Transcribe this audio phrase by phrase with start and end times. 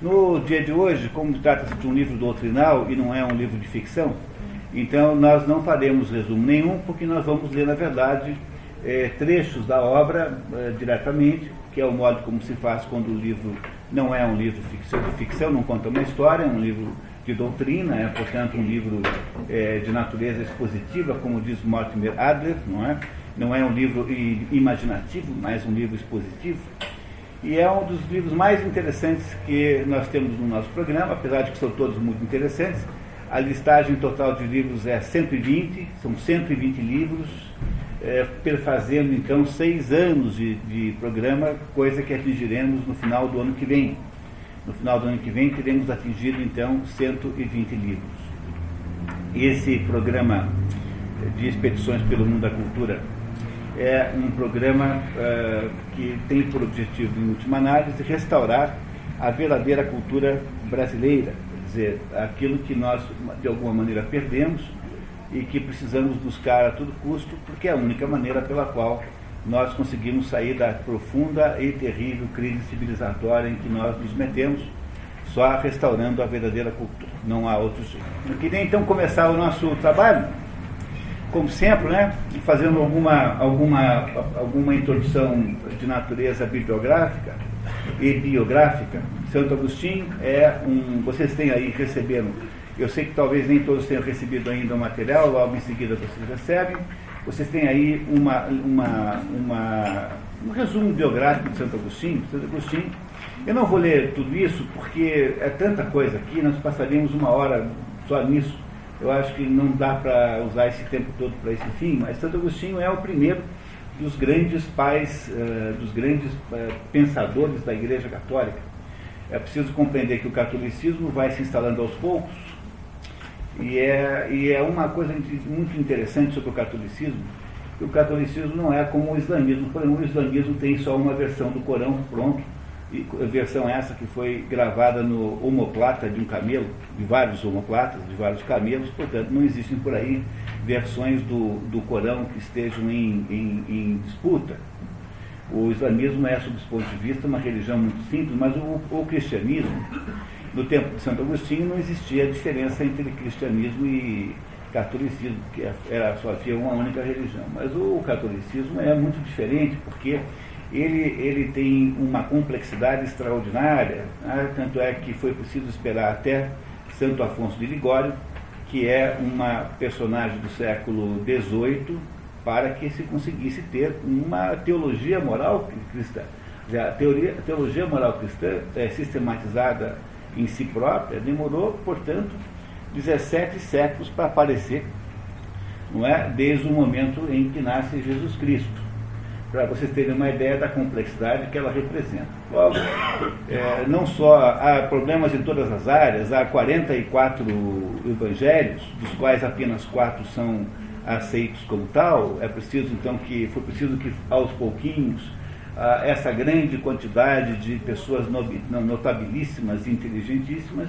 [0.00, 3.58] No dia de hoje, como trata-se de um livro doutrinal e não é um livro
[3.58, 4.14] de ficção,
[4.72, 8.36] então nós não faremos resumo nenhum, porque nós vamos ler, na verdade,
[8.84, 13.18] é, trechos da obra é, diretamente, que é o modo como se faz quando o
[13.18, 13.56] livro
[13.90, 16.92] não é um livro ficção, de ficção, não conta uma história, é um livro
[17.26, 19.02] de doutrina, é portanto um livro
[19.50, 23.00] é, de natureza expositiva, como diz Mortimer Adler, não é?
[23.36, 24.06] Não é um livro
[24.52, 26.60] imaginativo, mas um livro expositivo.
[27.42, 31.52] E é um dos livros mais interessantes que nós temos no nosso programa, apesar de
[31.52, 32.80] que são todos muito interessantes.
[33.30, 37.28] A listagem total de livros é 120, são 120 livros,
[38.02, 43.52] é, perfazendo então seis anos de, de programa, coisa que atingiremos no final do ano
[43.52, 43.96] que vem.
[44.66, 48.18] No final do ano que vem teremos atingido então 120 livros.
[49.34, 50.48] Esse programa
[51.36, 53.00] de expedições pelo mundo da cultura
[53.78, 58.76] é um programa uh, que tem por objetivo, em última análise, restaurar
[59.20, 63.02] a verdadeira cultura brasileira, quer dizer, aquilo que nós,
[63.40, 64.62] de alguma maneira, perdemos
[65.32, 69.02] e que precisamos buscar a todo custo, porque é a única maneira pela qual
[69.46, 74.60] nós conseguimos sair da profunda e terrível crise civilizatória em que nós nos metemos,
[75.32, 77.10] só restaurando a verdadeira cultura.
[77.24, 78.04] Não há outro jeito.
[78.28, 80.26] Eu queria então começar o nosso trabalho
[81.32, 87.34] como sempre, né, fazendo alguma, alguma, alguma introdução de natureza bibliográfica
[88.00, 89.00] e biográfica,
[89.32, 91.02] Santo Agostinho é um.
[91.02, 92.32] Vocês têm aí recebendo,
[92.78, 96.28] eu sei que talvez nem todos tenham recebido ainda o material, logo em seguida vocês
[96.28, 96.76] recebem.
[97.26, 100.08] Vocês têm aí uma, uma, uma,
[100.46, 102.22] um resumo biográfico de Santo Agostinho.
[102.30, 102.90] Santo Agostinho.
[103.46, 107.66] Eu não vou ler tudo isso porque é tanta coisa aqui, nós passaríamos uma hora
[108.06, 108.58] só nisso
[109.00, 112.36] eu acho que não dá para usar esse tempo todo para esse fim, mas Santo
[112.36, 113.40] Agostinho é o primeiro
[114.00, 118.58] dos grandes pais, uh, dos grandes uh, pensadores da Igreja Católica.
[119.30, 122.34] É preciso compreender que o catolicismo vai se instalando aos poucos,
[123.60, 125.12] e é, e é uma coisa
[125.46, 127.20] muito interessante sobre o catolicismo,
[127.76, 131.50] que o catolicismo não é como o islamismo, porém o islamismo tem só uma versão
[131.50, 132.42] do Corão pronto,
[133.30, 136.66] versão essa que foi gravada no homoplata de um camelo,
[136.96, 140.22] de vários homoplatas, de vários camelos, portanto não existem por aí
[140.64, 144.56] versões do, do Corão que estejam em, em, em disputa.
[145.50, 149.06] O islamismo é, sob esse ponto de vista, uma religião muito simples, mas o, o
[149.06, 149.82] cristianismo,
[150.52, 154.34] no tempo de Santo Agostinho, não existia diferença entre cristianismo e
[154.72, 157.44] catolicismo, que era só havia uma única religião.
[157.54, 160.20] Mas o catolicismo é muito diferente, porque
[160.72, 164.52] ele, ele tem uma complexidade extraordinária, né?
[164.54, 166.50] tanto é que foi preciso esperar até
[166.98, 168.12] Santo Afonso de Ligório,
[168.68, 171.98] que é uma personagem do século XVIII,
[172.44, 176.22] para que se conseguisse ter uma teologia moral cristã.
[176.68, 179.96] A, teoria, a teologia moral cristã é sistematizada
[180.36, 182.30] em si própria demorou, portanto,
[182.94, 184.84] 17 séculos para aparecer,
[185.92, 186.28] não é?
[186.28, 188.77] desde o momento em que nasce Jesus Cristo
[189.50, 192.26] para vocês terem uma ideia da complexidade que ela representa.
[192.52, 192.76] Logo,
[193.48, 197.44] é, não só há problemas em todas as áreas, há 44
[198.06, 200.66] evangelhos, dos quais apenas quatro são
[201.06, 205.38] aceitos como tal, é preciso então que, foi preciso que aos pouquinhos
[206.02, 210.88] essa grande quantidade de pessoas notabilíssimas e inteligentíssimas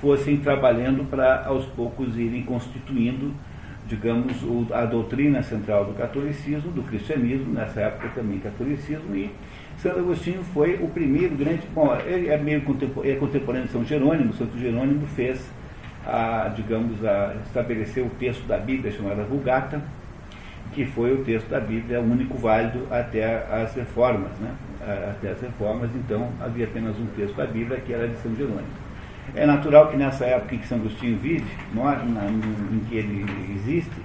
[0.00, 3.34] fossem trabalhando para aos poucos irem constituindo
[3.86, 4.36] digamos,
[4.72, 9.30] a doutrina central do catolicismo, do cristianismo, nessa época também catolicismo, e
[9.78, 11.62] Santo Agostinho foi o primeiro grande.
[11.74, 15.50] Bom, ele é meio contemporâneo, é contemporâneo de São Jerônimo, Santo Jerônimo fez,
[16.06, 19.82] a, digamos, a, estabeleceu o texto da Bíblia chamada Vulgata,
[20.72, 24.54] que foi o texto da Bíblia único válido até as reformas, né?
[25.10, 28.89] Até as reformas, então havia apenas um texto da Bíblia que era de São Jerônimo.
[29.34, 33.24] É natural que nessa época em que São Agostinho vive, na, em que ele
[33.54, 34.02] existe,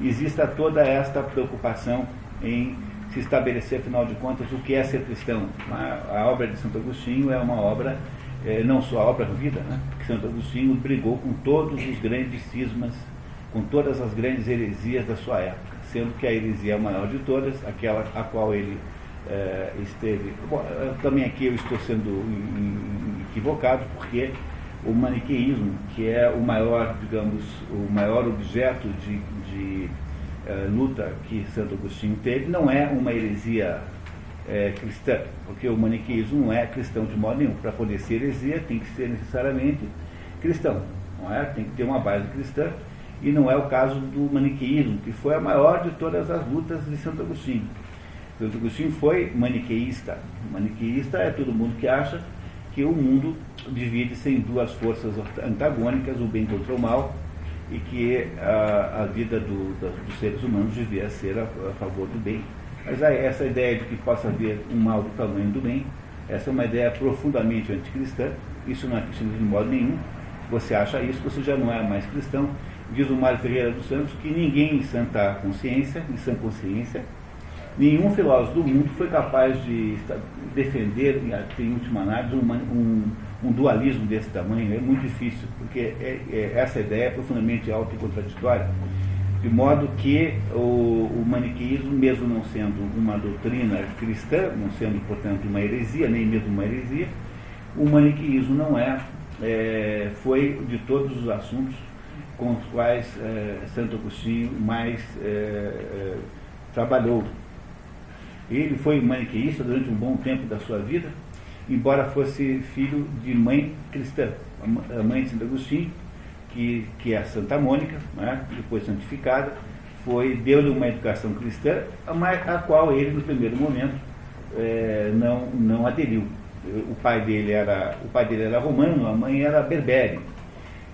[0.00, 2.06] exista toda esta preocupação
[2.42, 2.76] em
[3.12, 5.48] se estabelecer, afinal de contas, o que é ser cristão.
[5.70, 7.98] A, a obra de Santo Agostinho é uma obra,
[8.44, 9.78] é, não só a obra vida, né?
[9.90, 12.94] porque Santo Agostinho brigou com todos os grandes cismas,
[13.52, 17.54] com todas as grandes heresias da sua época, sendo que a heresia maior de todas,
[17.66, 18.78] aquela a qual ele
[19.28, 20.32] é, esteve.
[20.48, 20.64] Bom,
[21.02, 22.24] também aqui eu estou sendo
[23.30, 24.30] equivocado, porque
[24.84, 29.18] o maniqueísmo, que é o maior, digamos, o maior objeto de,
[29.50, 29.88] de
[30.46, 33.80] uh, luta que Santo Agostinho teve, não é uma heresia
[34.48, 37.54] é, cristã, porque o maniqueísmo não é cristão de modo nenhum.
[37.54, 39.80] Para ser heresia, tem que ser necessariamente
[40.40, 40.82] cristão,
[41.20, 41.44] não é?
[41.44, 42.70] Tem que ter uma base cristã,
[43.22, 46.84] e não é o caso do maniqueísmo, que foi a maior de todas as lutas
[46.84, 47.64] de Santo Agostinho.
[48.36, 50.18] Santo Agostinho foi maniqueísta.
[50.50, 52.20] Maniqueísta é todo mundo que acha
[52.74, 53.36] que o mundo
[53.68, 57.14] divide-se em duas forças antagônicas, o bem contra o mal,
[57.70, 62.06] e que a, a vida do, da, dos seres humanos devia ser a, a, favor
[62.06, 62.42] do bem.
[62.84, 65.86] Mas essa ideia de que possa haver um mal do tamanho do bem,
[66.28, 68.30] essa é uma ideia profundamente anticristã,
[68.66, 69.98] isso não é cristianismo de modo nenhum.
[70.50, 72.48] Você acha isso, você já não é mais cristão.
[72.92, 77.02] Diz o Mário Ferreira dos Santos que ninguém em santa consciência, em sã consciência,
[77.78, 79.96] nenhum filósofo do mundo foi capaz de
[80.54, 81.22] defender,
[81.58, 83.02] em última análise, um,
[83.44, 87.94] um dualismo desse tamanho é muito difícil, porque é, é, essa ideia é profundamente auto
[87.94, 88.68] e contraditória,
[89.40, 95.44] de modo que o, o maniqueísmo, mesmo não sendo uma doutrina cristã, não sendo, portanto,
[95.48, 97.08] uma heresia, nem mesmo uma heresia,
[97.76, 99.00] o maniqueísmo não é,
[99.42, 101.74] é foi de todos os assuntos
[102.36, 106.16] com os quais é, Santo Agostinho mais é, é,
[106.72, 107.24] trabalhou.
[108.50, 111.08] Ele foi maniqueísta durante um bom tempo da sua vida,
[111.68, 114.30] embora fosse filho de mãe cristã,
[114.62, 115.90] a mãe de Santo Agostinho,
[116.50, 119.52] que, que é Santa Mônica, né, depois santificada,
[120.04, 123.94] foi deu-lhe uma educação cristã, a, a, qual ele, no primeiro momento,
[124.56, 126.24] é, não, não aderiu.
[126.90, 130.20] O pai, dele era, o pai dele era romano, a mãe era berbere.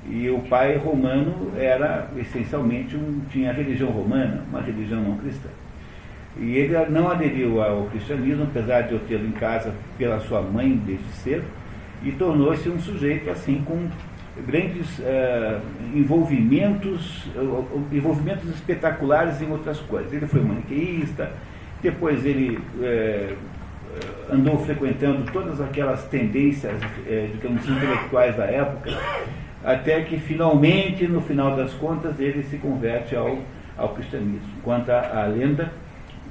[0.09, 5.51] E o pai romano era essencialmente um, tinha a religião romana, uma religião não cristã.
[6.37, 10.77] E ele não aderiu ao cristianismo, apesar de eu tê-lo em casa pela sua mãe
[10.87, 11.45] desde cedo,
[12.03, 13.89] e tornou-se um sujeito assim com
[14.47, 15.61] grandes uh,
[15.95, 20.13] envolvimentos, uh, envolvimentos espetaculares em outras coisas.
[20.13, 21.33] Ele foi maniqueísta,
[21.83, 23.37] depois ele uh,
[24.31, 26.75] andou frequentando todas aquelas tendências,
[27.33, 28.97] digamos, intelectuais da época,
[29.65, 33.39] até que finalmente, no final das contas, ele se converte ao,
[33.77, 34.49] ao cristianismo.
[34.63, 35.73] Quanto à lenda,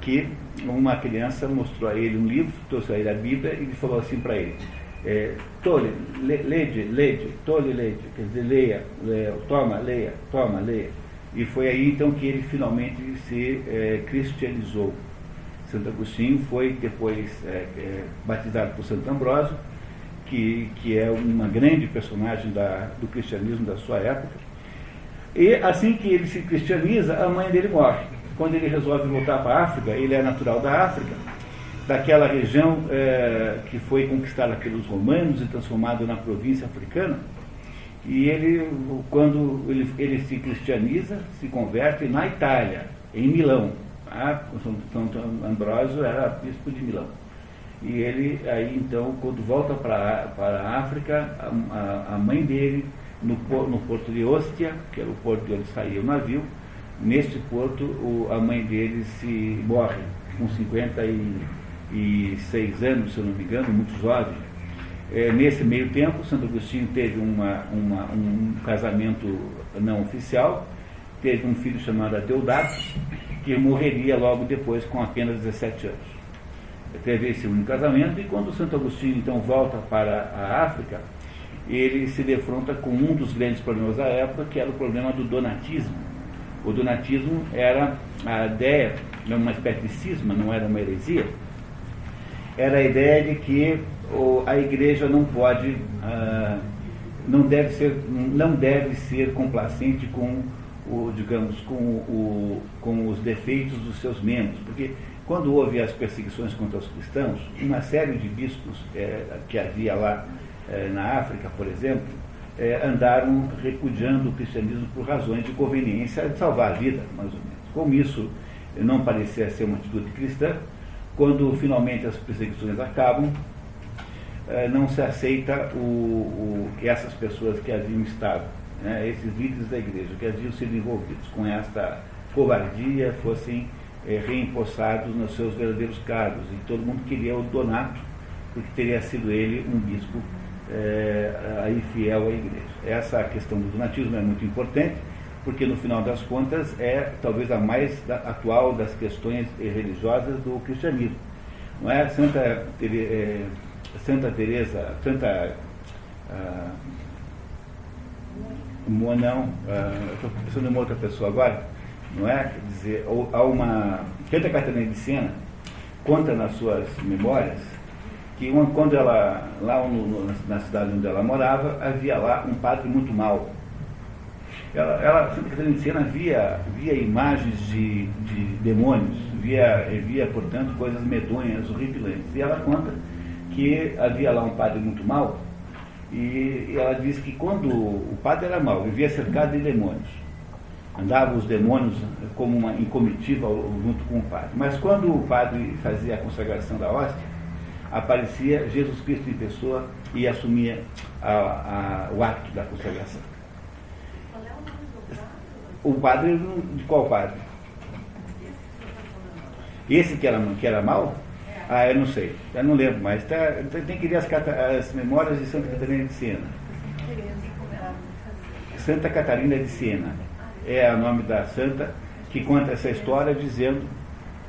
[0.02, 0.28] que
[0.66, 4.20] uma criança mostrou a ele um livro, trouxe a ele a Bíblia e falou assim
[4.20, 4.56] para ele,
[5.06, 5.92] é, tole,
[6.22, 10.90] le, lede, tole, lede, quer dizer, leia, leia, toma, leia, toma, leia.
[11.36, 14.94] E foi aí então que ele finalmente se é, cristianizou.
[15.72, 19.56] Santo Agostinho foi depois é, é, batizado por Santo Ambrósio,
[20.26, 24.48] que, que é uma grande personagem da, do cristianismo da sua época.
[25.36, 28.07] E assim que ele se cristianiza, a mãe dele morre
[28.38, 31.16] quando ele resolve voltar para a África, ele é natural da África,
[31.88, 37.18] daquela região é, que foi conquistada pelos romanos e transformada na província africana.
[38.06, 38.70] E ele,
[39.10, 43.72] quando ele, ele se cristianiza, se converte na Itália, em Milão.
[44.10, 45.10] Ah, São,
[45.46, 47.08] Ambrósio era bispo de Milão.
[47.82, 52.86] E ele, aí então, quando volta para, para a África, a, a mãe dele,
[53.22, 53.36] no,
[53.68, 56.42] no porto de Ostia, que era o porto de onde saía o navio,
[57.00, 60.02] Neste porto, o, a mãe dele se morre
[60.38, 64.34] com 56 anos, se eu não me engano, muito jovem.
[65.14, 69.38] É, nesse meio tempo, Santo Agostinho teve uma, uma, um casamento
[69.80, 70.68] não oficial,
[71.22, 72.74] teve um filho chamado Adeodato,
[73.46, 76.18] que morreria logo depois com apenas 17 anos.
[77.04, 81.00] Teve esse único casamento e quando Santo Agostinho então volta para a África,
[81.70, 85.24] ele se defronta com um dos grandes problemas da época, que era o problema do
[85.24, 86.07] donatismo
[86.66, 87.96] o donatismo era
[88.26, 88.96] a ideia,
[89.28, 91.26] uma espécie de cisma, não era uma heresia,
[92.58, 93.80] era a ideia de que
[94.46, 96.60] a igreja não pode, ah,
[97.28, 100.44] não, deve ser, não deve ser complacente com,
[100.90, 104.92] o, digamos, com, o, com os defeitos dos seus membros, porque
[105.26, 110.26] quando houve as perseguições contra os cristãos, uma série de bispos é, que havia lá
[110.70, 112.08] é, na África, por exemplo,
[112.58, 117.40] é, andaram repudiando o cristianismo por razões de conveniência de salvar a vida, mais ou
[117.40, 117.58] menos.
[117.74, 118.30] Como isso
[118.76, 120.56] não parecia ser uma atitude cristã,
[121.16, 123.32] quando finalmente as perseguições acabam,
[124.48, 128.46] é, não se aceita o, o, que essas pessoas que haviam estado,
[128.82, 132.02] né, esses líderes da igreja, que haviam sido envolvidos com esta
[132.34, 133.68] covardia, fossem
[134.08, 136.44] é, reempossados nos seus verdadeiros cargos.
[136.54, 138.00] E todo mundo queria o Donato,
[138.54, 140.20] porque teria sido ele um bispo
[140.72, 142.66] é, aí fiel à igreja.
[142.86, 144.96] Essa questão do donatismo é muito importante,
[145.44, 151.18] porque no final das contas é talvez a mais atual das questões religiosas do cristianismo.
[151.82, 152.40] Não é Santa,
[152.82, 153.46] é,
[154.04, 155.56] Santa Teresa, Santa
[156.30, 156.72] ah,
[158.88, 161.64] não, ah, estou pensando em uma outra pessoa agora,
[162.16, 162.44] não é?
[162.44, 164.02] Quer dizer, há uma.
[164.30, 165.32] Santa Catarina de Sena
[166.04, 167.60] conta nas suas memórias
[168.38, 172.88] que uma, quando ela, lá no, na cidade onde ela morava, havia lá um padre
[172.88, 173.50] muito mau.
[174.76, 180.78] Ela, ela Santa Catarina de Sena via, via imagens de, de demônios, via, via, portanto,
[180.78, 182.36] coisas medonhas, horripilantes.
[182.36, 182.94] E ela conta
[183.52, 185.40] que havia lá um padre muito mau
[186.12, 190.10] E ela diz que quando o padre era mau, vivia cercado de demônios.
[191.00, 191.96] Andavam os demônios
[192.36, 194.50] como uma em comitiva junto com o padre.
[194.56, 197.37] Mas quando o padre fazia a consagração da hóstia,
[197.92, 200.84] aparecia Jesus Cristo em pessoa e assumia
[201.22, 203.22] a, a, o ato da consagração.
[205.84, 206.38] O padre,
[206.76, 207.40] de qual padre?
[209.90, 211.16] Esse que era, que era mal?
[211.70, 212.36] Ah, eu não sei.
[212.54, 213.24] Eu não lembro mais.
[213.26, 213.36] Tá,
[213.86, 216.48] tem que ler as, as memórias de Santa Catarina de Siena.
[218.78, 220.16] Santa Catarina de Siena.
[220.66, 221.92] É o nome da santa
[222.30, 223.82] que conta essa história dizendo.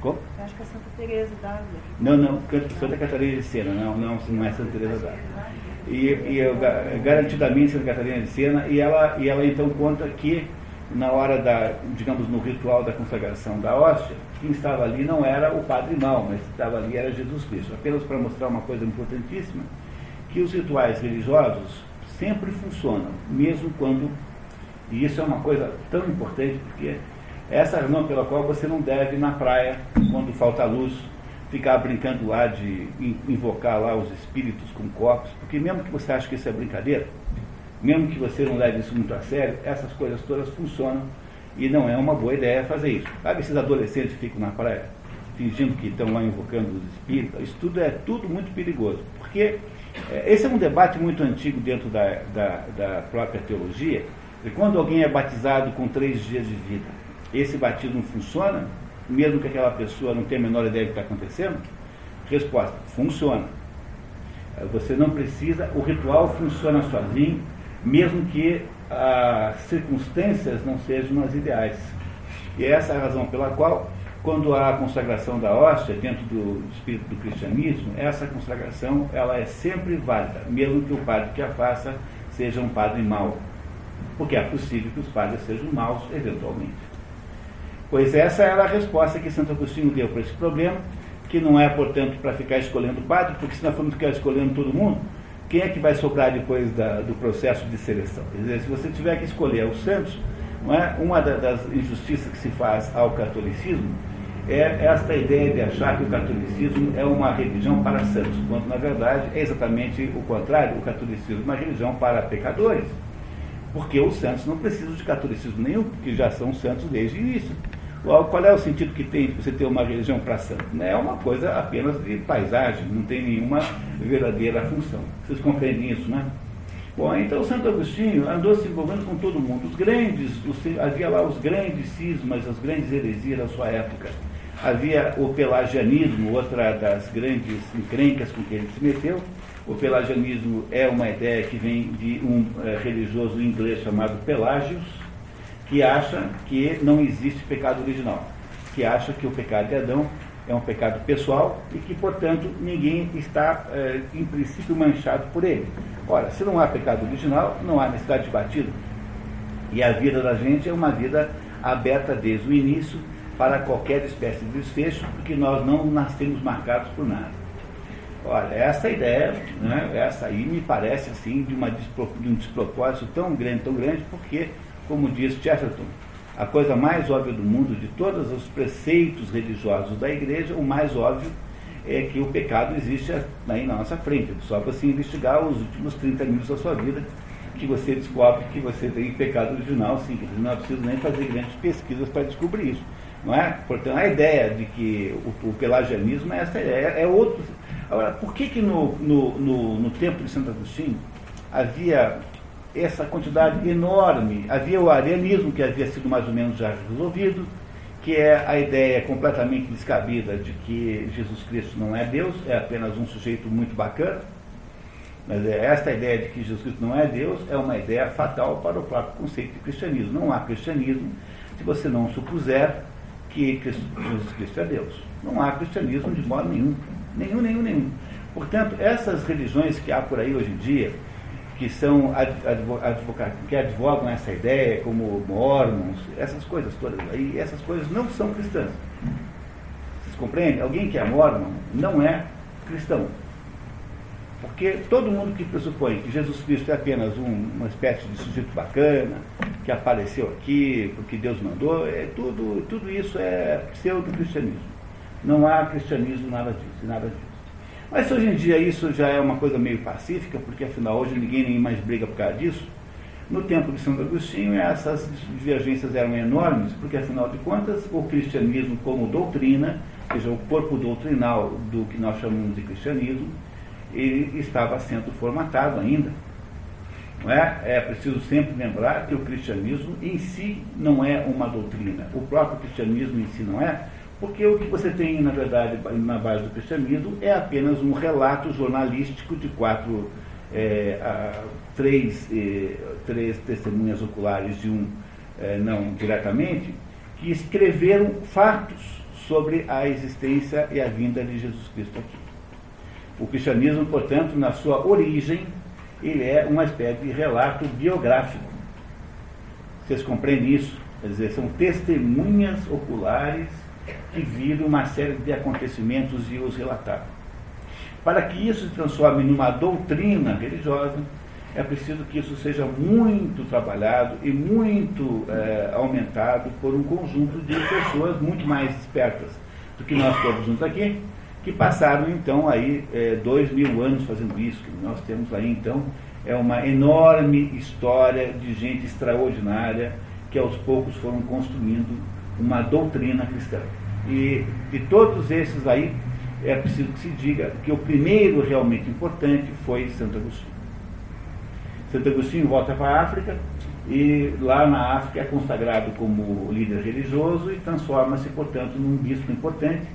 [0.00, 0.18] Como?
[0.38, 1.80] Eu acho que é Santa Teresa d'Ávila.
[2.00, 2.40] Não, não,
[2.78, 5.46] Santa Catarina de Siena, não, não, não é Santa Teresa d'Ávila.
[5.88, 6.56] E, e eu,
[7.02, 10.48] garantidamente Santa Catarina de Siena, e ela, e ela então conta que
[10.94, 15.54] na hora da, digamos, no ritual da consagração da hóstia, quem estava ali não era
[15.54, 17.74] o Padre Mal, mas estava ali era Jesus Cristo.
[17.74, 19.62] Apenas para mostrar uma coisa importantíssima,
[20.30, 21.82] que os rituais religiosos
[22.18, 24.10] sempre funcionam, mesmo quando,
[24.90, 26.96] e isso é uma coisa tão importante, porque
[27.50, 29.78] essa razão pela qual você não deve na praia,
[30.10, 30.92] quando falta luz,
[31.50, 32.88] ficar brincando lá de
[33.26, 37.06] invocar lá os espíritos com copos, porque mesmo que você ache que isso é brincadeira,
[37.82, 41.02] mesmo que você não leve isso muito a sério, essas coisas todas funcionam
[41.56, 43.08] e não é uma boa ideia fazer isso.
[43.22, 44.84] Sabe esses adolescentes que ficam na praia
[45.36, 47.40] fingindo que estão lá invocando os espíritos?
[47.42, 48.98] Isso tudo é tudo muito perigoso.
[49.18, 49.58] Porque
[50.10, 54.04] é, esse é um debate muito antigo dentro da, da, da própria teologia.
[54.44, 56.97] E quando alguém é batizado com três dias de vida,
[57.32, 58.66] esse batismo funciona,
[59.08, 61.58] mesmo que aquela pessoa não tenha a menor ideia do que está acontecendo?
[62.30, 63.46] Resposta: funciona.
[64.72, 67.40] Você não precisa, o ritual funciona sozinho,
[67.84, 71.78] mesmo que as circunstâncias não sejam as ideais.
[72.58, 73.90] E é essa a razão pela qual,
[74.22, 79.44] quando há a consagração da hóstia dentro do espírito do cristianismo, essa consagração ela é
[79.44, 81.94] sempre válida, mesmo que o padre que a faça
[82.32, 83.36] seja um padre mau.
[84.16, 86.87] Porque é possível que os padres sejam maus eventualmente.
[87.90, 90.76] Pois essa era a resposta que Santo Agostinho deu para esse problema,
[91.28, 94.72] que não é, portanto, para ficar escolhendo padre, porque se nós formos ficar escolhendo todo
[94.72, 94.98] mundo,
[95.48, 98.24] quem é que vai sobrar depois da, do processo de seleção?
[98.32, 100.18] Quer dizer, se você tiver que escolher os santos,
[100.64, 100.96] não é?
[101.00, 103.88] uma das injustiças que se faz ao catolicismo
[104.48, 108.76] é esta ideia de achar que o catolicismo é uma religião para santos, quando na
[108.76, 112.86] verdade é exatamente o contrário, o catolicismo é uma religião para pecadores.
[113.72, 117.54] Porque os santos não precisam de catolicismo nenhum, porque já são santos desde o início.
[118.08, 120.64] Qual é o sentido que tem de você ter uma religião para santo?
[120.80, 123.60] É uma coisa apenas de paisagem, não tem nenhuma
[124.00, 125.00] verdadeira função.
[125.26, 126.24] Vocês compreendem isso, né?
[126.96, 129.68] Bom, então Santo Agostinho andou se envolvendo com todo mundo.
[129.68, 134.08] Os grandes, os, havia lá os grandes cismas, as grandes heresias da sua época.
[134.64, 139.20] Havia o pelagianismo, outra das grandes encrencas com que ele se meteu.
[139.66, 144.82] O pelagianismo é uma ideia que vem de um é, religioso inglês chamado Pelágios,
[145.68, 148.24] que acha que não existe pecado original,
[148.74, 150.06] que acha que o pecado de Adão
[150.48, 155.66] é um pecado pessoal e que, portanto, ninguém está, é, em princípio, manchado por ele.
[156.08, 158.72] Ora, se não há pecado original, não há necessidade de batido.
[159.70, 161.30] E a vida da gente é uma vida
[161.62, 162.98] aberta desde o início
[163.36, 167.30] para qualquer espécie de desfecho, porque nós não nascemos marcados por nada.
[168.24, 173.34] Olha, essa ideia, né, essa aí me parece assim de, uma, de um despropósito tão
[173.34, 174.48] grande, tão grande, porque
[174.88, 175.84] como diz Chesterton,
[176.36, 180.96] a coisa mais óbvia do mundo, de todos os preceitos religiosos da igreja, o mais
[180.96, 181.30] óbvio
[181.86, 183.12] é que o pecado existe
[183.48, 184.32] aí na nossa frente.
[184.42, 187.02] Só para se investigar os últimos 30 minutos da sua vida,
[187.58, 191.24] que você descobre que você tem pecado original, sim, que não é preciso nem fazer
[191.24, 192.82] grandes pesquisas para descobrir isso.
[193.24, 193.58] Não é?
[193.66, 197.42] Portanto, a ideia de que o, o pelagianismo é essa ideia, é outro.
[197.90, 200.96] Agora, por que, que no, no, no, no tempo de Santo Agostinho
[201.52, 202.20] havia
[202.80, 204.44] essa quantidade enorme.
[204.48, 207.46] Havia o arianismo, que havia sido mais ou menos já resolvido,
[208.02, 212.96] que é a ideia completamente descabida de que Jesus Cristo não é Deus, é apenas
[212.96, 214.20] um sujeito muito bacana.
[215.26, 218.60] Mas é esta ideia de que Jesus Cristo não é Deus é uma ideia fatal
[218.62, 220.18] para o próprio conceito de cristianismo.
[220.18, 221.12] Não há cristianismo
[221.58, 222.76] se você não supuser
[223.28, 224.94] que Jesus Cristo é Deus.
[225.22, 226.74] Não há cristianismo de modo nenhum.
[227.14, 227.90] Nenhum, nenhum, nenhum.
[228.32, 230.92] Portanto, essas religiões que há por aí hoje em dia,
[231.58, 233.02] que são advogados,
[233.48, 238.70] que advogam essa ideia, como mormons, essas coisas todas aí, essas coisas não são cristãs.
[240.04, 240.60] Vocês compreendem?
[240.62, 242.24] Alguém que é mormon não é
[242.66, 243.08] cristão.
[244.40, 248.54] Porque todo mundo que pressupõe que Jesus Cristo é apenas um, uma espécie de sujeito
[248.54, 249.16] bacana,
[249.64, 254.60] que apareceu aqui porque Deus mandou, é tudo, tudo isso é pseudo-cristianismo.
[255.24, 257.27] Não há cristianismo nada disso, nada disso.
[257.90, 261.44] Mas hoje em dia isso já é uma coisa meio pacífica, porque afinal hoje ninguém
[261.44, 262.68] nem mais briga por causa disso.
[263.30, 268.78] No tempo de Santo Agostinho, essas divergências eram enormes, porque afinal de contas, o cristianismo
[268.84, 273.28] como doutrina, ou seja, o corpo doutrinal do que nós chamamos de cristianismo,
[273.92, 276.10] ele estava sendo formatado ainda.
[277.22, 277.60] Não é?
[277.64, 282.06] é preciso sempre lembrar que o cristianismo em si não é uma doutrina.
[282.14, 283.88] O próprio cristianismo em si não é,
[284.20, 288.52] porque o que você tem, na verdade, na base do cristianismo é apenas um relato
[288.52, 290.10] jornalístico de quatro,
[290.52, 291.44] é, a,
[291.76, 292.74] três, é,
[293.06, 294.88] três testemunhas oculares de um,
[295.40, 296.74] é, não diretamente,
[297.18, 302.18] que escreveram fatos sobre a existência e a vinda de Jesus Cristo aqui.
[303.20, 305.46] O cristianismo, portanto, na sua origem,
[306.02, 308.44] ele é uma espécie de relato biográfico.
[309.86, 310.76] Vocês compreendem isso?
[311.00, 313.48] Quer dizer, são testemunhas oculares
[314.12, 317.04] que viram uma série de acontecimentos e os relataram.
[318.04, 320.98] Para que isso se transforme numa doutrina religiosa,
[321.54, 327.54] é preciso que isso seja muito trabalhado e muito é, aumentado por um conjunto de
[327.54, 329.30] pessoas muito mais espertas
[329.76, 331.00] do que nós todos juntos aqui,
[331.42, 334.62] que passaram então aí é, dois mil anos fazendo isso.
[334.82, 335.82] Nós temos aí então
[336.24, 339.92] é uma enorme história de gente extraordinária
[340.30, 341.98] que aos poucos foram construindo
[342.38, 343.60] uma doutrina cristã.
[344.08, 345.94] E de todos esses aí,
[346.44, 350.52] é preciso que se diga que o primeiro realmente importante foi Santo Agostinho.
[351.90, 353.36] Santo Agostinho volta para a África
[353.88, 359.86] e lá na África é consagrado como líder religioso e transforma-se, portanto, num bispo importante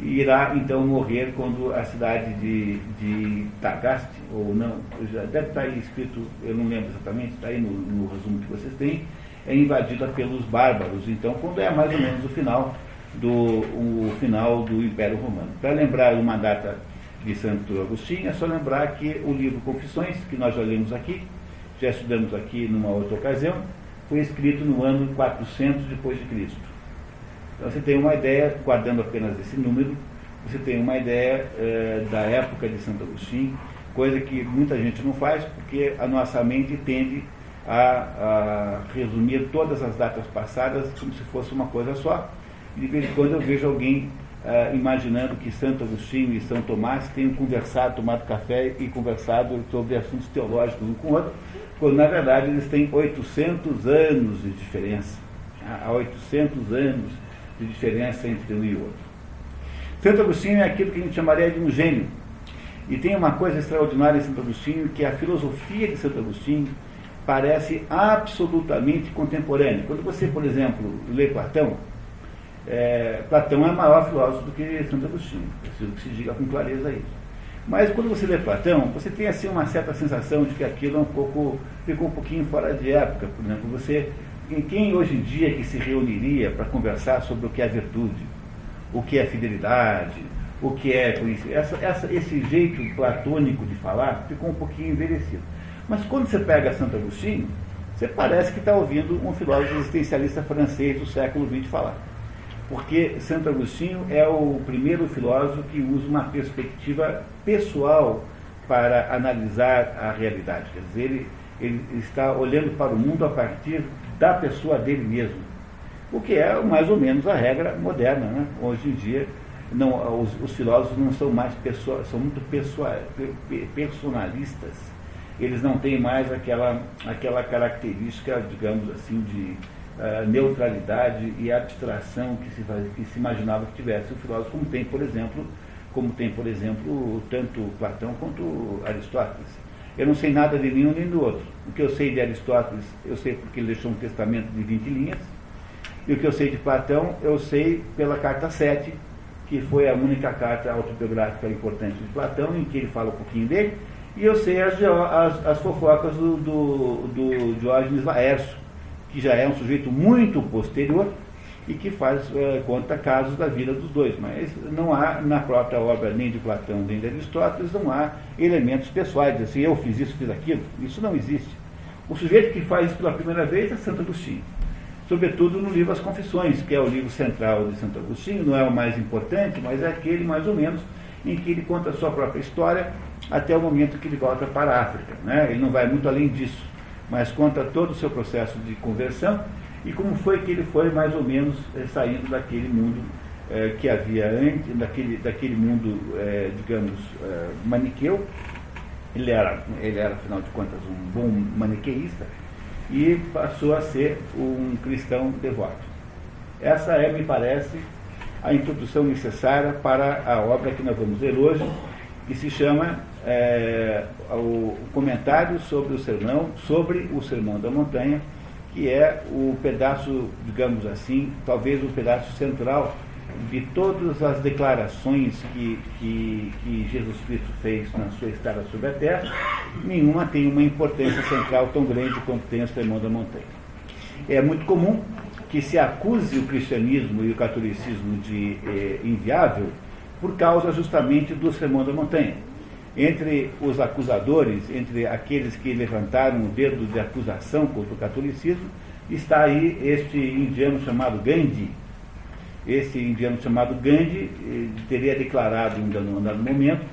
[0.00, 4.78] e irá então morrer quando a cidade de, de Tagaste, ou não,
[5.12, 8.50] já deve estar aí escrito, eu não lembro exatamente, está aí no, no resumo que
[8.50, 9.04] vocês têm,
[9.46, 11.08] é invadida pelos bárbaros.
[11.08, 12.74] Então, quando é mais ou menos o final
[13.14, 15.50] do, o final do Império Romano.
[15.60, 16.78] Para lembrar uma data
[17.24, 21.22] de Santo Agostinho, é só lembrar que o livro Confissões, que nós já lemos aqui,
[21.80, 23.56] já estudamos aqui numa outra ocasião,
[24.08, 26.60] foi escrito no ano 400 depois de Cristo.
[27.56, 29.96] Então você tem uma ideia, guardando apenas esse número,
[30.46, 33.56] você tem uma ideia eh, da época de Santo Agostinho,
[33.94, 37.22] coisa que muita gente não faz, porque a nossa mente tende
[37.66, 42.28] a, a resumir todas as datas passadas como se fosse uma coisa só.
[42.76, 44.10] E de vez em quando eu vejo alguém
[44.44, 49.96] uh, imaginando que Santo Agostinho e São Tomás tenham conversado, tomado café e conversado sobre
[49.96, 51.32] assuntos teológicos um com o outro,
[51.78, 55.18] quando na verdade eles têm 800 anos de diferença.
[55.64, 57.12] Há 800 anos
[57.58, 59.12] de diferença entre um e outro.
[60.00, 62.06] Santo Agostinho é aquilo que a gente chamaria de um gênio.
[62.88, 66.66] E tem uma coisa extraordinária em Santo Agostinho, que é a filosofia de Santo Agostinho
[67.26, 69.84] parece absolutamente contemporânea.
[69.86, 71.76] Quando você, por exemplo, lê Platão,
[72.66, 76.90] é, Platão é maior filósofo do que Santo Agostinho, preciso que se diga com clareza
[76.90, 77.22] isso.
[77.66, 81.00] Mas quando você lê Platão, você tem assim uma certa sensação de que aquilo é
[81.00, 83.28] um pouco, ficou um pouquinho fora de época.
[83.36, 84.10] Por exemplo, você,
[84.68, 88.26] quem hoje em dia que se reuniria para conversar sobre o que é virtude,
[88.92, 90.20] o que é fidelidade,
[90.60, 91.20] o que é
[91.52, 95.42] essa, essa, esse jeito platônico de falar ficou um pouquinho envelhecido.
[95.92, 97.46] Mas quando você pega Santo Agostinho,
[97.94, 101.94] você parece que está ouvindo um filósofo existencialista francês do século XX falar
[102.72, 108.24] porque Santo Agostinho é o primeiro filósofo que usa uma perspectiva pessoal
[108.66, 110.70] para analisar a realidade.
[110.72, 111.26] Quer dizer, ele,
[111.60, 113.84] ele está olhando para o mundo a partir
[114.18, 115.36] da pessoa dele mesmo,
[116.10, 118.24] o que é mais ou menos a regra moderna.
[118.24, 118.46] Né?
[118.62, 119.28] Hoje em dia,
[119.70, 122.98] não, os, os filósofos não são mais pessoas, são muito pessoa,
[123.74, 124.91] personalistas.
[125.42, 129.56] Eles não têm mais aquela, aquela característica, digamos assim, de
[130.28, 134.84] neutralidade e abstração que se, faz, que se imaginava que tivesse o filósofo, como tem,
[134.84, 135.44] por exemplo,
[135.92, 139.48] como tem, por exemplo, tanto Platão quanto Aristóteles.
[139.98, 141.42] Eu não sei nada de nenhum nem do outro.
[141.68, 144.84] O que eu sei de Aristóteles, eu sei porque ele deixou um testamento de 20
[144.88, 145.18] linhas.
[146.06, 148.94] E o que eu sei de Platão, eu sei pela carta 7,
[149.48, 153.46] que foi a única carta autobiográfica importante de Platão, em que ele fala um pouquinho
[153.46, 153.76] dele.
[154.14, 158.56] E eu sei as, as, as fofocas do, do, do Diógenes Laércio,
[159.10, 161.08] que já é um sujeito muito posterior
[161.66, 164.14] e que faz é, conta casos da vida dos dois.
[164.18, 168.88] Mas não há na própria obra nem de Platão nem de Aristóteles, não há elementos
[168.88, 170.60] pessoais, assim, eu fiz isso, fiz aquilo.
[170.82, 171.50] Isso não existe.
[172.08, 174.42] O sujeito que faz isso pela primeira vez é Santo Agostinho.
[175.08, 178.62] Sobretudo no livro As Confissões, que é o livro central de Santo Agostinho, não é
[178.62, 180.82] o mais importante, mas é aquele mais ou menos
[181.24, 182.92] em que ele conta a sua própria história
[183.30, 185.14] até o momento que ele volta para a África.
[185.24, 185.48] Né?
[185.50, 186.72] Ele não vai muito além disso
[187.12, 189.44] mas conta todo o seu processo de conversão
[189.84, 193.02] e como foi que ele foi mais ou menos eh, saindo daquele mundo
[193.50, 198.26] é, que havia antes, daquele, daquele mundo, é, digamos, é, maniqueu.
[199.14, 202.24] Ele era, ele era, afinal de contas, um bom maniqueísta
[202.90, 205.84] e passou a ser um cristão devoto.
[206.62, 207.78] Essa é, me parece,
[208.42, 211.68] a introdução necessária para a obra que nós vamos ler hoje,
[212.26, 218.20] que se chama é, o comentário sobre o sermão, sobre o sermão da montanha,
[218.72, 222.96] que é o pedaço, digamos assim, talvez o pedaço central
[223.50, 228.92] de todas as declarações que, que, que, Jesus Cristo fez na sua estada sobre a
[228.92, 229.32] terra,
[229.84, 233.44] nenhuma tem uma importância central tão grande quanto tem o Sermão da Montanha.
[234.28, 235.02] É muito comum
[235.50, 239.66] que se acuse o cristianismo e o catolicismo de eh, inviável
[240.20, 242.36] por causa justamente do Sermão da Montanha.
[242.96, 248.68] Entre os acusadores, entre aqueles que levantaram o dedo de acusação contra o catolicismo,
[249.10, 251.70] está aí este indiano chamado Gandhi,
[252.66, 254.30] esse indiano chamado Gandhi
[254.88, 256.84] teria declarado em um dado momento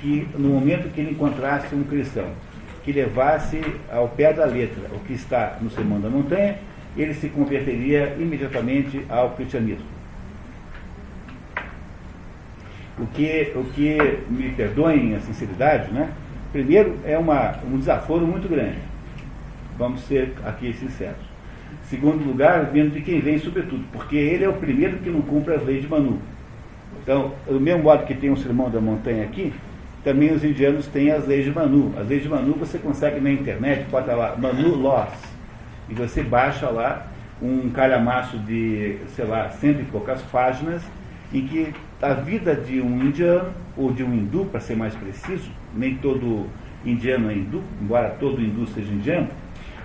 [0.00, 2.28] que no momento que ele encontrasse um cristão
[2.84, 6.58] que levasse ao pé da letra o que está no Sermão da Montanha,
[6.96, 9.95] ele se converteria imediatamente ao cristianismo.
[12.98, 16.10] O que, o que me perdoem a sinceridade, né?
[16.56, 18.78] primeiro é uma, um desaforo muito grande.
[19.78, 21.20] Vamos ser aqui sinceros.
[21.82, 25.54] Segundo lugar, vindo de quem vem, sobretudo, porque ele é o primeiro que não cumpre
[25.54, 26.18] as leis de Manu.
[27.02, 29.52] Então, do mesmo modo que tem o sermão da montanha aqui,
[30.02, 31.92] também os indianos têm as leis de Manu.
[31.98, 35.12] As leis de Manu você consegue na internet, bota lá, Manu Laws,
[35.88, 37.06] e você baixa lá
[37.40, 40.82] um calhamaço de, sei lá, cento e poucas páginas,
[41.32, 45.50] em que a vida de um indiano, ou de um hindu, para ser mais preciso,
[45.74, 46.46] nem todo
[46.84, 49.28] indiano é hindu, embora todo hindu seja indiano,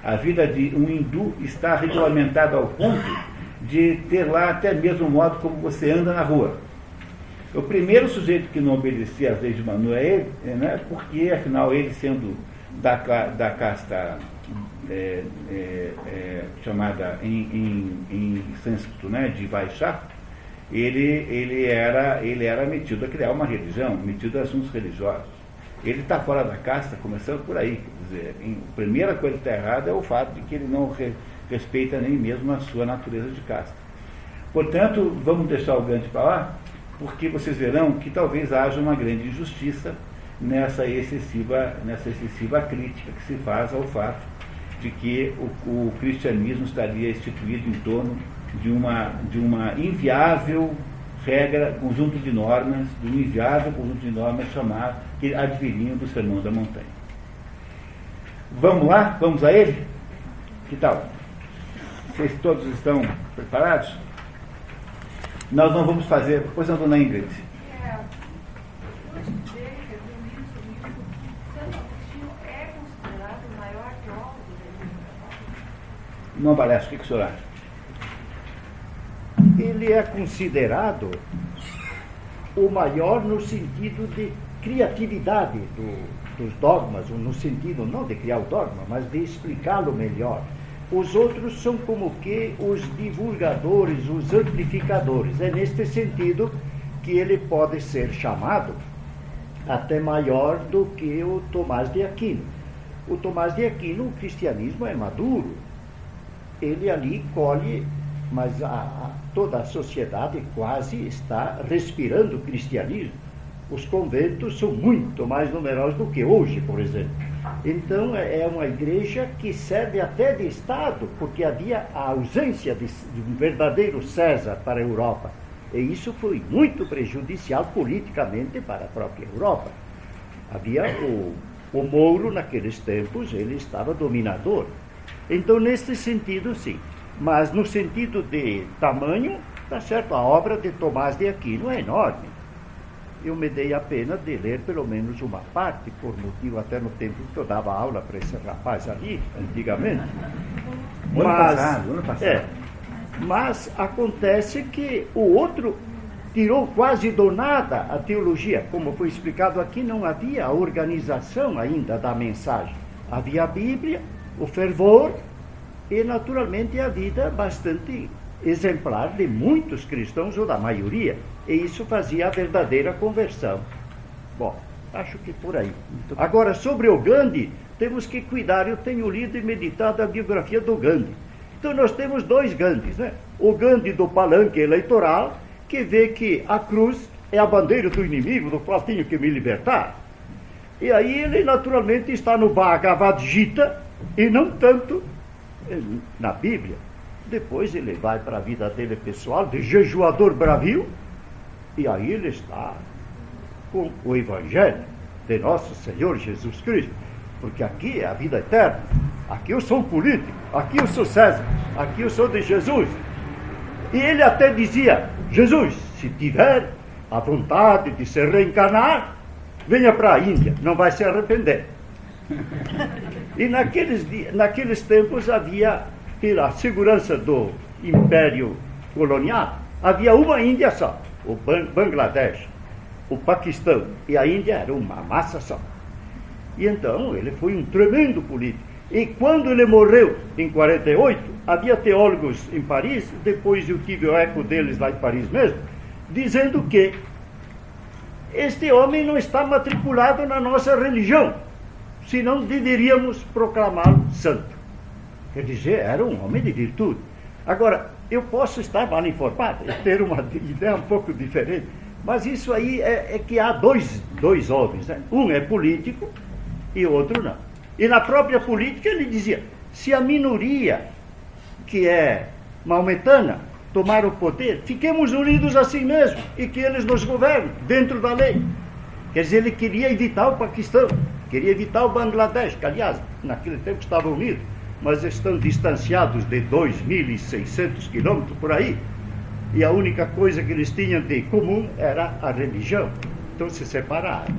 [0.04, 5.12] a vida de um hindu está regulamentada ao ponto de ter lá até mesmo o
[5.12, 6.58] modo como você anda na rua.
[7.54, 11.74] O primeiro sujeito que não obedecia às leis de Manu é ele, né, porque afinal
[11.74, 12.36] ele sendo
[12.82, 14.18] da, da casta
[14.90, 20.00] é, é, é, chamada em, em, em sânscrito né, de Vaishya,
[20.72, 25.30] ele, ele, era, ele era metido a criar uma religião, metido a assuntos religiosos.
[25.84, 27.82] Ele está fora da casta, começando por aí.
[28.10, 30.92] Quer dizer, a primeira coisa que está errada é o fato de que ele não
[30.92, 31.12] re,
[31.50, 33.76] respeita nem mesmo a sua natureza de casta.
[34.54, 36.56] Portanto, vamos deixar o Gandhi para lá,
[37.00, 39.96] porque vocês verão que talvez haja uma grande injustiça
[40.40, 44.26] nessa excessiva, nessa excessiva crítica que se faz ao fato
[44.82, 48.18] de que o, o cristianismo estaria instituído em torno
[48.56, 50.76] de uma, de uma inviável
[51.26, 56.52] regra, conjunto de normas, do inviável conjunto de normas chamado, que adviriam do Sermão da
[56.52, 56.86] Montanha.
[58.60, 59.18] Vamos lá?
[59.20, 59.86] Vamos a ele?
[60.70, 61.06] Que tal?
[62.10, 63.02] Vocês todos estão
[63.36, 63.96] preparados?
[65.52, 66.46] Nós não vamos fazer.
[66.54, 67.28] Pois não, dona Ingrid.
[76.38, 76.88] Não parece.
[76.88, 77.51] O que, que o senhor acha?
[79.58, 81.12] Ele é considerado
[82.56, 88.46] o maior no sentido de criatividade do, dos dogmas, no sentido não de criar o
[88.46, 90.44] dogma, mas de explicá-lo melhor.
[90.92, 95.40] Os outros são como que os divulgadores, os amplificadores.
[95.40, 96.52] É neste sentido
[97.02, 98.74] que ele pode ser chamado
[99.68, 102.44] até maior do que o Tomás de Aquino.
[103.08, 105.56] O Tomás de Aquino, o cristianismo é maduro.
[106.62, 107.88] Ele ali colhe
[108.32, 113.14] mas a, a, toda a sociedade quase está respirando cristianismo.
[113.70, 117.12] Os conventos são muito mais numerosos do que hoje, por exemplo.
[117.64, 122.86] Então é, é uma igreja que serve até de Estado, porque havia a ausência de,
[122.86, 125.32] de um verdadeiro César para a Europa.
[125.74, 129.72] E isso foi muito prejudicial politicamente para a própria Europa.
[130.54, 131.34] Havia o,
[131.74, 134.68] o Mouro, naqueles tempos, ele estava dominador.
[135.30, 136.78] Então, nesse sentido, sim.
[137.22, 139.38] Mas no sentido de tamanho,
[139.70, 142.28] tá certo, a obra de Tomás de Aquino é enorme.
[143.24, 146.90] Eu me dei a pena de ler pelo menos uma parte, por motivo até no
[146.90, 150.02] tempo que eu dava aula para esse rapaz ali, antigamente.
[151.16, 152.24] Ano mas, passado, ano passado.
[152.24, 152.46] É,
[153.20, 155.78] mas acontece que o outro
[156.34, 158.66] tirou quase do nada a teologia.
[158.72, 162.74] Como foi explicado aqui, não havia organização ainda da mensagem.
[163.12, 164.02] Havia a Bíblia,
[164.40, 165.12] o fervor,
[165.92, 168.10] e, naturalmente, a vida bastante
[168.44, 173.60] exemplar de muitos cristãos, ou da maioria, e isso fazia a verdadeira conversão.
[174.40, 174.58] Bom,
[174.94, 175.70] acho que por aí.
[176.18, 178.70] Agora, sobre o Gandhi, temos que cuidar.
[178.70, 181.14] Eu tenho lido e meditado a biografia do Gandhi.
[181.60, 183.12] Então, nós temos dois Gandhis, né?
[183.38, 188.50] O Gandhi do palanque eleitoral, que vê que a cruz é a bandeira do inimigo
[188.50, 190.00] do qual tenho que me libertar.
[190.82, 193.82] E aí ele naturalmente está no Bhagavad Gita
[194.18, 195.04] e não tanto
[196.20, 196.76] na Bíblia.
[197.28, 200.88] Depois ele vai para a vida dele pessoal, de jejuador bravio,
[201.78, 202.74] e aí ele está
[203.72, 204.84] com o Evangelho
[205.28, 206.92] de nosso Senhor Jesus Cristo.
[207.40, 208.82] Porque aqui é a vida eterna.
[209.30, 211.44] Aqui eu sou um político, aqui eu sou César,
[211.78, 212.90] aqui eu sou de Jesus.
[213.94, 216.70] E ele até dizia: Jesus, se tiver
[217.10, 219.16] a vontade de se reencarnar,
[219.68, 221.66] venha para a Índia, não vai se arrepender.
[223.38, 225.84] E naqueles, naqueles tempos havia,
[226.20, 227.52] pela segurança do
[227.84, 228.56] Império
[228.94, 232.48] Colonial, havia uma Índia só, o Bangladesh,
[233.10, 235.60] o Paquistão e a Índia era uma massa só.
[236.58, 238.64] E então ele foi um tremendo político.
[238.92, 244.44] E quando ele morreu, em 48, havia teólogos em Paris, depois eu tive o eco
[244.44, 245.58] deles lá em Paris mesmo,
[246.10, 246.94] dizendo que
[248.34, 251.34] este homem não está matriculado na nossa religião,
[252.08, 254.56] senão deveríamos proclamá-lo santo.
[255.34, 257.00] Quer dizer, era um homem de virtude.
[257.46, 261.66] Agora, eu posso estar mal informado e ter uma ideia um pouco diferente,
[262.04, 264.88] mas isso aí é, é que há dois, dois homens.
[264.88, 265.02] Né?
[265.12, 266.10] Um é político
[266.76, 267.36] e outro não.
[267.80, 270.88] E na própria política ele dizia: se a minoria,
[271.66, 272.30] que é
[272.66, 273.40] maometana,
[273.74, 278.42] tomar o poder, fiquemos unidos assim mesmo e que eles nos governem dentro da lei.
[279.14, 280.88] Quer dizer, ele queria evitar o Paquistão,
[281.32, 284.44] queria evitar o Bangladesh, que aliás, naquele tempo estavam unidos,
[284.82, 288.78] mas estão distanciados de 2.600 quilômetros por aí.
[289.54, 292.90] E a única coisa que eles tinham de comum era a religião.
[293.36, 294.36] Então se separaram.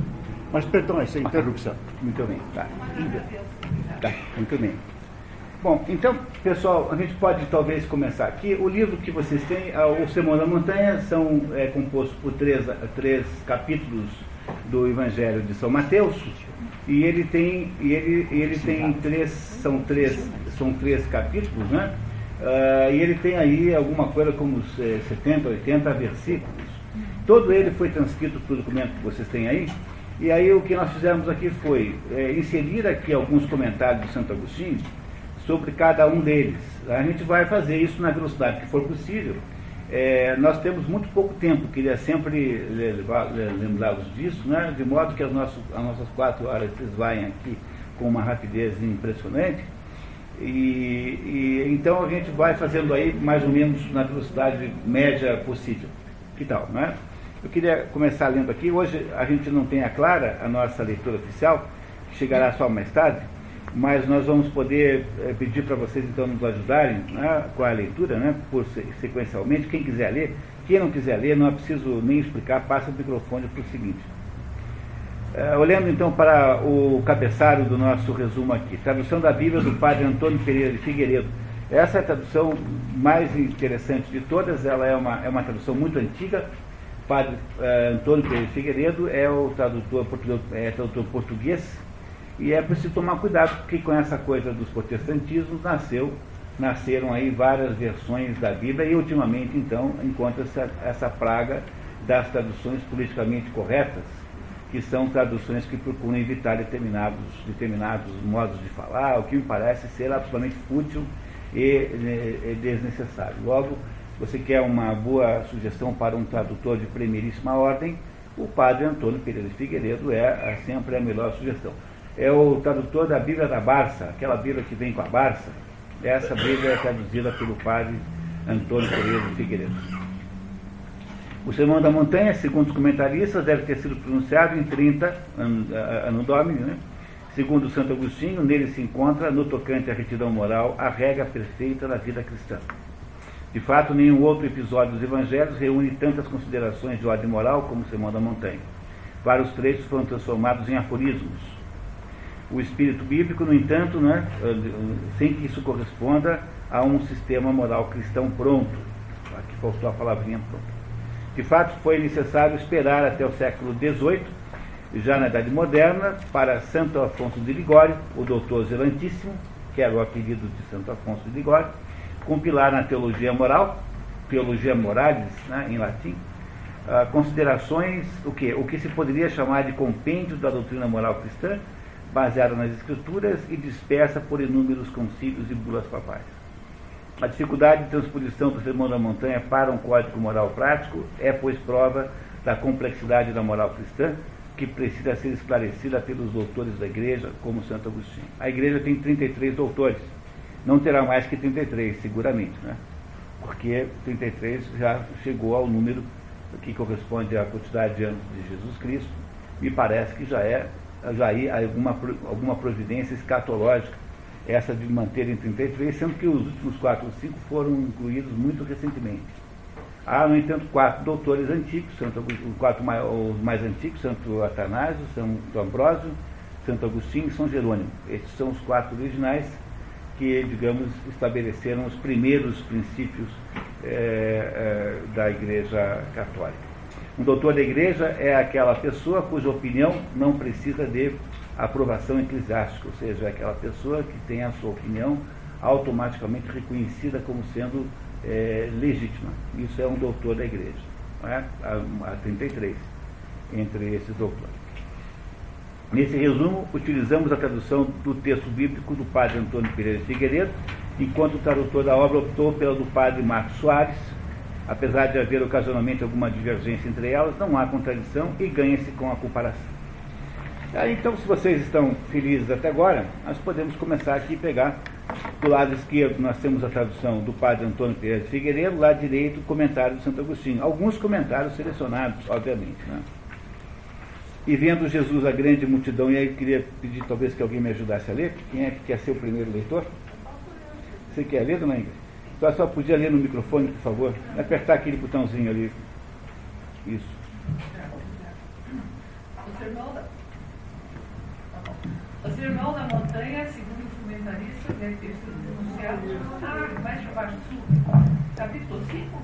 [0.52, 1.74] Mas perdão essa interrupção.
[2.02, 2.66] Muito bem, tá.
[4.00, 4.72] Tá, muito bem.
[5.62, 8.54] Bom, então, pessoal, a gente pode talvez começar aqui.
[8.54, 12.66] O livro que vocês têm, ah, O Sermão da Montanha, são, é composto por três,
[12.96, 14.10] três capítulos
[14.70, 16.16] do Evangelho de São Mateus.
[16.88, 20.18] E ele tem, e ele, ele tem três, são três,
[20.58, 21.94] são três capítulos, né?
[22.40, 24.60] Uh, e ele tem aí alguma coisa como
[25.08, 26.72] 70, 80 versículos.
[27.24, 29.68] Todo ele foi transcrito para o documento que vocês têm aí.
[30.20, 34.32] E aí o que nós fizemos aqui foi é, inserir aqui alguns comentários de Santo
[34.32, 34.78] Agostinho
[35.46, 36.60] sobre cada um deles.
[36.88, 39.36] A gente vai fazer isso na velocidade que for possível.
[39.94, 44.74] É, nós temos muito pouco tempo, queria sempre lembrá-los disso, né?
[44.74, 47.58] de modo que as nossas, as nossas quatro horas esvaem aqui
[47.98, 49.62] com uma rapidez impressionante.
[50.40, 55.90] E, e, então a gente vai fazendo aí mais ou menos na velocidade média possível.
[56.38, 56.94] Que tal, não é?
[57.44, 58.70] Eu queria começar lendo aqui.
[58.70, 61.68] Hoje a gente não tem a clara a nossa leitura oficial,
[62.10, 63.20] que chegará só mais tarde
[63.74, 68.16] mas nós vamos poder é, pedir para vocês então nos ajudarem né, com a leitura,
[68.16, 68.66] né, por,
[69.00, 69.66] sequencialmente.
[69.66, 73.48] Quem quiser ler, quem não quiser ler, não é preciso nem explicar, passa o microfone
[73.48, 74.00] para o seguinte.
[75.34, 80.04] É, olhando então para o cabeçário do nosso resumo aqui, tradução da Bíblia do padre
[80.04, 81.28] Antônio Pereira de Figueiredo.
[81.70, 82.52] Essa é a tradução
[82.94, 86.44] mais interessante de todas, ela é uma, é uma tradução muito antiga.
[87.08, 90.06] Padre é, Antônio Pereira de Figueiredo é o tradutor,
[90.52, 91.80] é, tradutor português
[92.38, 96.12] e é preciso tomar cuidado, porque com essa coisa dos protestantismos nasceu,
[96.58, 101.62] nasceram aí várias versões da Bíblia e ultimamente então encontra-se essa praga
[102.06, 104.04] das traduções politicamente corretas,
[104.70, 109.86] que são traduções que procuram evitar determinados, determinados modos de falar, o que me parece
[109.88, 111.04] ser absolutamente fútil
[111.54, 113.36] e, e desnecessário.
[113.44, 113.76] Logo,
[114.18, 117.98] você quer uma boa sugestão para um tradutor de primeiríssima ordem,
[118.36, 121.72] o padre Antônio Pereira de Figueiredo é sempre a melhor sugestão
[122.16, 125.50] é o tradutor da Bíblia da Barça, aquela Bíblia que vem com a Barça.
[126.02, 127.94] Essa Bíblia é traduzida pelo padre
[128.48, 129.72] Antônio de Figueiredo.
[131.46, 136.60] O Sermão da Montanha, segundo os comentaristas, deve ter sido pronunciado em 30 ano domini,
[136.60, 136.76] né?
[137.34, 141.96] Segundo Santo Agostinho, nele se encontra, no tocante à retidão moral, a regra perfeita da
[141.96, 142.58] vida cristã.
[143.52, 147.84] De fato, nenhum outro episódio dos Evangelhos reúne tantas considerações de ordem moral como o
[147.86, 148.60] Sermão da Montanha.
[149.24, 151.40] Vários trechos foram transformados em aforismos,
[152.52, 154.26] o espírito bíblico, no entanto, né,
[155.18, 158.76] sem que isso corresponda a um sistema moral cristão pronto.
[159.36, 160.82] Aqui faltou a palavrinha pronto.
[161.34, 164.20] De fato, foi necessário esperar até o século XVIII,
[164.96, 169.32] já na Idade Moderna, para Santo Afonso de Ligório, o doutor Zelantíssimo,
[169.74, 171.68] que era o apelido de Santo Afonso de Ligório,
[172.26, 173.82] compilar na Teologia Moral,
[174.28, 176.14] Teologia Moralis, né, em latim,
[176.86, 178.52] uh, considerações, o que?
[178.52, 181.58] O que se poderia chamar de compêndio da doutrina moral cristã,
[182.12, 186.22] baseada nas escrituras e dispersa por inúmeros concílios e bulas papais.
[187.20, 191.58] A dificuldade de transposição do Sermão da Montanha para um código moral prático é, pois,
[191.58, 192.10] prova
[192.44, 194.14] da complexidade da moral cristã,
[194.56, 198.26] que precisa ser esclarecida pelos doutores da igreja, como Santo Agostinho.
[198.38, 200.02] A igreja tem 33 doutores,
[200.66, 202.76] não terá mais que 33, seguramente, né?
[203.40, 206.02] porque 33 já chegou ao número
[206.60, 209.10] que corresponde à quantidade de anos de Jesus Cristo,
[209.60, 210.68] me parece que já é
[211.20, 211.90] aí alguma,
[212.26, 214.02] alguma providência escatológica
[214.46, 218.64] essa de manter em 33, sendo que os últimos quatro ou cinco foram incluídos muito
[218.64, 219.22] recentemente.
[220.04, 222.24] Há, no entanto, quatro doutores antigos, Santo,
[222.58, 226.10] quatro os mais antigos, Santo Atanásio, Santo Ambrósio,
[226.66, 227.88] Santo Agostinho e São Jerônimo.
[228.08, 229.46] Estes são os quatro originais
[230.18, 233.28] que, digamos, estabeleceram os primeiros princípios
[233.84, 236.71] é, é, da Igreja Católica.
[237.18, 241.14] Um doutor da Igreja é aquela pessoa cuja opinião não precisa de
[241.58, 245.18] aprovação eclesiástica, ou seja, é aquela pessoa que tem a sua opinião
[245.60, 247.86] automaticamente reconhecida como sendo
[248.24, 249.30] é, legítima.
[249.58, 250.92] Isso é um doutor da igreja.
[251.24, 251.44] É?
[251.62, 252.76] Há 33
[253.52, 254.62] entre esses doutores.
[255.92, 260.50] Nesse resumo, utilizamos a tradução do texto bíblico do padre Antônio Pereira Figueiredo,
[260.98, 263.96] enquanto o tradutor da obra optou pela do padre Marcos Soares.
[264.68, 269.16] Apesar de haver ocasionalmente alguma divergência entre elas, não há contradição e ganha-se com a
[269.16, 269.72] comparação.
[270.74, 274.78] Aí, então, se vocês estão felizes até agora, nós podemos começar aqui a pegar
[275.40, 279.40] do lado esquerdo nós temos a tradução do padre Antônio Pereira de Figueiredo, lado direito
[279.40, 280.62] o comentário de Santo Agostinho.
[280.62, 282.78] Alguns comentários selecionados, obviamente.
[282.86, 283.00] Né?
[284.46, 287.70] E vendo Jesus a grande multidão, e aí eu queria pedir talvez que alguém me
[287.70, 288.34] ajudasse a ler.
[288.50, 289.84] Quem é que quer ser o primeiro leitor?
[291.12, 292.01] Você quer ler, dona Ingrid?
[292.42, 294.14] Então só podia ler no microfone, por favor.
[294.36, 295.72] Apertar aquele botãozinho ali.
[296.84, 297.06] Isso.
[299.46, 300.02] O sermão da,
[302.24, 306.00] o sermão da montanha, segundo os comentaristas, deve ter sido pronunciado
[306.42, 307.62] ah, mais para baixo sul,
[308.34, 309.22] capítulo 5.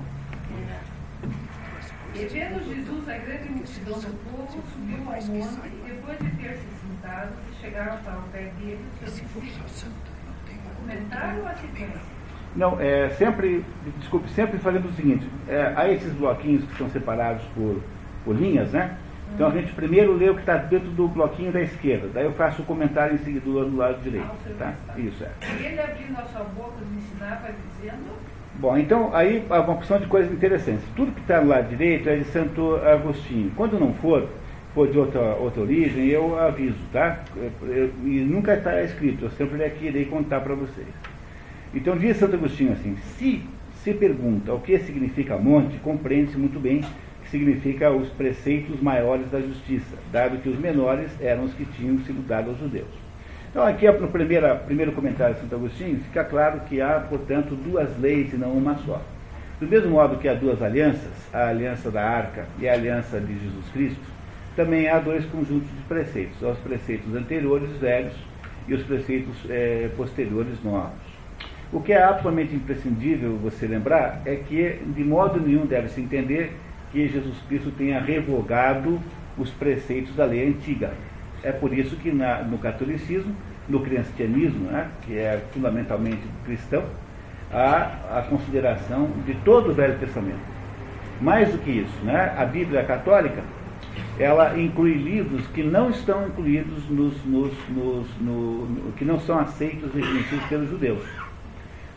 [2.15, 6.53] E vendo Jesus a grande multidão do povo, subiu ao monte e depois de ter
[6.55, 9.83] se sentado, chegaram ao pé dele os seus discípulos.
[9.83, 12.18] O comentário ou a sequência?
[12.55, 13.63] Não, é, sempre,
[13.99, 17.79] desculpe, sempre fazendo o seguinte, é, há esses bloquinhos que são separados por,
[18.25, 18.97] por linhas, né?
[19.33, 22.33] Então a gente primeiro lê o que está dentro do bloquinho da esquerda, daí eu
[22.33, 24.27] faço o comentário em seguida do lado direito.
[24.57, 24.73] Tá?
[24.97, 25.29] Isso é.
[25.59, 28.17] E ele abrindo a sua boca nos ensinava dizendo.
[28.55, 30.83] Bom, então aí há uma opção de coisas interessantes.
[30.95, 33.51] Tudo que está no lado direito é de Santo Agostinho.
[33.55, 34.27] Quando não for,
[34.73, 37.19] for de outra, outra origem, eu aviso, tá?
[37.37, 40.87] Eu, e nunca está escrito, eu sempre irei contar para vocês.
[41.73, 43.43] Então diz Santo Agostinho assim, se
[43.83, 46.83] se pergunta o que significa monte, compreende-se muito bem
[47.29, 52.25] significa os preceitos maiores da justiça, dado que os menores eram os que tinham sido
[52.27, 52.87] dados aos judeus.
[53.49, 57.97] Então, aqui no primeira, primeiro comentário de Santo Agostinho, fica claro que há, portanto, duas
[57.99, 59.01] leis e não uma só.
[59.59, 63.33] Do mesmo modo que há duas alianças, a aliança da arca e a aliança de
[63.33, 64.01] Jesus Cristo,
[64.55, 68.13] também há dois conjuntos de preceitos, os preceitos anteriores velhos
[68.67, 71.08] e os preceitos é, posteriores novos.
[71.71, 76.57] O que é absolutamente imprescindível você lembrar é que, de modo nenhum, deve-se entender
[76.91, 78.99] que Jesus Cristo tenha revogado
[79.37, 80.91] os preceitos da lei antiga.
[81.43, 83.35] É por isso que na, no catolicismo,
[83.67, 86.83] no cristianismo, né, que é fundamentalmente cristão,
[87.53, 90.41] há a consideração de todo o Velho Testamento.
[91.21, 93.43] Mais do que isso, né, a Bíblia católica,
[94.17, 99.37] ela inclui livros que não estão incluídos nos, nos, nos no, no, que não são
[99.37, 101.28] aceitos e reconhecidos pelos judeus.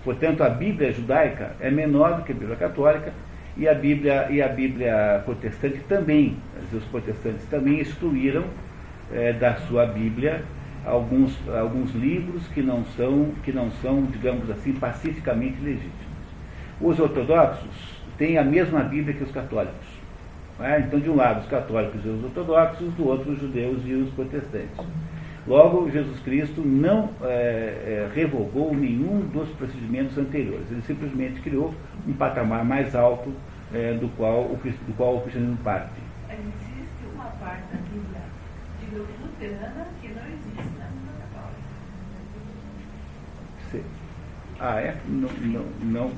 [0.04, 3.12] Portanto, a Bíblia judaica é menor do que a Bíblia católica,
[3.56, 6.36] e a Bíblia, e a Bíblia protestante também,
[6.72, 8.44] os protestantes também excluíram
[9.12, 10.42] é, da sua Bíblia
[10.84, 15.92] alguns, alguns livros que não, são, que não são, digamos assim, pacificamente legítimos.
[16.80, 20.02] Os ortodoxos têm a mesma Bíblia que os católicos.
[20.60, 20.80] É?
[20.80, 24.10] Então, de um lado, os católicos e os ortodoxos, do outro, os judeus e os
[24.10, 24.86] protestantes.
[25.46, 30.70] Logo, Jesus Cristo não é, é, revogou nenhum dos procedimentos anteriores.
[30.70, 31.74] Ele simplesmente criou
[32.06, 33.32] um patamar mais alto
[33.74, 35.90] é, do, qual o, do qual o cristianismo parte.
[36.30, 38.22] Existe uma parte da Bíblia,
[38.80, 41.62] digamos, luterana, que não existe na Bíblia católica.
[44.60, 44.96] Ah, é?
[45.08, 46.12] Não, não, não,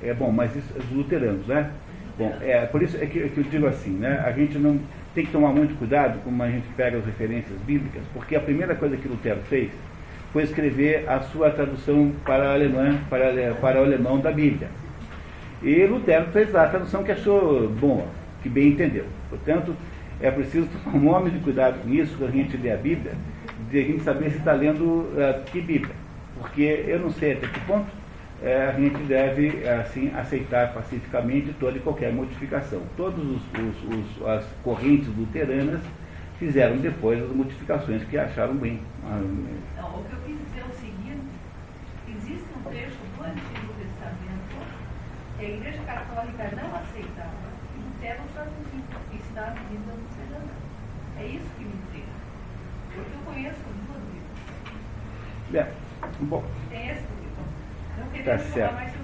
[0.00, 1.70] é bom, mas isso, os luteranos, né?
[2.16, 4.22] Bom, é, por isso é que, é que eu digo assim, né?
[4.24, 4.80] A gente não
[5.14, 8.74] tem que tomar muito cuidado como a gente pega as referências bíblicas, porque a primeira
[8.74, 9.70] coisa que Lutero fez
[10.32, 14.68] foi escrever a sua tradução para, alemã, para, para o alemão da Bíblia.
[15.62, 18.06] E Lutero fez lá a tradução que achou boa,
[18.42, 19.04] que bem entendeu.
[19.28, 19.74] Portanto,
[20.20, 23.12] é preciso tomar um homem de cuidado com isso, quando a gente lê a Bíblia,
[23.70, 25.94] de a gente saber se está lendo uh, que Bíblia.
[26.38, 27.99] Porque eu não sei até que ponto
[28.42, 32.82] é, a gente deve assim aceitar pacificamente toda e qualquer modificação.
[32.96, 33.22] Todas
[34.26, 35.80] as correntes luteranas
[36.38, 38.80] fizeram depois as modificações que acharam bem.
[39.04, 41.26] Não, o que eu quis dizer é o seguinte,
[42.08, 44.30] existe um trecho do Antigo Testamento
[45.38, 48.82] que a Igreja Católica não aceitava e Lutero traduziu
[49.12, 50.54] e está na Bíblia luterana.
[51.18, 52.06] É isso que me intriga.
[52.94, 54.00] Porque eu conheço duas
[55.52, 55.68] Bíblias.
[55.68, 55.72] É,
[56.20, 56.42] bom.
[56.70, 57.19] Tem esse
[58.24, 59.00] tá certo.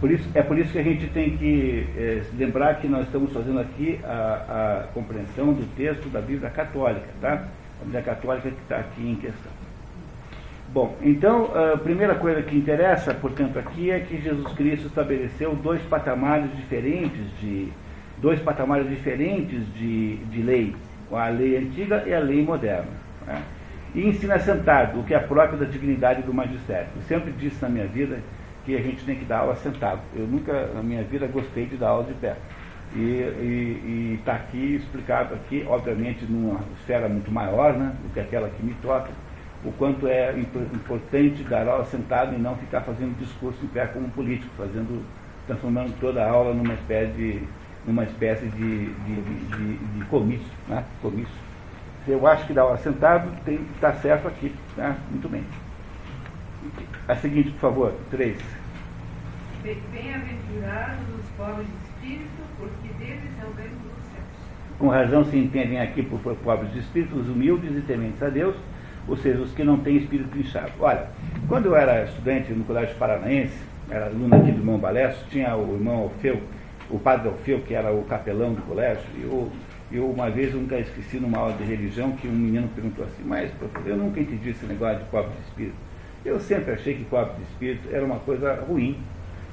[0.00, 3.32] Por isso, é por isso que a gente tem que é, lembrar que nós estamos
[3.32, 7.46] fazendo aqui a, a, compreensão do texto da Bíblia Católica, tá?
[7.80, 9.52] A Bíblia Católica que está aqui em questão.
[10.68, 15.80] Bom, então a primeira coisa que interessa, portanto, aqui é que Jesus Cristo estabeleceu dois
[15.82, 17.72] patamares diferentes de
[18.18, 20.74] dois patamares diferentes de, de lei,
[21.10, 22.90] a lei antiga e a lei moderna.
[23.26, 23.42] Né?
[23.96, 26.86] E ensina sentado, o que é próprio da dignidade do magistério.
[26.94, 28.18] Eu sempre disse na minha vida
[28.66, 30.02] que a gente tem que dar aula sentado.
[30.14, 32.36] Eu nunca, na minha vida, gostei de dar aula de pé.
[32.94, 38.62] E está aqui explicado aqui, obviamente, numa esfera muito maior né, do que aquela que
[38.62, 39.08] me toca,
[39.64, 44.10] o quanto é importante dar aula sentado e não ficar fazendo discurso em pé como
[44.10, 45.02] político, fazendo,
[45.46, 47.42] transformando toda a aula numa espécie de,
[47.86, 51.45] numa espécie de, de, de, de comício, né, comício.
[52.08, 53.28] Eu acho que dar aula sentado
[53.74, 55.42] está certo aqui, né, muito bem.
[57.08, 58.38] A seguinte, por favor, três.
[59.64, 64.24] Bem-aventurados os pobres de espírito, porque deles é o reino dos céus.
[64.78, 68.54] Com razão se entendem aqui por pobres de espírito, os humildes e tementes a Deus,
[69.08, 70.72] ou seja, os que não têm espírito inchado.
[70.78, 71.08] Olha,
[71.48, 73.58] quando eu era estudante no Colégio Paranaense,
[73.90, 76.40] era aluno aqui do irmão Balesso, tinha o irmão Alfeu,
[76.88, 79.50] o padre Alfeu, que era o capelão do colégio, e eu,
[79.90, 83.50] eu uma vez nunca esqueci numa aula de religião que um menino perguntou assim, mas
[83.52, 85.76] professor, eu nunca entendi esse negócio de pobre de espírito.
[86.24, 88.98] Eu sempre achei que pobre de espírito era uma coisa ruim.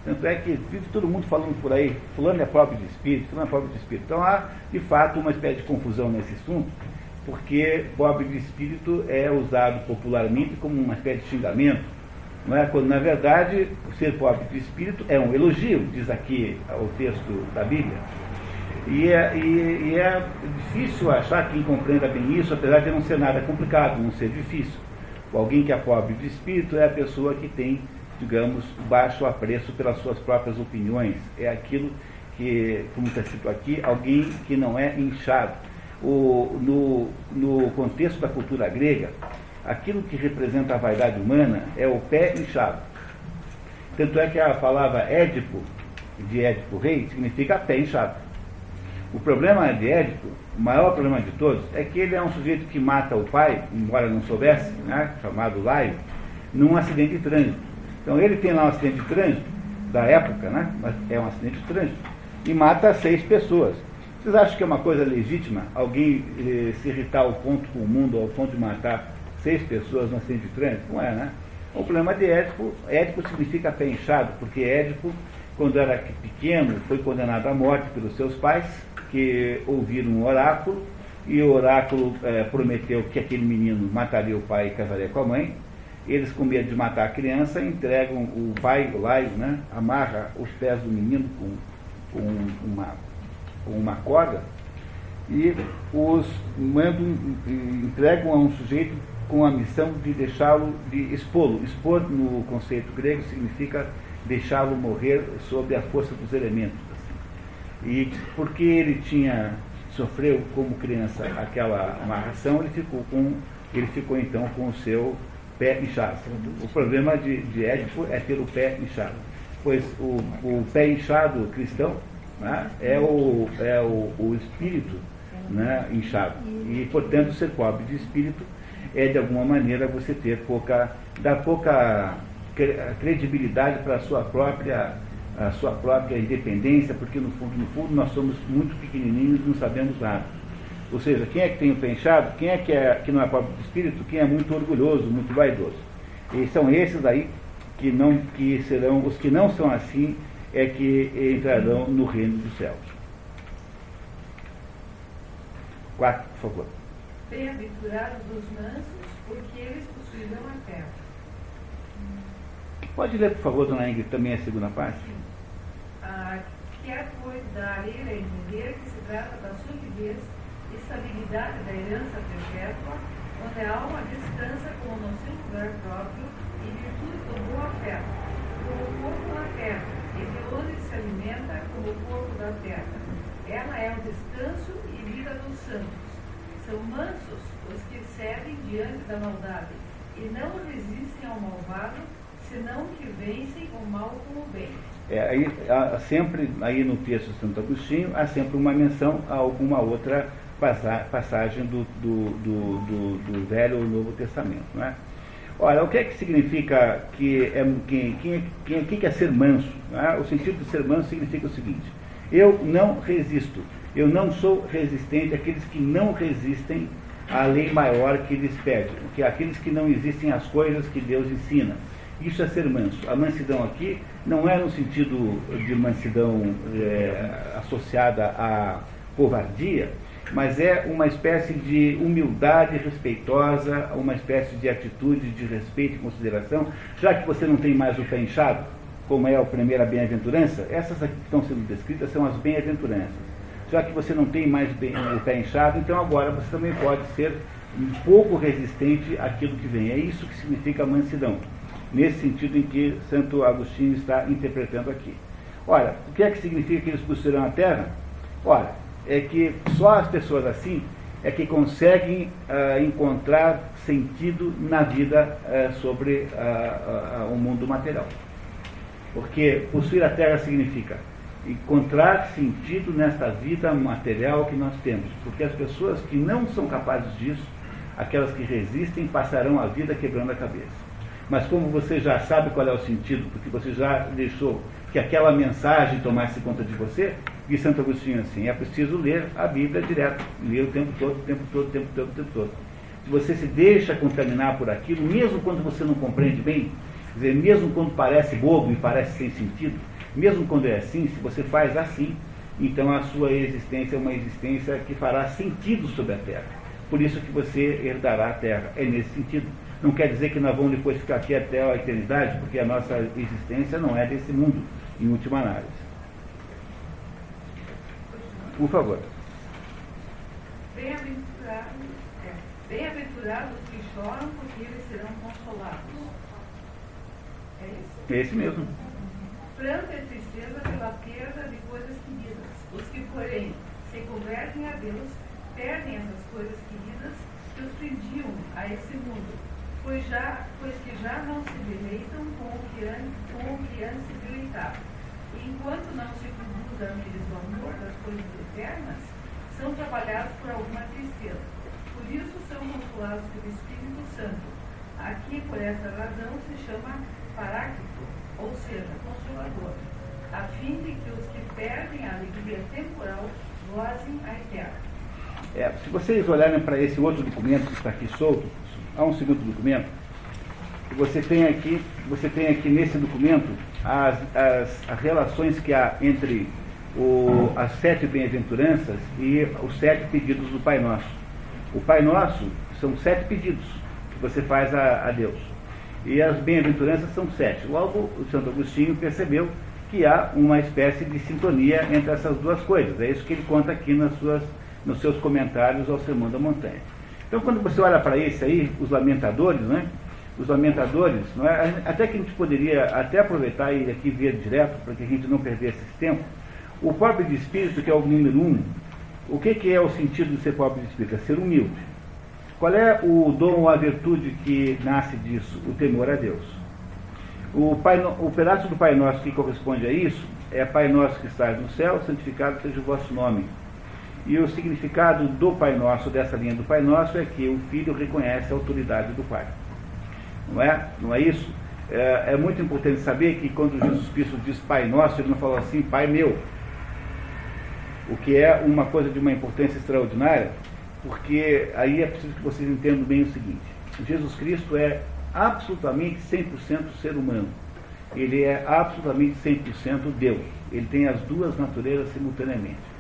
[0.04, 3.48] Tanto é que vive todo mundo falando por aí, fulano é pobre de espírito, fulano
[3.48, 4.06] é pobre de espírito.
[4.06, 6.68] Então há, de fato, uma espécie de confusão nesse assunto,
[7.26, 11.84] porque pobre de espírito é usado popularmente como uma espécie de xingamento,
[12.46, 12.66] não é?
[12.66, 17.64] quando na verdade ser pobre de espírito é um elogio, diz aqui o texto da
[17.64, 17.98] Bíblia.
[18.88, 20.22] E é, e, e é
[20.58, 24.80] difícil achar quem compreenda bem isso, apesar de não ser nada complicado, não ser difícil.
[25.34, 27.82] Alguém que é pobre de espírito é a pessoa que tem,
[28.20, 31.16] digamos, baixo apreço pelas suas próprias opiniões.
[31.40, 31.92] É aquilo
[32.38, 35.54] que, como está escrito aqui, alguém que não é inchado.
[36.02, 39.12] O, no, no contexto da cultura grega,
[39.66, 42.82] aquilo que representa a vaidade humana é o pé inchado.
[43.96, 45.62] Tanto é que a palavra Édipo,
[46.30, 48.16] de Édipo rei, significa pé inchado.
[49.14, 52.66] O problema de Édipo, o maior problema de todos, é que ele é um sujeito
[52.66, 55.94] que mata o pai, embora não soubesse, né, chamado Laio,
[56.52, 57.58] num acidente de trânsito.
[58.02, 59.46] Então ele tem lá um acidente de trânsito,
[59.92, 60.72] da época, né,
[61.12, 61.98] é um acidente de trânsito,
[62.46, 63.76] e mata seis pessoas.
[64.24, 67.88] Vocês acham que é uma coisa legítima alguém eh, se irritar ao ponto com o
[67.88, 70.92] mundo, ao ponto de matar seis pessoas no acidente de trânsito?
[70.92, 71.30] Não é, né?
[71.76, 75.12] O problema de Édipo, Édipo significa pé inchado, porque Édipo,
[75.58, 78.66] quando era pequeno, foi condenado à morte pelos seus pais,
[79.12, 80.84] que ouviram um oráculo,
[81.28, 85.26] e o oráculo é, prometeu que aquele menino mataria o pai e casaria com a
[85.26, 85.56] mãe.
[86.06, 90.50] Eles, com medo de matar a criança, entregam o pai, o laio, né, amarra os
[90.60, 91.56] pés do menino com,
[92.12, 92.96] com uma,
[93.64, 94.42] com uma corda
[95.30, 95.56] e
[95.94, 96.28] os
[96.58, 97.16] mandam,
[97.48, 98.96] entregam a um sujeito
[99.28, 101.64] com a missão de deixá-lo, de expô-lo.
[101.64, 103.88] Expor no conceito grego significa
[104.26, 106.78] deixá-lo morrer sob a força dos elementos.
[107.86, 109.54] E porque ele tinha
[109.92, 113.34] sofreu como criança aquela amarração, ele ficou com
[113.74, 115.16] ele ficou então com o seu
[115.58, 116.18] pé inchado.
[116.62, 119.16] O problema de, de Édipo é ter o pé inchado,
[119.64, 121.96] pois o, o pé inchado cristão
[122.40, 124.96] né, é, o, é o, o espírito
[125.50, 126.36] né, inchado.
[126.48, 128.44] E, portanto, ser pobre de espírito
[128.96, 132.16] é, de alguma maneira, você ter pouca, dar pouca
[133.00, 134.96] credibilidade para a sua própria
[135.38, 139.56] a sua própria independência, porque no fundo, no fundo nós somos muito pequenininhos e não
[139.56, 140.24] sabemos nada.
[140.92, 143.20] Ou seja, quem é que tem o pé inchado, quem é que, é que não
[143.22, 145.76] é próprio de espírito, quem é muito orgulhoso, muito vaidoso.
[146.34, 147.28] E são esses aí
[147.80, 150.16] que, não, que serão, os que não são assim,
[150.54, 152.78] é que entrarão no reino dos céus.
[155.98, 156.66] Quatro, por favor.
[157.32, 160.93] Bem-aventurados os mansos, porque eles possuirão a terra.
[162.96, 165.00] Pode ler, por favor, dona Ingrid, também a segunda parte?
[166.04, 166.40] Ah,
[166.86, 170.18] quer, pois, dar a ele a entender que se trata da solidez
[170.72, 172.98] e estabilidade da herança perpétua,
[173.46, 176.26] onde a alma descansa como no seu lugar próprio
[176.62, 178.00] e virtude do boa fé,
[178.68, 178.94] como
[181.74, 182.86] como o corpo da terra.
[183.48, 186.14] Ela é o descanso e vida dos santos.
[186.66, 189.74] São mansos os que cedem diante da maldade
[190.16, 191.98] e não resistem ao malvado,
[192.54, 194.70] senão que vencem o mal com o bem.
[195.10, 199.36] É, aí, há sempre, aí no texto de Santo Agostinho, há sempre uma menção a
[199.36, 200.30] alguma outra
[201.12, 204.64] passagem do, do, do, do, do Velho ou Novo Testamento.
[204.74, 204.94] Não é?
[205.60, 209.72] Olha, o que é que significa que é, quem, quem, quem, quem ser manso?
[209.94, 210.18] É?
[210.18, 211.86] O sentido de ser manso significa o seguinte:
[212.32, 213.62] eu não resisto,
[213.96, 216.88] eu não sou resistente àqueles que não resistem
[217.30, 221.00] à lei maior que lhes pede, que é aqueles que não existem às coisas que
[221.00, 221.76] Deus ensina.
[222.24, 222.98] Isso é ser manso.
[223.10, 228.80] A mansidão aqui não é no sentido de mansidão é, associada à
[229.18, 229.92] covardia,
[230.32, 236.68] mas é uma espécie de humildade respeitosa, uma espécie de atitude de respeito e consideração,
[237.02, 238.64] já que você não tem mais o pé inchado,
[239.08, 243.34] como é a primeira bem-aventurança, essas aqui que estão sendo descritas são as bem-aventuranças.
[243.70, 247.34] Já que você não tem mais o pé inchado, então agora você também pode ser
[247.78, 249.92] um pouco resistente àquilo que vem.
[249.92, 251.38] É isso que significa mansidão,
[251.94, 255.14] nesse sentido em que Santo Agostinho está interpretando aqui.
[255.68, 257.88] Olha, o que é que significa que eles possuirão a terra?
[258.44, 258.72] Olha,
[259.08, 260.82] é que só as pessoas assim
[261.24, 268.06] é que conseguem uh, encontrar sentido na vida uh, sobre uh, o mundo material.
[269.14, 270.98] Porque possuir a terra significa
[271.48, 275.10] encontrar sentido nesta vida material que nós temos.
[275.24, 277.44] Porque as pessoas que não são capazes disso,
[277.98, 280.93] aquelas que resistem, passarão a vida quebrando a cabeça.
[281.30, 284.62] Mas como você já sabe qual é o sentido, porque você já deixou
[284.92, 287.14] que aquela mensagem tomasse conta de você,
[287.48, 291.24] diz Santo Agostinho assim, é preciso ler a Bíblia direto, ler o tempo todo, o
[291.24, 292.52] tempo todo, o tempo todo, o tempo todo.
[293.04, 296.72] Se você se deixa contaminar por aquilo, mesmo quando você não compreende bem,
[297.14, 299.80] quer dizer, mesmo quando parece bobo e parece sem sentido,
[300.16, 302.16] mesmo quando é assim, se você faz assim,
[302.60, 306.46] então a sua existência é uma existência que fará sentido sobre a terra.
[306.90, 308.72] Por isso que você herdará a terra.
[308.76, 309.48] É nesse sentido.
[309.84, 312.98] Não quer dizer que nós vamos depois ficar aqui até a eternidade, porque a nossa
[313.18, 314.66] existência não é desse mundo,
[314.98, 315.84] em última análise.
[318.58, 319.00] Por favor.
[320.74, 321.74] Bem-aventurados
[322.24, 322.34] é,
[322.70, 325.84] bem os que choram, porque eles serão consolados.
[327.62, 328.14] É isso?
[328.14, 328.66] É esse mesmo.
[329.58, 332.54] Pranto e tristeza pela perda de coisas queridas.
[332.74, 333.54] Os que, porém,
[333.92, 335.12] se convertem a Deus,
[335.58, 337.18] perdem essas coisas queridas
[337.54, 339.53] que os prendiam a esse mundo
[339.84, 343.84] pois, já, pois que já não se deleitam com o que antes, com o que
[343.84, 344.82] antes se deleitavam.
[345.36, 348.26] E enquanto não se produza neles o amor das coisas
[348.56, 349.02] eternas,
[349.58, 351.42] são trabalhados por alguma tristeza.
[351.94, 354.54] Por isso são consolados pelo Espírito Santo.
[355.00, 357.00] Aqui, por essa razão, se chama
[357.36, 358.04] Paráclito,
[358.40, 359.74] ou seja, Consolador,
[360.32, 363.30] a fim de que os que perdem a alegria temporal
[363.74, 364.94] gozem a eterna.
[365.56, 368.48] É, se vocês olharem para esse outro documento que está aqui solto,
[368.98, 369.88] há um segundo documento,
[370.96, 373.48] você tem aqui, você tem aqui nesse documento
[373.84, 376.48] as, as, as relações que há entre
[376.96, 381.10] o, as sete bem-aventuranças e os sete pedidos do Pai Nosso.
[381.74, 382.46] O Pai Nosso
[382.80, 383.66] são sete pedidos
[384.12, 385.38] que você faz a, a Deus.
[386.06, 387.66] E as bem-aventuranças são sete.
[387.66, 389.50] Logo, o Santo Agostinho percebeu
[389.90, 393.00] que há uma espécie de sintonia entre essas duas coisas.
[393.00, 394.44] É isso que ele conta aqui nas suas,
[394.86, 396.82] nos seus comentários ao Sermão da Montanha.
[397.34, 399.88] Então, quando você olha para esse aí, os lamentadores, né?
[400.38, 401.82] Os lamentadores, não é?
[401.84, 405.26] até que a gente poderia até aproveitar e aqui ver direto, para que a gente
[405.26, 406.24] não perdesse esse tempo.
[406.80, 408.60] O pobre de espírito, que é o número um,
[409.28, 411.16] o que, que é o sentido de ser pobre de espírito?
[411.16, 411.74] É ser humilde.
[412.60, 415.60] Qual é o dom ou a virtude que nasce disso?
[415.68, 416.44] O temor a Deus.
[417.52, 421.26] O, pai, o pedaço do Pai Nosso que corresponde a isso é Pai Nosso que
[421.26, 423.44] estás no céu, santificado seja o vosso nome
[424.26, 427.94] e o significado do Pai Nosso, dessa linha do Pai Nosso, é que o filho
[427.94, 429.46] reconhece a autoridade do Pai.
[430.52, 430.88] Não é?
[431.02, 431.50] Não é isso?
[431.92, 435.58] É, é muito importante saber que quando Jesus Cristo diz Pai Nosso, ele não falou
[435.58, 436.38] assim, Pai meu.
[438.10, 440.52] O que é uma coisa de uma importância extraordinária,
[441.04, 443.62] porque aí é preciso que vocês entendam bem o seguinte:
[444.06, 445.02] Jesus Cristo é
[445.34, 447.48] absolutamente 100% ser humano.
[448.16, 450.42] Ele é absolutamente 100% Deus.
[450.72, 452.93] Ele tem as duas naturezas simultaneamente.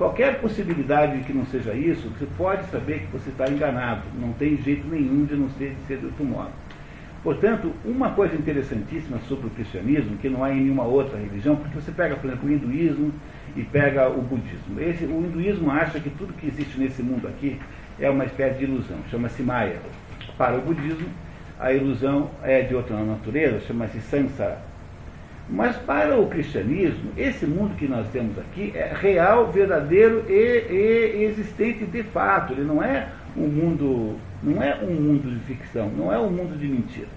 [0.00, 4.00] Qualquer possibilidade de que não seja isso, você pode saber que você está enganado.
[4.18, 6.48] Não tem jeito nenhum de não ser de ser de outro modo.
[7.22, 11.78] Portanto, uma coisa interessantíssima sobre o cristianismo, que não há em nenhuma outra religião, porque
[11.78, 13.12] você pega, por exemplo, o hinduísmo
[13.54, 14.80] e pega o budismo.
[14.80, 17.60] Esse, o hinduísmo acha que tudo que existe nesse mundo aqui
[17.98, 19.82] é uma espécie de ilusão, chama-se Maya.
[20.38, 21.10] Para o budismo,
[21.58, 24.69] a ilusão é de outra natureza, chama-se Sansara.
[25.52, 31.24] Mas para o cristianismo, esse mundo que nós temos aqui é real, verdadeiro e, e
[31.24, 32.52] existente de fato.
[32.52, 36.56] Ele não é um mundo, não é um mundo de ficção, não é um mundo
[36.56, 37.08] de mentira.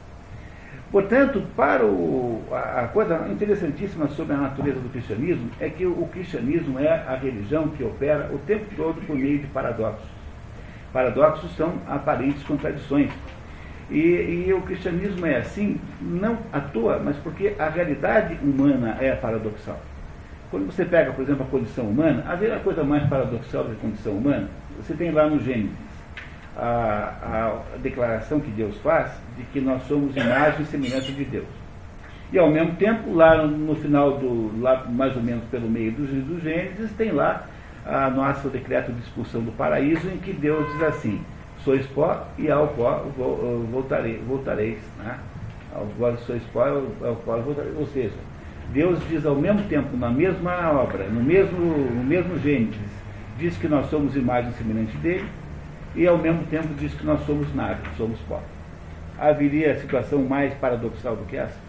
[0.92, 6.80] Portanto, para o, a coisa interessantíssima sobre a natureza do cristianismo é que o cristianismo
[6.80, 10.08] é a religião que opera o tempo todo por meio de paradoxos.
[10.92, 13.12] Paradoxos são aparentes contradições.
[13.90, 19.14] E, e, o cristianismo é assim, não à toa, mas porque a realidade humana é
[19.14, 19.80] paradoxal.
[20.50, 24.14] Quando você pega, por exemplo, a condição humana, haverá coisa mais paradoxal que a condição
[24.14, 24.48] humana?
[24.78, 25.76] Você tem lá no Gênesis
[26.56, 31.48] a, a declaração que Deus faz de que nós somos imagem e semelhança de Deus.
[32.32, 36.06] E ao mesmo tempo, lá no final do, lá mais ou menos pelo meio do,
[36.06, 37.46] do Gênesis, tem lá
[37.86, 41.22] a nosso decreto de expulsão do paraíso, em que Deus diz assim,
[41.64, 43.06] sois pó e ao pó
[43.72, 44.80] voltarei, voltareis.
[44.98, 45.18] Né?
[45.74, 47.76] Ao sois pó e ao pó voltareis.
[47.78, 48.16] Ou seja,
[48.72, 52.92] Deus diz ao mesmo tempo, na mesma obra, no mesmo, no mesmo Gênesis,
[53.38, 55.26] diz que nós somos imagem semelhante dele,
[55.96, 58.42] e ao mesmo tempo diz que nós somos nada, somos pó.
[59.20, 61.60] Haveria situação mais paradoxal do que essa?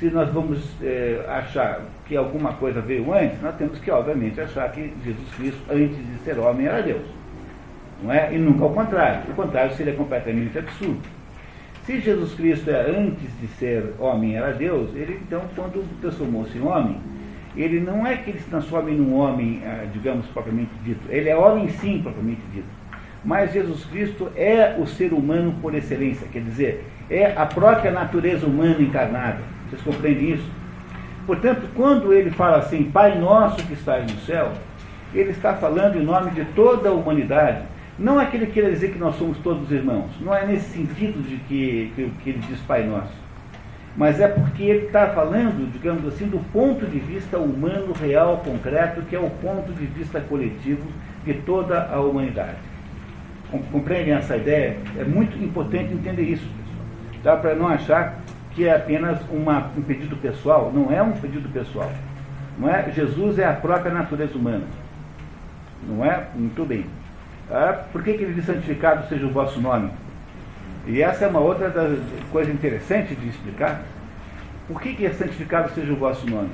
[0.00, 4.72] se nós vamos é, achar que alguma coisa veio antes, nós temos que, obviamente, achar
[4.72, 7.19] que Jesus Cristo, antes de ser homem, era Deus.
[8.02, 8.34] Não é?
[8.34, 9.30] E nunca ao contrário.
[9.30, 11.00] O contrário seria completamente absurdo.
[11.84, 16.62] Se Jesus Cristo é antes de ser homem, era Deus, ele então, quando transformou-se em
[16.62, 16.98] homem,
[17.56, 21.00] ele não é que ele se transforme num homem, ah, digamos, propriamente dito.
[21.08, 22.68] Ele é homem sim, propriamente dito.
[23.24, 28.46] Mas Jesus Cristo é o ser humano por excelência, quer dizer, é a própria natureza
[28.46, 29.38] humana encarnada.
[29.68, 30.48] Vocês compreendem isso?
[31.26, 34.52] Portanto, quando ele fala assim, Pai nosso que estás no céu,
[35.12, 37.62] ele está falando em nome de toda a humanidade.
[38.00, 40.10] Não é que ele queira dizer que nós somos todos irmãos.
[40.22, 43.12] Não é nesse sentido de que, que, que ele diz Pai Nosso.
[43.94, 49.02] Mas é porque ele está falando, digamos assim, do ponto de vista humano, real, concreto,
[49.02, 50.82] que é o ponto de vista coletivo
[51.26, 52.56] de toda a humanidade.
[53.70, 54.78] Compreendem essa ideia?
[54.98, 56.48] É muito importante entender isso,
[57.18, 57.38] pessoal.
[57.38, 58.18] Para não achar
[58.52, 60.72] que é apenas uma, um pedido pessoal.
[60.72, 61.92] Não é um pedido pessoal.
[62.58, 62.90] Não é?
[62.92, 64.64] Jesus é a própria natureza humana.
[65.86, 66.28] Não é?
[66.34, 66.86] Muito bem.
[67.50, 69.90] Ah, por que, que ele diz santificado seja o vosso nome?
[70.86, 71.72] E essa é uma outra
[72.30, 73.82] coisa interessante de explicar.
[74.68, 76.50] Por que, que é santificado seja o vosso nome?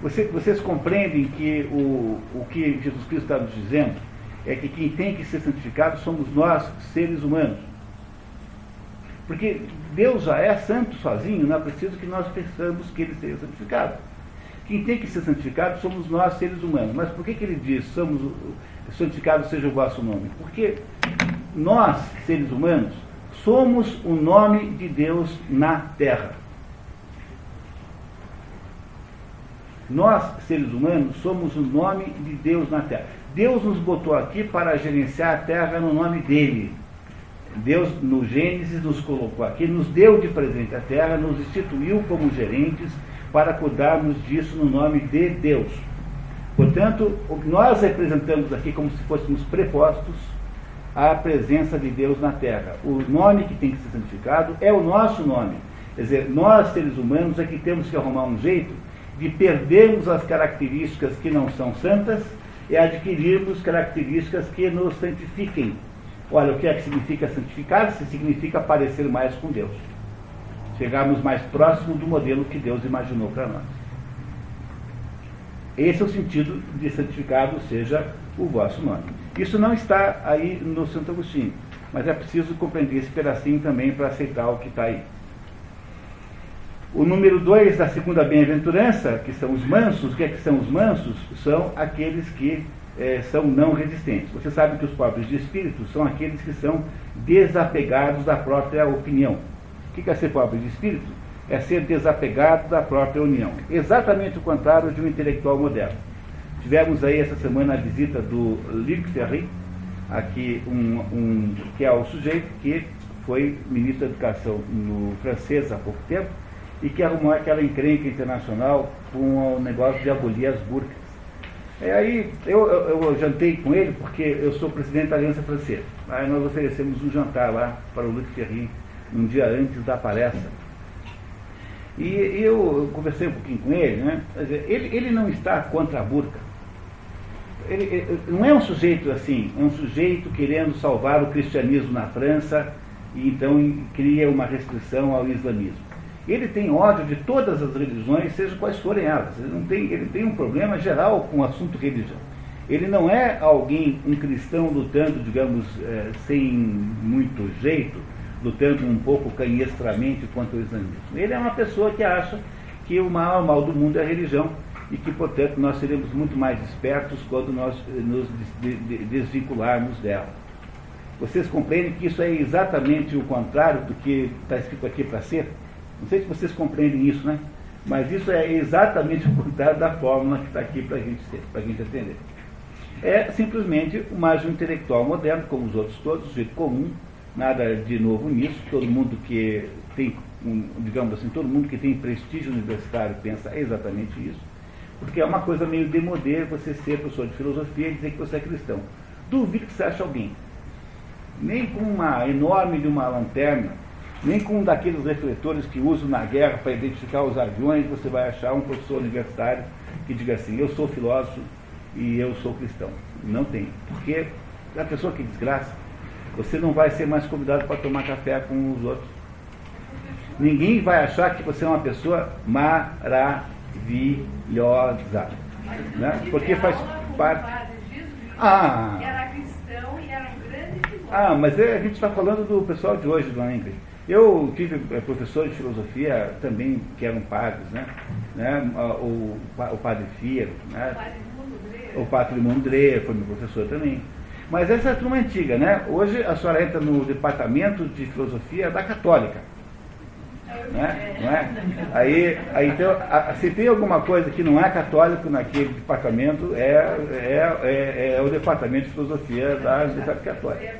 [0.00, 3.96] Você, vocês compreendem que o, o que Jesus Cristo está nos dizendo
[4.46, 7.58] é que quem tem que ser santificado somos nós, seres humanos.
[9.26, 9.60] Porque
[9.94, 13.94] Deus já é santo sozinho, não é preciso que nós pensamos que ele seja santificado.
[14.66, 16.94] Quem tem que ser santificado somos nós, seres humanos.
[16.94, 18.32] Mas por que, que ele diz, somos
[18.92, 20.30] santificado seja o vosso nome?
[20.38, 20.78] Porque
[21.54, 22.92] nós, seres humanos,
[23.44, 26.32] somos o nome de Deus na terra.
[29.88, 33.06] Nós, seres humanos, somos o nome de Deus na terra.
[33.34, 36.74] Deus nos botou aqui para gerenciar a terra no nome dele.
[37.56, 42.30] Deus, no Gênesis, nos colocou aqui, nos deu de presente a terra, nos instituiu como
[42.30, 42.92] gerentes
[43.32, 45.72] para cuidarmos disso no nome de Deus.
[46.58, 50.16] Portanto, nós representamos aqui como se fôssemos prepostos
[50.94, 52.74] à presença de Deus na terra.
[52.84, 55.54] O nome que tem que ser santificado é o nosso nome.
[55.94, 58.74] Quer dizer, nós, seres humanos, é que temos que arrumar um jeito
[59.20, 62.22] de perdermos as características que não são santas
[62.68, 65.76] e adquirirmos características que nos santifiquem
[66.30, 68.04] Olha, o que é que significa santificar-se?
[68.06, 69.70] Significa parecer mais com Deus.
[70.76, 73.77] Chegarmos mais próximo do modelo que Deus imaginou para nós.
[75.78, 78.04] Esse é o sentido de santificado seja
[78.36, 79.04] o vosso nome.
[79.38, 81.52] Isso não está aí no Santo Agostinho,
[81.92, 85.00] mas é preciso compreender esse pedacinho também para aceitar o que está aí.
[86.92, 90.58] O número 2 da segunda bem-aventurança, que são os mansos, o que, é que são
[90.58, 91.14] os mansos?
[91.44, 92.66] São aqueles que
[92.98, 94.30] é, são não resistentes.
[94.32, 96.82] Você sabe que os pobres de espírito são aqueles que são
[97.14, 99.38] desapegados da própria opinião.
[99.90, 101.17] O que é ser pobre de espírito?
[101.50, 103.52] É ser desapegado da própria união.
[103.70, 105.96] Exatamente o contrário de um intelectual moderno.
[106.62, 109.48] Tivemos aí essa semana a visita do Luc Ferry,
[110.10, 112.84] aqui um, um, que é o sujeito que
[113.24, 116.28] foi ministro da Educação no francês há pouco tempo
[116.82, 120.96] e que arrumou aquela encrenca internacional com o negócio de abolir as burcas.
[121.80, 125.84] É, aí eu, eu, eu, jantei com ele porque eu sou presidente da Aliança Francesa.
[126.08, 128.68] Aí nós oferecemos um jantar lá para o Luc Ferry,
[129.14, 130.57] um dia antes da palestra.
[131.98, 134.20] E, eu, eu, conversei um pouquinho com ele, né?
[134.36, 136.38] Ele, ele não está contra a burca.
[137.68, 142.06] Ele, ele, não é um sujeito assim, é um sujeito querendo salvar o cristianismo na
[142.06, 142.72] França
[143.14, 145.88] e então cria uma restrição ao islamismo.
[146.26, 149.38] Ele tem ódio de todas as religiões, seja quais forem elas.
[149.38, 152.18] Ele, não tem, ele tem um problema geral com o assunto religião.
[152.68, 157.98] Ele não é alguém, um cristão lutando, digamos, é, sem muito jeito,
[158.42, 160.96] lutando um pouco canhestramente contra o islamismo.
[161.14, 162.38] Ele é uma pessoa que acha
[162.86, 164.50] que o maior mal do mundo é a religião
[164.90, 168.26] e que, portanto, nós seremos muito mais espertos quando nós eh, nos
[169.10, 170.28] desvincularmos dela.
[171.20, 175.50] Vocês compreendem que isso é exatamente o contrário do que está escrito aqui para ser?
[176.00, 177.38] Não sei se vocês compreendem isso, né?
[177.84, 181.00] Mas isso é exatamente o contrário da fórmula que está aqui para a
[181.60, 182.16] gente entender.
[183.02, 186.90] É simplesmente mais um intelectual moderno, como os outros todos, jeito comum,
[187.36, 188.58] nada de novo nisso.
[188.70, 190.16] Todo mundo que tem,
[190.78, 194.40] digamos assim, todo mundo que tem prestígio universitário pensa exatamente isso.
[195.00, 198.36] Porque é uma coisa meio demodê você ser professor de filosofia e dizer que você
[198.36, 198.80] é cristão.
[199.30, 200.32] Duvido que você ache alguém.
[201.40, 203.70] Nem com uma enorme de uma lanterna
[204.22, 208.28] nem com um daqueles refletores que usam na guerra para identificar os aviões, você vai
[208.28, 209.64] achar um professor universitário
[210.06, 211.40] que diga assim, eu sou filósofo
[211.94, 212.90] e eu sou cristão.
[213.22, 213.68] Não tem.
[213.86, 214.26] Porque
[214.76, 215.72] a pessoa que desgraça,
[216.38, 219.08] você não vai ser mais convidado para tomar café com os outros.
[220.38, 223.42] Ninguém vai achar que você é uma pessoa maravilhosa.
[225.96, 226.22] Né?
[226.30, 226.76] Porque faz
[227.16, 227.44] parte.
[228.38, 229.00] Ah.
[229.02, 230.80] Era cristão e era um grande
[231.10, 233.74] Ah, mas é, a gente está falando do pessoal de hoje, dona Ingrid.
[234.08, 237.84] Eu tive é, professores de filosofia também que eram padres, né?
[238.36, 238.70] né?
[239.00, 239.36] O,
[239.72, 240.94] o padre Fiero, né?
[241.96, 244.00] o padre Mondré foi meu professor também.
[244.50, 245.82] Mas essa é a turma antiga, né?
[245.88, 249.40] Hoje a senhora entra no departamento de filosofia da Católica.
[250.72, 251.16] Né?
[251.20, 251.50] Não é?
[251.92, 256.96] Aí, aí então, a, se tem alguma coisa que não é católico naquele departamento, é,
[257.12, 260.74] é, é, é o departamento de filosofia da Universidade Católica.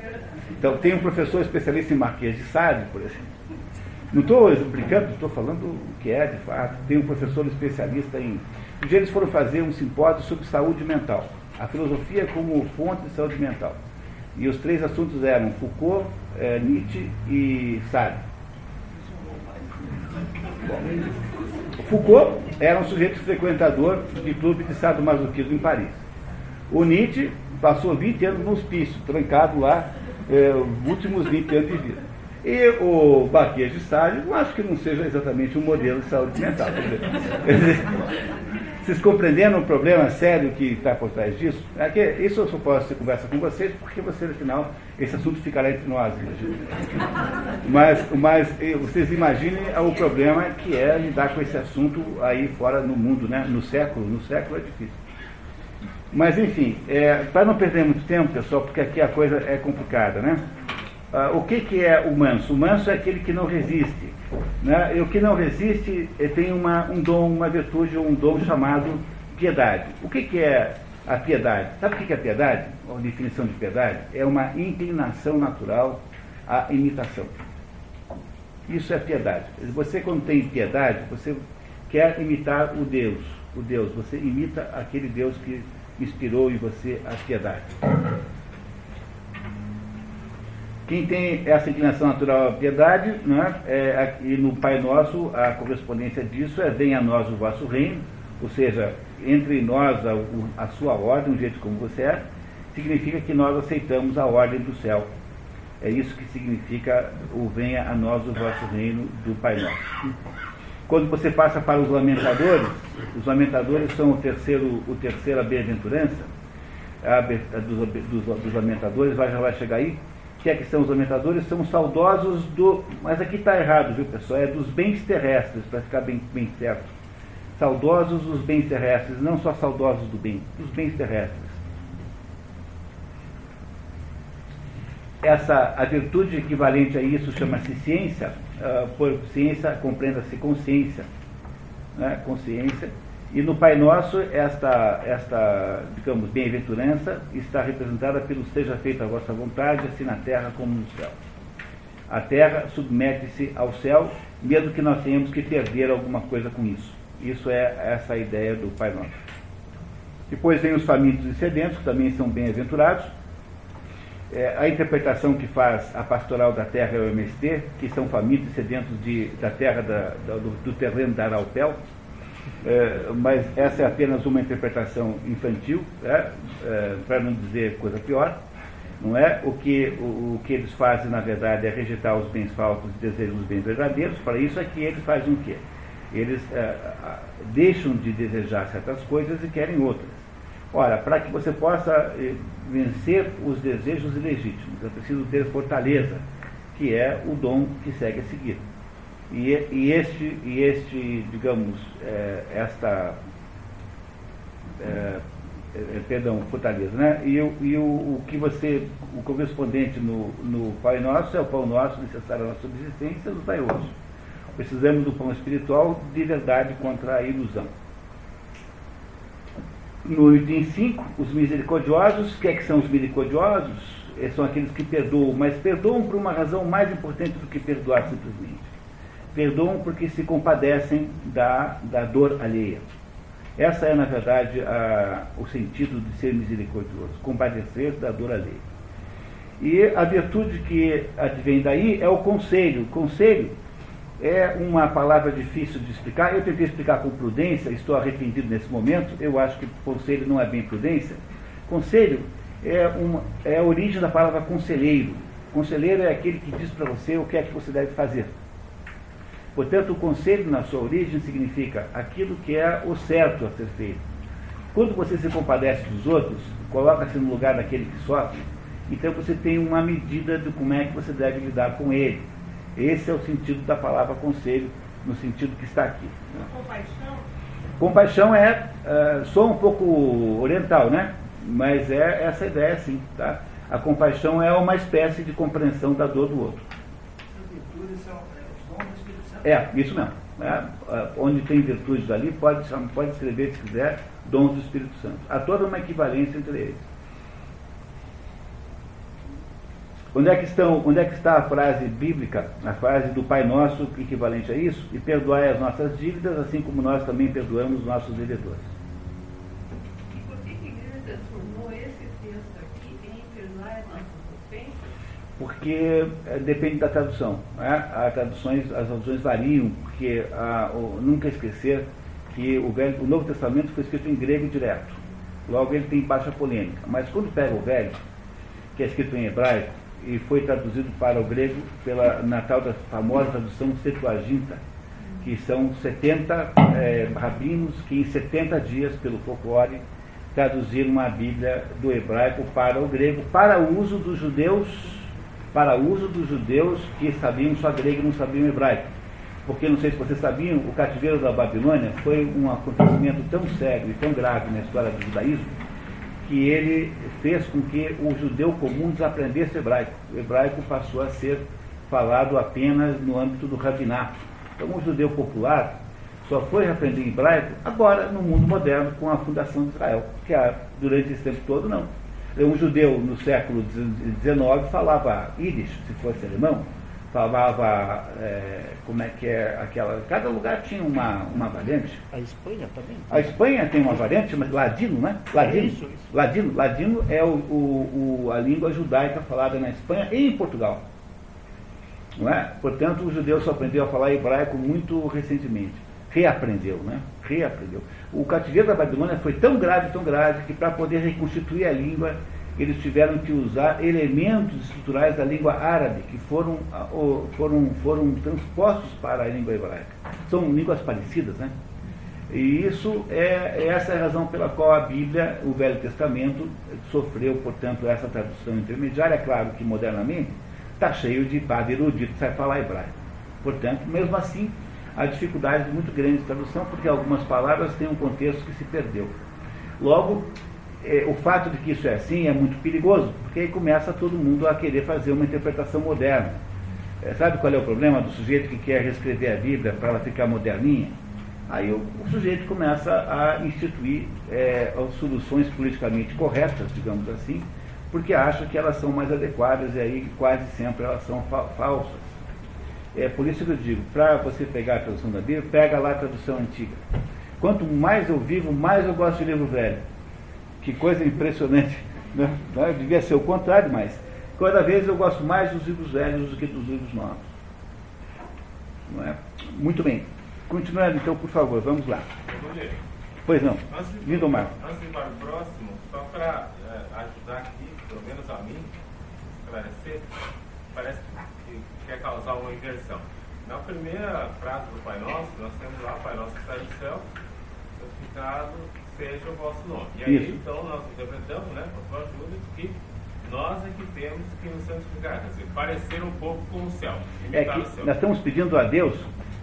[0.51, 3.39] Então, tem um professor especialista em Marquês de Sade, por exemplo.
[4.11, 6.75] Não estou brincando, estou falando o que é de fato.
[6.87, 8.39] Tem um professor especialista em.
[8.83, 11.29] Um dia eles foram fazer um simpósio sobre saúde mental.
[11.59, 13.75] A filosofia como fonte de saúde mental.
[14.37, 16.05] E os três assuntos eram Foucault,
[16.39, 18.15] eh, Nietzsche e Sade.
[21.89, 25.89] Foucault era um sujeito frequentador de clube de sadomasoquismo em Paris.
[26.71, 27.29] O Nietzsche
[27.61, 29.91] passou 20 anos no hospício, trancado lá,
[30.29, 30.53] eh,
[30.85, 32.01] últimos 20 anos de vida.
[32.45, 33.79] E o Baquia de
[34.25, 36.67] não acho que não seja exatamente um modelo de saúde mental.
[38.89, 41.63] Vocês compreenderam o problema sério que está por trás disso?
[41.77, 45.39] É que isso eu só posso ter conversa com vocês, porque vocês, afinal, esse assunto
[45.41, 46.11] ficará entre nós.
[47.67, 48.47] Mas, mas
[48.81, 53.45] vocês imaginem o problema que é lidar com esse assunto aí fora no mundo, né?
[53.47, 54.07] no século.
[54.07, 54.95] No século é difícil.
[56.11, 60.19] Mas, enfim, é, para não perder muito tempo, pessoal, porque aqui a coisa é complicada,
[60.19, 60.35] né?
[61.11, 62.53] Ah, o que, que é o manso?
[62.53, 64.13] O manso é aquele que não resiste.
[64.61, 64.97] Né?
[64.97, 68.99] E o que não resiste eh, tem uma, um dom, uma virtude, um dom chamado
[69.37, 69.85] piedade.
[70.03, 70.75] O que, que é
[71.07, 71.69] a piedade?
[71.79, 72.67] Sabe o que, que é piedade?
[72.87, 73.99] A definição de piedade?
[74.13, 75.99] É uma inclinação natural
[76.47, 77.25] à imitação.
[78.69, 79.45] Isso é piedade.
[79.73, 81.35] Você, quando tem piedade, você
[81.89, 83.23] quer imitar o Deus.
[83.55, 83.91] O Deus.
[83.95, 85.59] Você imita aquele Deus que
[85.99, 87.63] inspirou em você a piedade.
[90.89, 96.23] Quem tem essa inclinação natural à piedade, né, é, e no Pai Nosso, a correspondência
[96.23, 98.01] disso é: venha a nós o vosso reino,
[98.41, 100.17] ou seja, entre nós a,
[100.57, 102.23] a sua ordem, o jeito como você é,
[102.73, 105.05] significa que nós aceitamos a ordem do céu.
[105.79, 110.15] É isso que significa o venha a nós o vosso reino do Pai Nosso.
[110.87, 112.67] Quando você passa para os lamentadores,
[113.15, 116.23] os lamentadores são o terceiro, o terceira bem-aventurança,
[117.03, 119.95] a, dos, dos, dos lamentadores, vai, já vai chegar aí,
[120.41, 122.83] que é que são os lamentadores, são os saudosos do.
[123.01, 124.39] Mas aqui está errado, viu pessoal?
[124.39, 126.83] É dos bens terrestres, para ficar bem, bem certo.
[127.57, 131.49] Saudosos dos bens terrestres, não só saudosos do bem, dos bens terrestres.
[135.21, 138.31] Essa, a virtude equivalente a isso chama-se ciência,
[138.61, 141.03] uh, por ciência compreenda-se consciência.
[141.97, 142.21] Né?
[142.25, 142.89] Consciência
[143.31, 149.31] e no Pai Nosso, esta, esta digamos, bem-aventurança está representada pelo seja feita a vossa
[149.31, 151.11] vontade, assim na terra como no céu.
[152.09, 154.09] A terra submete-se ao céu,
[154.41, 156.91] mesmo que nós tenhamos que perder alguma coisa com isso.
[157.21, 159.11] Isso é essa ideia do Pai Nosso.
[160.27, 163.05] Depois vem os famintos e sedentos, que também são bem-aventurados.
[164.33, 168.51] É, a interpretação que faz a pastoral da terra é o MST, que são famintos
[168.51, 171.75] e sedentos de, da terra da, da, do, do terreno da Arautel,
[172.65, 176.31] é, mas essa é apenas uma interpretação infantil, é,
[176.63, 178.37] é, para não dizer coisa pior.
[179.01, 179.39] Não é?
[179.45, 180.03] O que, o,
[180.35, 183.63] o, que eles fazem, na verdade, é rejeitar os bens falsos e desejam os bens
[183.63, 184.17] verdadeiros.
[184.19, 185.55] Para isso é que eles fazem o quê?
[186.13, 186.75] Eles é,
[187.53, 190.09] deixam de desejar certas coisas e querem outras.
[190.73, 192.35] Ora, para que você possa é,
[192.69, 196.17] vencer os desejos ilegítimos, é preciso ter fortaleza,
[196.77, 198.57] que é o dom que segue a seguir.
[199.31, 203.13] E, e, este, e este, digamos, é, esta,
[204.81, 205.19] é,
[205.75, 207.21] é, perdão, fortaleza, né?
[207.23, 211.67] E, e o, o, que você, o correspondente no, no Pai Nosso é o pão
[211.67, 213.89] nosso necessário à nossa subsistência, nos dai hoje.
[214.55, 217.67] Precisamos do pão espiritual de verdade contra a ilusão.
[220.03, 223.99] No item 5, os misericordiosos, o que, é que são os misericordiosos?
[224.35, 228.69] São aqueles que perdoam, mas perdoam por uma razão mais importante do que perdoar simplesmente
[229.35, 232.79] perdoam porque se compadecem da, da dor alheia.
[233.57, 238.69] Essa é, na verdade, a, o sentido de ser misericordioso, compadecer da dor alheia.
[239.61, 242.85] E a virtude que advém daí é o conselho.
[242.85, 243.51] Conselho
[244.21, 246.33] é uma palavra difícil de explicar.
[246.33, 249.13] Eu tentei explicar com prudência, estou arrependido nesse momento.
[249.19, 251.15] Eu acho que conselho não é bem prudência.
[251.69, 252.21] Conselho
[252.63, 255.13] é, uma, é a origem da palavra conselheiro.
[255.53, 258.25] Conselheiro é aquele que diz para você o que é que você deve fazer.
[259.55, 263.99] Portanto, o conselho, na sua origem, significa aquilo que é o certo a ser feito.
[264.73, 266.39] Quando você se compadece dos outros,
[266.71, 268.39] coloca-se no lugar daquele que sofre,
[268.91, 272.21] então você tem uma medida de como é que você deve lidar com ele.
[272.77, 274.69] Esse é o sentido da palavra conselho,
[275.05, 276.07] no sentido que está aqui.
[276.55, 277.17] Compaixão?
[277.79, 281.13] Compaixão é, uh, sou um pouco oriental, né?
[281.45, 283.01] Mas é essa ideia, sim.
[283.17, 283.41] Tá?
[283.69, 286.61] A compaixão é uma espécie de compreensão da dor do outro.
[289.43, 290.13] É, isso mesmo.
[290.41, 290.63] É,
[291.17, 295.19] onde tem virtudes ali, pode, pode escrever, se quiser, dons do Espírito Santo.
[295.29, 296.89] Há toda uma equivalência entre eles.
[300.15, 303.45] Onde é, que estão, onde é que está a frase bíblica, a frase do Pai
[303.45, 304.87] Nosso equivalente a isso?
[304.91, 308.59] E perdoai as nossas dívidas, assim como nós também perdoamos os nossos devedores.
[310.15, 314.07] E por que a igreja transformou esse texto aqui em perdoai as nossas
[314.47, 314.73] ofensas?
[315.39, 317.39] Porque é, depende da tradução.
[317.57, 317.89] Né?
[317.95, 321.85] As, traduções, as traduções variam, porque a, o, nunca esquecer
[322.35, 324.93] que o, Velho, o Novo Testamento foi escrito em grego direto.
[325.47, 326.81] Logo ele tem baixa polêmica.
[326.85, 327.91] Mas quando pega o Velho,
[328.75, 329.71] que é escrito em hebraico,
[330.05, 334.57] e foi traduzido para o grego pela, na tal da famosa tradução Septuaginta,
[335.23, 339.81] que são 70 é, rabinos que em 70 dias, pelo folclore,
[340.33, 344.98] traduziram a Bíblia do hebraico para o grego, para o uso dos judeus,
[345.53, 348.87] para uso dos judeus que sabiam só grego e não sabiam hebraico.
[349.45, 353.89] Porque não sei se vocês sabiam, o cativeiro da Babilônia foi um acontecimento tão sério
[353.89, 355.45] e tão grave na história do judaísmo
[356.27, 356.93] que ele
[357.23, 359.91] fez com que o judeu comum desaprendesse hebraico.
[360.13, 361.39] O hebraico passou a ser
[361.89, 364.13] falado apenas no âmbito do rabinato.
[364.55, 365.81] Então, o judeu popular
[366.29, 370.33] só foi aprender hebraico agora, no mundo moderno, com a fundação de Israel, que
[370.79, 371.85] durante esse tempo todo não.
[372.37, 376.63] Um judeu no século XIX falava Yiddish, se fosse alemão,
[377.11, 380.01] falava, é, como é que é aquela.
[380.07, 381.91] Cada lugar tinha uma, uma variante.
[382.13, 382.97] A Espanha também.
[383.09, 385.17] A Espanha tem uma variante, mas ladino, né?
[385.33, 385.63] Ladino.
[385.63, 386.07] É isso, isso.
[386.13, 390.81] Ladino, ladino é o, o, o, a língua judaica falada na Espanha e em Portugal.
[392.17, 392.51] Não é?
[392.61, 395.75] Portanto, o judeu só aprendeu a falar hebraico muito recentemente.
[396.11, 396.99] Reaprendeu, né?
[397.29, 397.81] Reaprendeu.
[398.11, 402.15] O cativeiro da Babilônia foi tão grave, tão grave, que para poder reconstituir a língua,
[402.57, 406.57] eles tiveram que usar elementos estruturais da língua árabe que foram,
[407.37, 409.95] foram, foram transpostos para a língua hebraica.
[410.27, 411.51] São línguas parecidas, né?
[412.31, 416.47] E isso é essa é a razão pela qual a Bíblia, o Velho Testamento,
[416.91, 419.15] sofreu, portanto, essa tradução intermediária.
[419.15, 420.29] É claro que modernamente
[420.73, 422.89] está cheio de padre erudito que sai falar hebraico.
[423.43, 424.51] Portanto, mesmo assim,
[424.95, 429.07] há dificuldades muito grandes de tradução, porque algumas palavras têm um contexto que se perdeu.
[429.81, 430.23] Logo,
[430.83, 434.13] é, o fato de que isso é assim é muito perigoso, porque aí começa todo
[434.13, 436.33] mundo a querer fazer uma interpretação moderna.
[437.01, 439.99] É, sabe qual é o problema do sujeito que quer reescrever a Bíblia para ela
[439.99, 440.89] ficar moderninha?
[441.49, 447.41] Aí o, o sujeito começa a instituir é, soluções politicamente corretas, digamos assim,
[447.91, 452.08] porque acha que elas são mais adequadas e aí quase sempre elas são fa falsas.
[452.95, 455.91] É por isso que eu digo, para você pegar a tradução da Bíblia, pega lá
[455.91, 456.75] a tradução antiga.
[457.39, 459.77] Quanto mais eu vivo, mais eu gosto de livro velho.
[460.61, 461.77] Que coisa impressionante.
[462.15, 462.27] Né?
[462.75, 463.97] Devia ser o contrário, mas
[464.39, 467.19] cada vez eu gosto mais dos livros velhos do que dos livros novos.
[468.91, 469.15] Não é?
[469.59, 470.03] Muito bem.
[470.49, 472.01] Continuando então, por favor, vamos lá.
[473.27, 473.55] Pois não.
[474.07, 474.47] Lindomar.
[474.65, 478.57] Antes de ir para o próximo, só para é, ajudar aqui, pelo menos a mim,
[479.43, 480.01] esclarecer,
[480.73, 481.28] parece que
[481.89, 482.99] quer causar uma inversão.
[483.47, 487.01] Na primeira frase do Pai Nosso, nós temos lá, Pai Nosso que está no céu,
[487.79, 488.53] santificado
[488.95, 489.87] seja o vosso nome.
[489.97, 490.31] E aí, Isso.
[490.33, 492.71] então, nós interpretamos, né, com a sua ajuda, que
[493.31, 496.95] nós é que temos que nos santificar, quer dizer, parecer um pouco com o céu.
[497.31, 497.85] É que céu.
[497.85, 498.95] nós estamos pedindo a Deus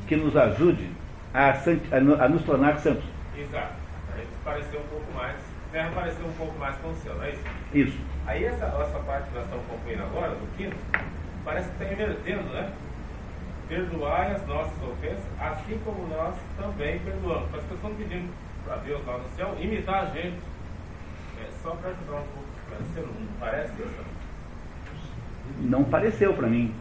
[0.07, 0.89] que nos ajude
[1.35, 3.05] a, a, nos tornar santos.
[3.37, 3.75] Exato.
[4.15, 5.37] A gente parecer um pouco mais,
[5.73, 7.43] terra parecer um pouco mais com o céu, não é isso?
[7.75, 7.99] Isso.
[8.25, 10.77] Aí essa, essa parte que nós estamos concluindo agora, do quinto,
[11.47, 12.73] parece que está invertendo, né?
[13.69, 17.49] Perdoai as nossas ofensas, assim como nós também perdoamos.
[17.53, 18.29] Mas que estão pedindo
[18.65, 20.37] para Deus lá no céu, imitar a gente.
[21.41, 22.49] É, só para ajudar um pouco,
[22.81, 24.17] você não parece isso?
[25.61, 26.75] Não pareceu para mim.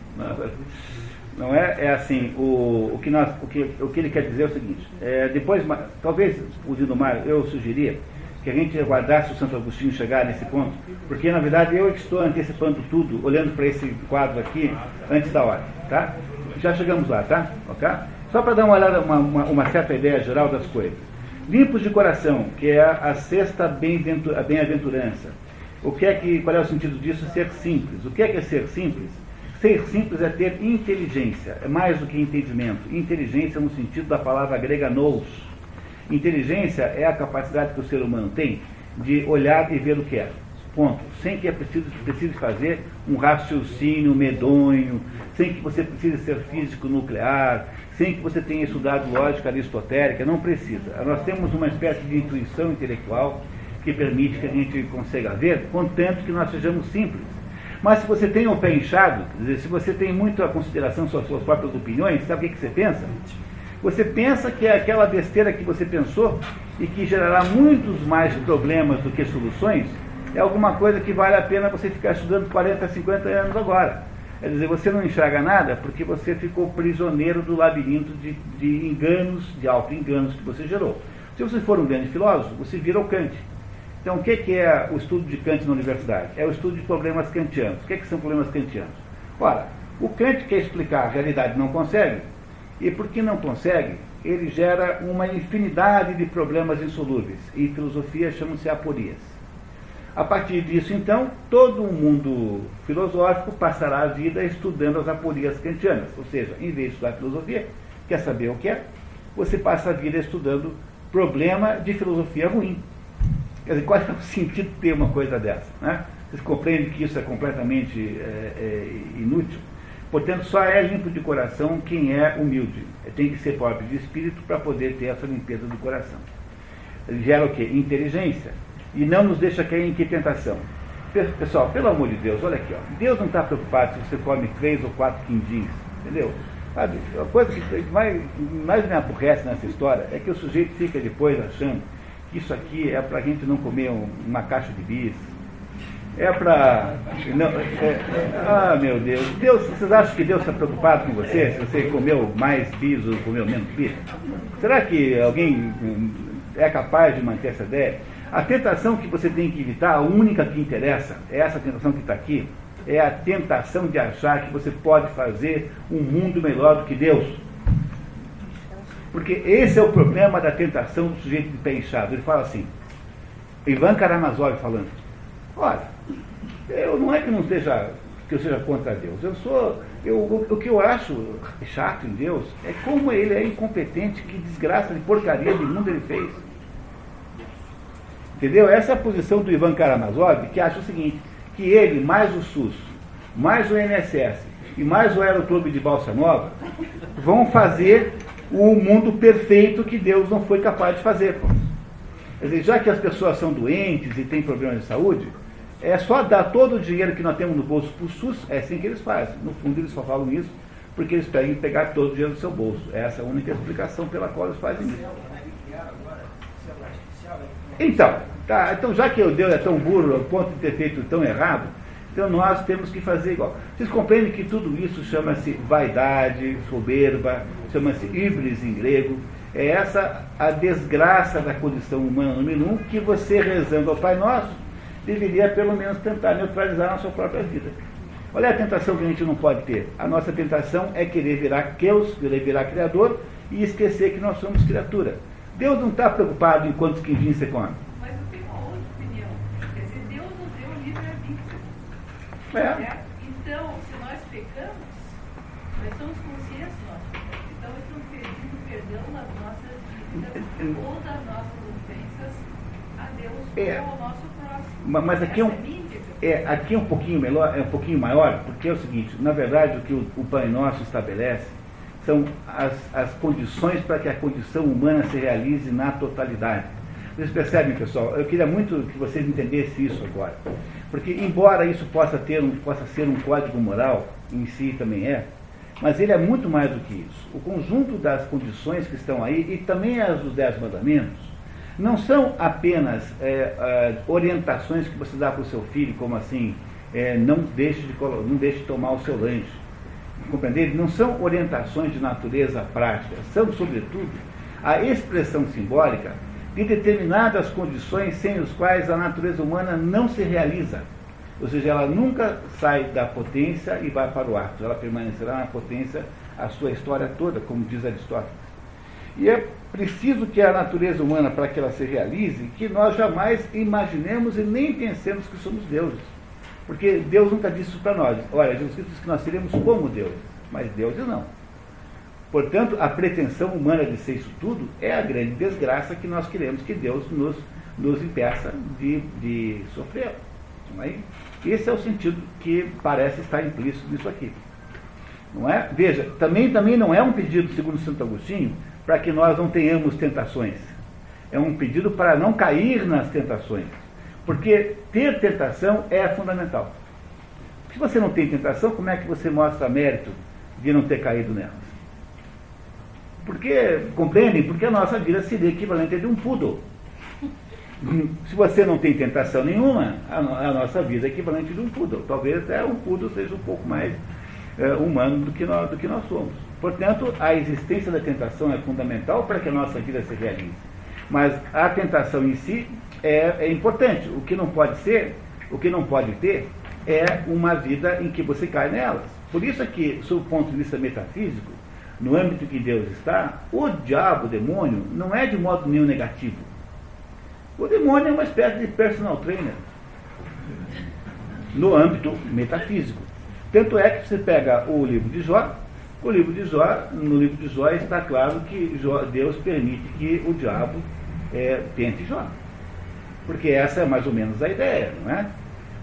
[1.38, 4.44] Não é, é assim, o, o, que nós, o, que, o que ele quer dizer
[4.44, 5.64] é o seguinte, é, depois,
[6.02, 8.00] talvez, o Mar, eu sugeria
[8.46, 10.72] que a gente aguardasse o Santo Agostinho chegar nesse ponto,
[11.08, 14.72] porque na verdade eu estou antecipando tudo, olhando para esse quadro aqui,
[15.10, 16.14] antes da hora, tá?
[16.62, 17.52] Já chegamos lá, tá?
[17.68, 17.90] Ok?
[18.32, 20.98] Só para dar uma olhada, uma, uma, uma certa ideia geral das coisas.
[21.50, 25.30] Limpos de coração, que é a sexta bem-aventurança.
[25.84, 27.26] O que é que, qual é o sentido disso?
[27.34, 28.06] Ser simples.
[28.06, 29.10] O que é que é ser simples?
[29.60, 32.96] Ser simples é ter inteligência, é mais do que entendimento.
[32.96, 35.24] Inteligência no sentido da palavra grega nous.
[36.10, 38.62] Inteligência é a capacidade que o ser humano tem
[38.98, 40.30] de olhar e ver o que é.
[40.76, 41.00] Ponto.
[41.22, 45.02] Sem que é preciso, precise fazer um raciocínio medonho,
[45.36, 50.40] sem que você precise ser físico nuclear, sem que você tenha estudado lógica aristotélica, não
[50.40, 51.02] precisa.
[51.06, 53.42] Nós temos uma espécie de intuição intelectual
[53.84, 57.24] que permite que a gente consiga ver, contanto que nós sejamos simples.
[57.82, 61.08] Mas se você tem o um pé inchado, dizer, se você tem muito a consideração
[61.08, 63.06] suas suas próprias opiniões, sabe o que, que você pensa?
[63.86, 66.40] Você pensa que é aquela besteira que você pensou
[66.80, 69.86] e que gerará muitos mais problemas do que soluções,
[70.34, 74.02] é alguma coisa que vale a pena você ficar estudando 40, 50 anos agora.
[74.40, 79.46] Quer dizer, você não enxerga nada porque você ficou prisioneiro do labirinto de, de enganos,
[79.62, 81.00] de auto-enganos que você gerou.
[81.38, 83.36] Se você for um grande filósofo, você vira o Kant.
[84.02, 86.30] Então, o que é o estudo de Kant na universidade?
[86.36, 87.84] É o estudo de problemas kantianos.
[87.84, 88.96] O que, que são problemas kantianos?
[89.40, 89.68] Ora,
[90.02, 92.22] o Kant quer explicar a realidade não consegue,
[92.80, 97.40] e porque não consegue, ele gera uma infinidade de problemas insolúveis.
[97.56, 99.18] E filosofia chamam-se aporias.
[100.16, 106.10] A partir disso, então, todo o mundo filosófico passará a vida estudando as aporias kantianas.
[106.18, 107.68] Ou seja, em vez de estudar filosofia,
[108.08, 108.84] quer saber o que é?
[109.36, 110.74] Você passa a vida estudando
[111.12, 112.82] problema de filosofia ruim.
[113.66, 115.70] Quer dizer, qual é o sentido de ter uma coisa dessa?
[115.82, 116.06] Né?
[116.30, 119.60] Vocês compreendem que isso é completamente é, é, inútil?
[120.16, 122.86] Portanto, só é limpo de coração quem é humilde.
[123.18, 126.18] Tem que ser pobre de espírito para poder ter essa limpeza do coração.
[127.06, 127.70] Ele gera o quê?
[127.74, 128.54] Inteligência
[128.94, 130.58] e não nos deixa cair em que tentação.
[131.38, 132.78] Pessoal, pelo amor de Deus, olha aqui, ó.
[132.98, 135.68] Deus não está preocupado se você come três ou quatro quindins,
[136.00, 136.32] entendeu?
[136.74, 138.22] Sabe, a coisa que mais,
[138.66, 141.82] mais me aborrece nessa história é que o sujeito fica depois achando
[142.32, 145.35] que isso aqui é para a gente não comer um, uma caixa de bis.
[146.18, 146.96] É para.
[147.26, 148.00] É, é,
[148.48, 149.28] ah, meu Deus.
[149.38, 149.68] Deus.
[149.68, 151.52] Vocês acham que Deus está preocupado com você?
[151.52, 153.92] Se você comeu mais bis ou comeu menos bis?
[154.62, 155.74] Será que alguém
[156.56, 158.00] é capaz de manter essa ideia?
[158.32, 162.00] A tentação que você tem que evitar, a única que interessa, é essa tentação que
[162.00, 162.48] está aqui,
[162.88, 167.26] é a tentação de achar que você pode fazer um mundo melhor do que Deus.
[169.12, 172.14] Porque esse é o problema da tentação do sujeito de pé inchado.
[172.14, 172.66] Ele fala assim,
[173.66, 174.88] Ivan Karamazov falando,
[175.56, 175.95] olha,
[176.70, 177.92] eu não é que não seja
[178.28, 179.22] que eu seja contra Deus.
[179.22, 179.82] Eu sou.
[180.04, 181.16] Eu, o, o, que eu acho
[181.64, 186.02] chato em Deus é como ele é incompetente, que desgraça de porcaria de mundo ele
[186.02, 186.30] fez.
[188.38, 188.68] Entendeu?
[188.70, 191.20] Essa é a posição do Ivan Karamazov, que acha o seguinte,
[191.56, 192.74] que ele, mais o SUS,
[193.36, 194.40] mais o INSS
[194.78, 196.52] e mais o Aeroclube de Balsa Nova,
[197.18, 198.14] vão fazer
[198.52, 201.40] o mundo perfeito que Deus não foi capaz de fazer.
[202.40, 205.28] Quer dizer, já que as pessoas são doentes e têm problemas de saúde,
[205.86, 208.58] é só dar todo o dinheiro que nós temos no bolso para o SUS, é
[208.58, 209.36] assim que eles fazem.
[209.44, 210.50] No fundo, eles só falam isso
[210.96, 212.82] porque eles pedem pegar todo o dinheiro do seu bolso.
[212.92, 215.06] Essa é a única explicação pela qual eles fazem isso.
[217.80, 221.04] Então, tá, então já que o Deus é tão burro ao ponto de ter feito
[221.08, 221.68] tão errado,
[222.12, 223.56] então nós temos que fazer igual.
[223.78, 229.20] Vocês compreendem que tudo isso chama-se vaidade, soberba, chama-se híbris em grego.
[229.54, 234.65] É essa a desgraça da condição humana número um que você rezando ao Pai Nosso
[235.06, 237.70] deveria pelo menos tentar neutralizar na sua própria vida.
[238.34, 239.88] Olha a tentação que a gente não pode ter.
[239.98, 244.62] A nossa tentação é querer virar Deus, querer virar Criador e esquecer que nós somos
[244.66, 245.18] criatura.
[245.56, 247.72] Deus não está preocupado em quantos quindins você come.
[248.02, 249.30] Mas eu tenho uma outra opinião.
[249.74, 251.60] Quer dizer, Deus nos deu livre-arbítrio.
[252.56, 252.98] É.
[253.24, 254.92] Então, se nós pecamos,
[255.80, 257.00] nós somos conscientes nós
[257.56, 260.44] Então, estamos pedindo perdão nas nossas dívidas
[260.84, 262.36] ou das nossas ofensas
[263.00, 263.80] a Deus é.
[263.80, 264.25] ou ao nosso.
[264.86, 265.52] Mas aqui é um,
[266.22, 269.32] é, aqui é um pouquinho melhor, é um pouquinho maior, porque é o seguinte, na
[269.32, 271.48] verdade o que o, o Pai Nosso estabelece
[272.06, 276.66] são as, as condições para que a condição humana se realize na totalidade.
[277.16, 278.16] Vocês percebem, pessoal?
[278.16, 280.36] Eu queria muito que vocês entendessem isso agora.
[280.92, 285.26] Porque, embora isso possa, ter um, possa ser um código moral, em si também é,
[285.82, 287.28] mas ele é muito mais do que isso.
[287.34, 291.35] O conjunto das condições que estão aí, e também as dos Dez Mandamentos,
[291.78, 296.56] não são apenas é, é, orientações que você dá para o seu filho, como assim,
[296.94, 299.66] é, não, deixe de, não deixe de tomar o seu lanche
[300.32, 300.76] compreender?
[300.76, 304.10] Não são orientações de natureza prática, são, sobretudo,
[304.64, 306.14] a expressão simbólica
[306.56, 310.82] de determinadas condições sem as quais a natureza humana não se realiza.
[311.42, 315.46] Ou seja, ela nunca sai da potência e vai para o ato, ela permanecerá na
[315.48, 316.06] potência
[316.38, 318.45] a sua história toda, como diz Aristóteles.
[319.18, 323.48] E é preciso que a natureza humana, para que ela se realize, que nós jamais
[323.54, 326.00] imaginemos e nem pensemos que somos deuses.
[326.66, 328.18] Porque Deus nunca disse isso para nós.
[328.32, 330.14] Olha, Jesus Cristo disse que nós seremos como Deus,
[330.52, 331.24] mas Deus não.
[332.32, 336.62] Portanto, a pretensão humana de ser isso tudo é a grande desgraça que nós queremos
[336.64, 337.36] que Deus nos,
[337.78, 340.16] nos impeça de, de sofrer.
[340.80, 340.96] É?
[341.46, 344.32] Esse é o sentido que parece estar implícito nisso aqui.
[345.34, 345.70] Não é?
[345.72, 348.56] Veja, também, também não é um pedido, segundo Santo Agostinho,
[348.86, 350.60] para que nós não tenhamos tentações.
[351.32, 353.66] É um pedido para não cair nas tentações.
[354.26, 356.74] Porque ter tentação é fundamental.
[357.72, 360.10] Se você não tem tentação, como é que você mostra mérito
[360.62, 361.66] de não ter caído nelas?
[363.26, 364.44] Porque, compreendem?
[364.44, 366.62] Porque a nossa vida seria equivalente a de um poodle.
[368.30, 372.04] Se você não tem tentação nenhuma, a, a nossa vida é equivalente de um poodle.
[372.08, 373.94] Talvez até um poodle seja um pouco mais
[374.58, 376.45] é, humano do que, nós, do que nós somos.
[376.62, 380.54] Portanto, a existência da tentação é fundamental para que a nossa vida se realize.
[381.10, 382.68] Mas a tentação em si
[383.04, 384.10] é, é importante.
[384.10, 385.16] O que não pode ser,
[385.52, 386.50] o que não pode ter,
[386.88, 389.04] é uma vida em que você cai nelas.
[389.32, 391.52] Por isso é que, sob o ponto de vista metafísico,
[392.00, 396.38] no âmbito que Deus está, o diabo, o demônio, não é de modo nenhum negativo.
[397.58, 399.54] O demônio é uma espécie de personal trainer
[401.54, 403.02] no âmbito metafísico.
[403.52, 405.56] Tanto é que você pega o livro de Jó,
[406.04, 410.24] o livro de Jó, no livro de Jó está claro que Jó, Deus permite que
[410.28, 410.80] o diabo
[411.34, 412.26] é, tente Jó.
[413.26, 415.26] Porque essa é mais ou menos a ideia, não é?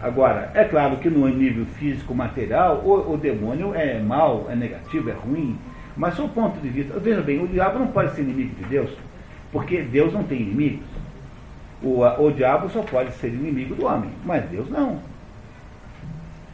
[0.01, 5.11] Agora, é claro que no nível físico, material, o, o demônio é mal, é negativo,
[5.11, 5.57] é ruim.
[5.97, 6.99] Mas, do ponto de vista.
[6.99, 8.91] Veja bem, o diabo não pode ser inimigo de Deus,
[9.53, 10.87] porque Deus não tem inimigos.
[11.83, 15.01] O, o diabo só pode ser inimigo do homem, mas Deus não.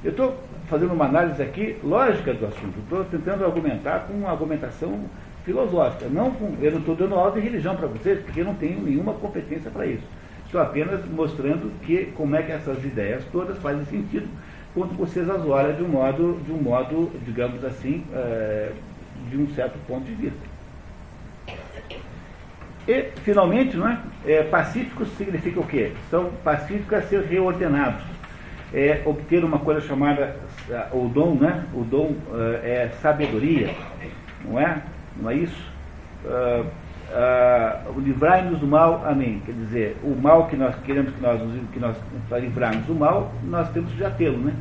[0.02, 5.00] Eu estou fazendo uma análise aqui lógica do assunto, estou tentando argumentar com uma argumentação
[5.44, 6.08] filosófica.
[6.08, 8.80] Não com, eu não estou dando aula de religião para vocês, porque eu não tenho
[8.80, 10.04] nenhuma competência para isso.
[10.44, 14.28] Estou apenas mostrando que, como é que essas ideias todas fazem sentido
[14.74, 18.72] quando vocês as olham de um modo, de um modo digamos assim, é,
[19.28, 20.38] de um certo ponto de vista.
[22.86, 23.98] E, finalmente, não é?
[24.26, 25.92] é pacíficos significa o quê?
[26.10, 28.17] São pacíficos a ser reordenados.
[28.72, 30.36] É obter uma coisa chamada
[30.92, 31.64] o dom, né?
[31.72, 33.74] O dom uh, é sabedoria,
[34.44, 34.82] não é?
[35.16, 35.72] Não é isso?
[36.24, 39.42] Uh, uh, livrai-nos do mal, amém.
[39.46, 41.40] Quer dizer, o mal que nós queremos que nós,
[41.72, 41.96] que nós
[42.42, 44.54] livrarmos do mal, nós temos que já tê-lo, né?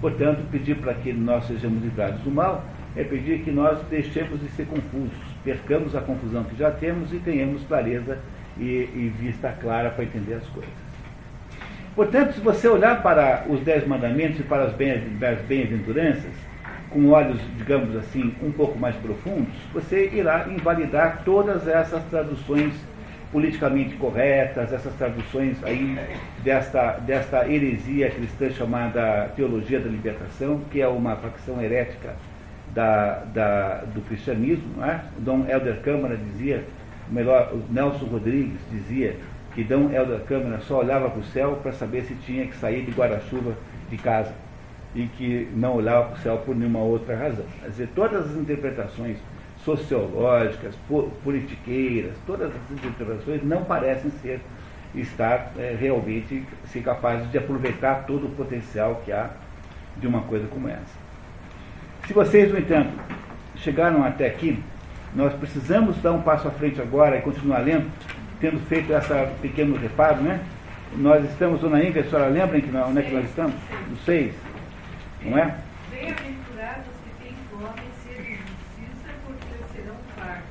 [0.00, 2.62] Portanto, pedir para que nós sejamos livrados do mal
[2.94, 7.18] é pedir que nós deixemos de ser confusos, percamos a confusão que já temos e
[7.18, 8.18] tenhamos clareza
[8.58, 10.85] e, e vista clara para entender as coisas.
[11.96, 16.30] Portanto, se você olhar para os Dez Mandamentos e para as bem-aventuranças,
[16.90, 22.74] com olhos, digamos assim, um pouco mais profundos, você irá invalidar todas essas traduções
[23.32, 25.98] politicamente corretas, essas traduções aí
[26.44, 32.14] desta, desta heresia cristã chamada Teologia da Libertação, que é uma facção herética
[32.74, 34.84] da, da, do cristianismo.
[34.84, 35.00] É?
[35.16, 36.62] O Dom Helder Câmara dizia,
[37.10, 39.16] melhor, Nelson Rodrigues dizia
[39.56, 42.84] que Dom Helder Câmara só olhava para o céu para saber se tinha que sair
[42.84, 43.54] de guarda-chuva
[43.88, 44.34] de casa
[44.94, 47.46] e que não olhava para o céu por nenhuma outra razão.
[47.62, 49.16] Quer dizer, todas as interpretações
[49.64, 50.74] sociológicas,
[51.24, 54.40] politiqueiras, todas as interpretações não parecem ser
[54.94, 59.30] estar é, realmente ser capazes de aproveitar todo o potencial que há
[59.96, 60.98] de uma coisa como essa.
[62.06, 62.90] Se vocês, no entanto,
[63.56, 64.62] chegaram até aqui,
[65.14, 67.90] nós precisamos dar um passo à frente agora e continuar lendo,
[68.40, 70.40] tendo feito esse pequeno reparo, né?
[70.96, 73.54] Nós estamos, dona Inga, a senhora lembra que onde é que nós estamos?
[73.90, 74.34] No 6,
[75.22, 75.54] não é?
[75.90, 80.44] Bem-aventurados que têm fome e sede de justiça, porque serão fartos.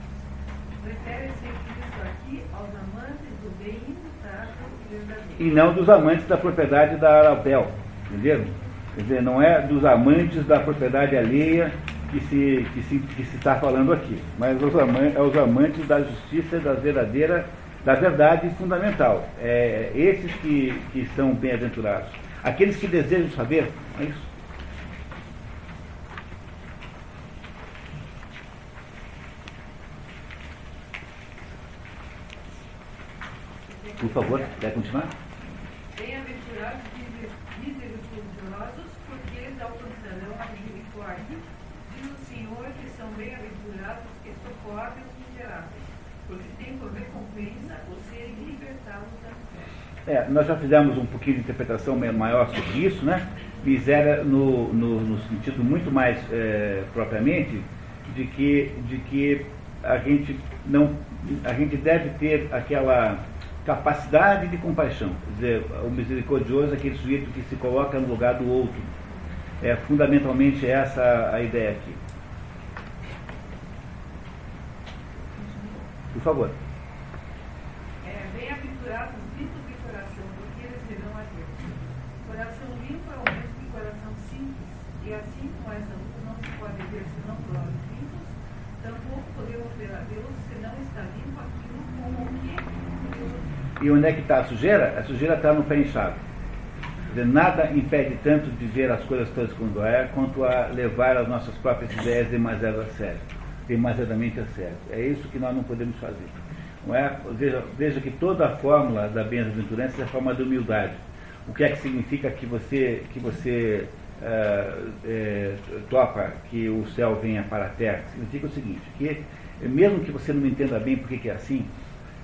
[0.85, 5.35] Refere-se Cristo aqui aos amantes do bem imutável e verdadeiro.
[5.39, 7.71] E não dos amantes da propriedade da Arabel,
[8.11, 8.45] entenderam?
[8.95, 11.71] Quer dizer, não é dos amantes da propriedade alheia
[12.11, 15.87] que se, que se, que se está falando aqui, mas os amantes, é os amantes
[15.87, 17.45] da justiça da verdadeira,
[17.85, 19.29] da verdade fundamental.
[19.39, 22.09] É, esses que, que são bem-aventurados.
[22.43, 24.25] Aqueles que desejam saber, é isso.
[33.99, 35.07] Por favor, quer continuar?
[35.97, 36.83] Bem-aventurados
[37.65, 41.37] misericordiosos, porque eles alcançarão a misericórdia.
[41.95, 45.83] Diz o Senhor que são bem-aventurados que socorrem os miseráveis,
[46.27, 49.85] porque têm por recompensa o serem libertados da miséria.
[50.07, 53.27] É, nós já fizemos um pouquinho de interpretação maior sobre isso, né?
[53.63, 57.59] Miséria no, no, no sentido muito mais é, propriamente
[58.15, 59.45] de que, de que
[59.83, 60.95] a gente não
[61.43, 63.17] a gente deve ter aquela
[63.65, 65.09] capacidade de compaixão.
[65.09, 68.79] Quer dizer, o misericordioso é aquele sujeito que se coloca no lugar do outro.
[69.63, 71.95] É fundamentalmente essa a ideia aqui.
[76.13, 76.49] Por favor.
[78.05, 81.73] É, bem-aventurados limpos de coração, porque eles verão a Deus.
[82.27, 84.71] Coração limpo é o mesmo que coração simples,
[85.03, 88.27] e assim como essa luz não se pode ver senão por olhos limpos,
[88.83, 93.91] tampouco podemos ver a Deus se não está limpo aquilo como o que Deus E
[93.91, 94.97] onde é que está a sujeira?
[94.97, 96.15] A sujeira está no pé inchado.
[97.15, 101.55] Nada impede tanto de ver as coisas todas quando é, quanto a levar as nossas
[101.55, 103.19] próprias ideias demasiado a sério,
[103.67, 104.75] demasiadamente a sério.
[104.91, 106.27] É isso que nós não podemos fazer.
[106.85, 107.17] Não é?
[107.31, 110.93] veja, veja que toda a fórmula da bem-aventurança é a forma da humildade.
[111.47, 113.87] O que é que significa que você, que você
[114.21, 114.73] eh,
[115.05, 115.55] eh,
[115.89, 118.03] topa que o céu venha para a terra?
[118.11, 119.23] Significa o seguinte, que
[119.61, 121.65] mesmo que você não entenda bem por que é assim,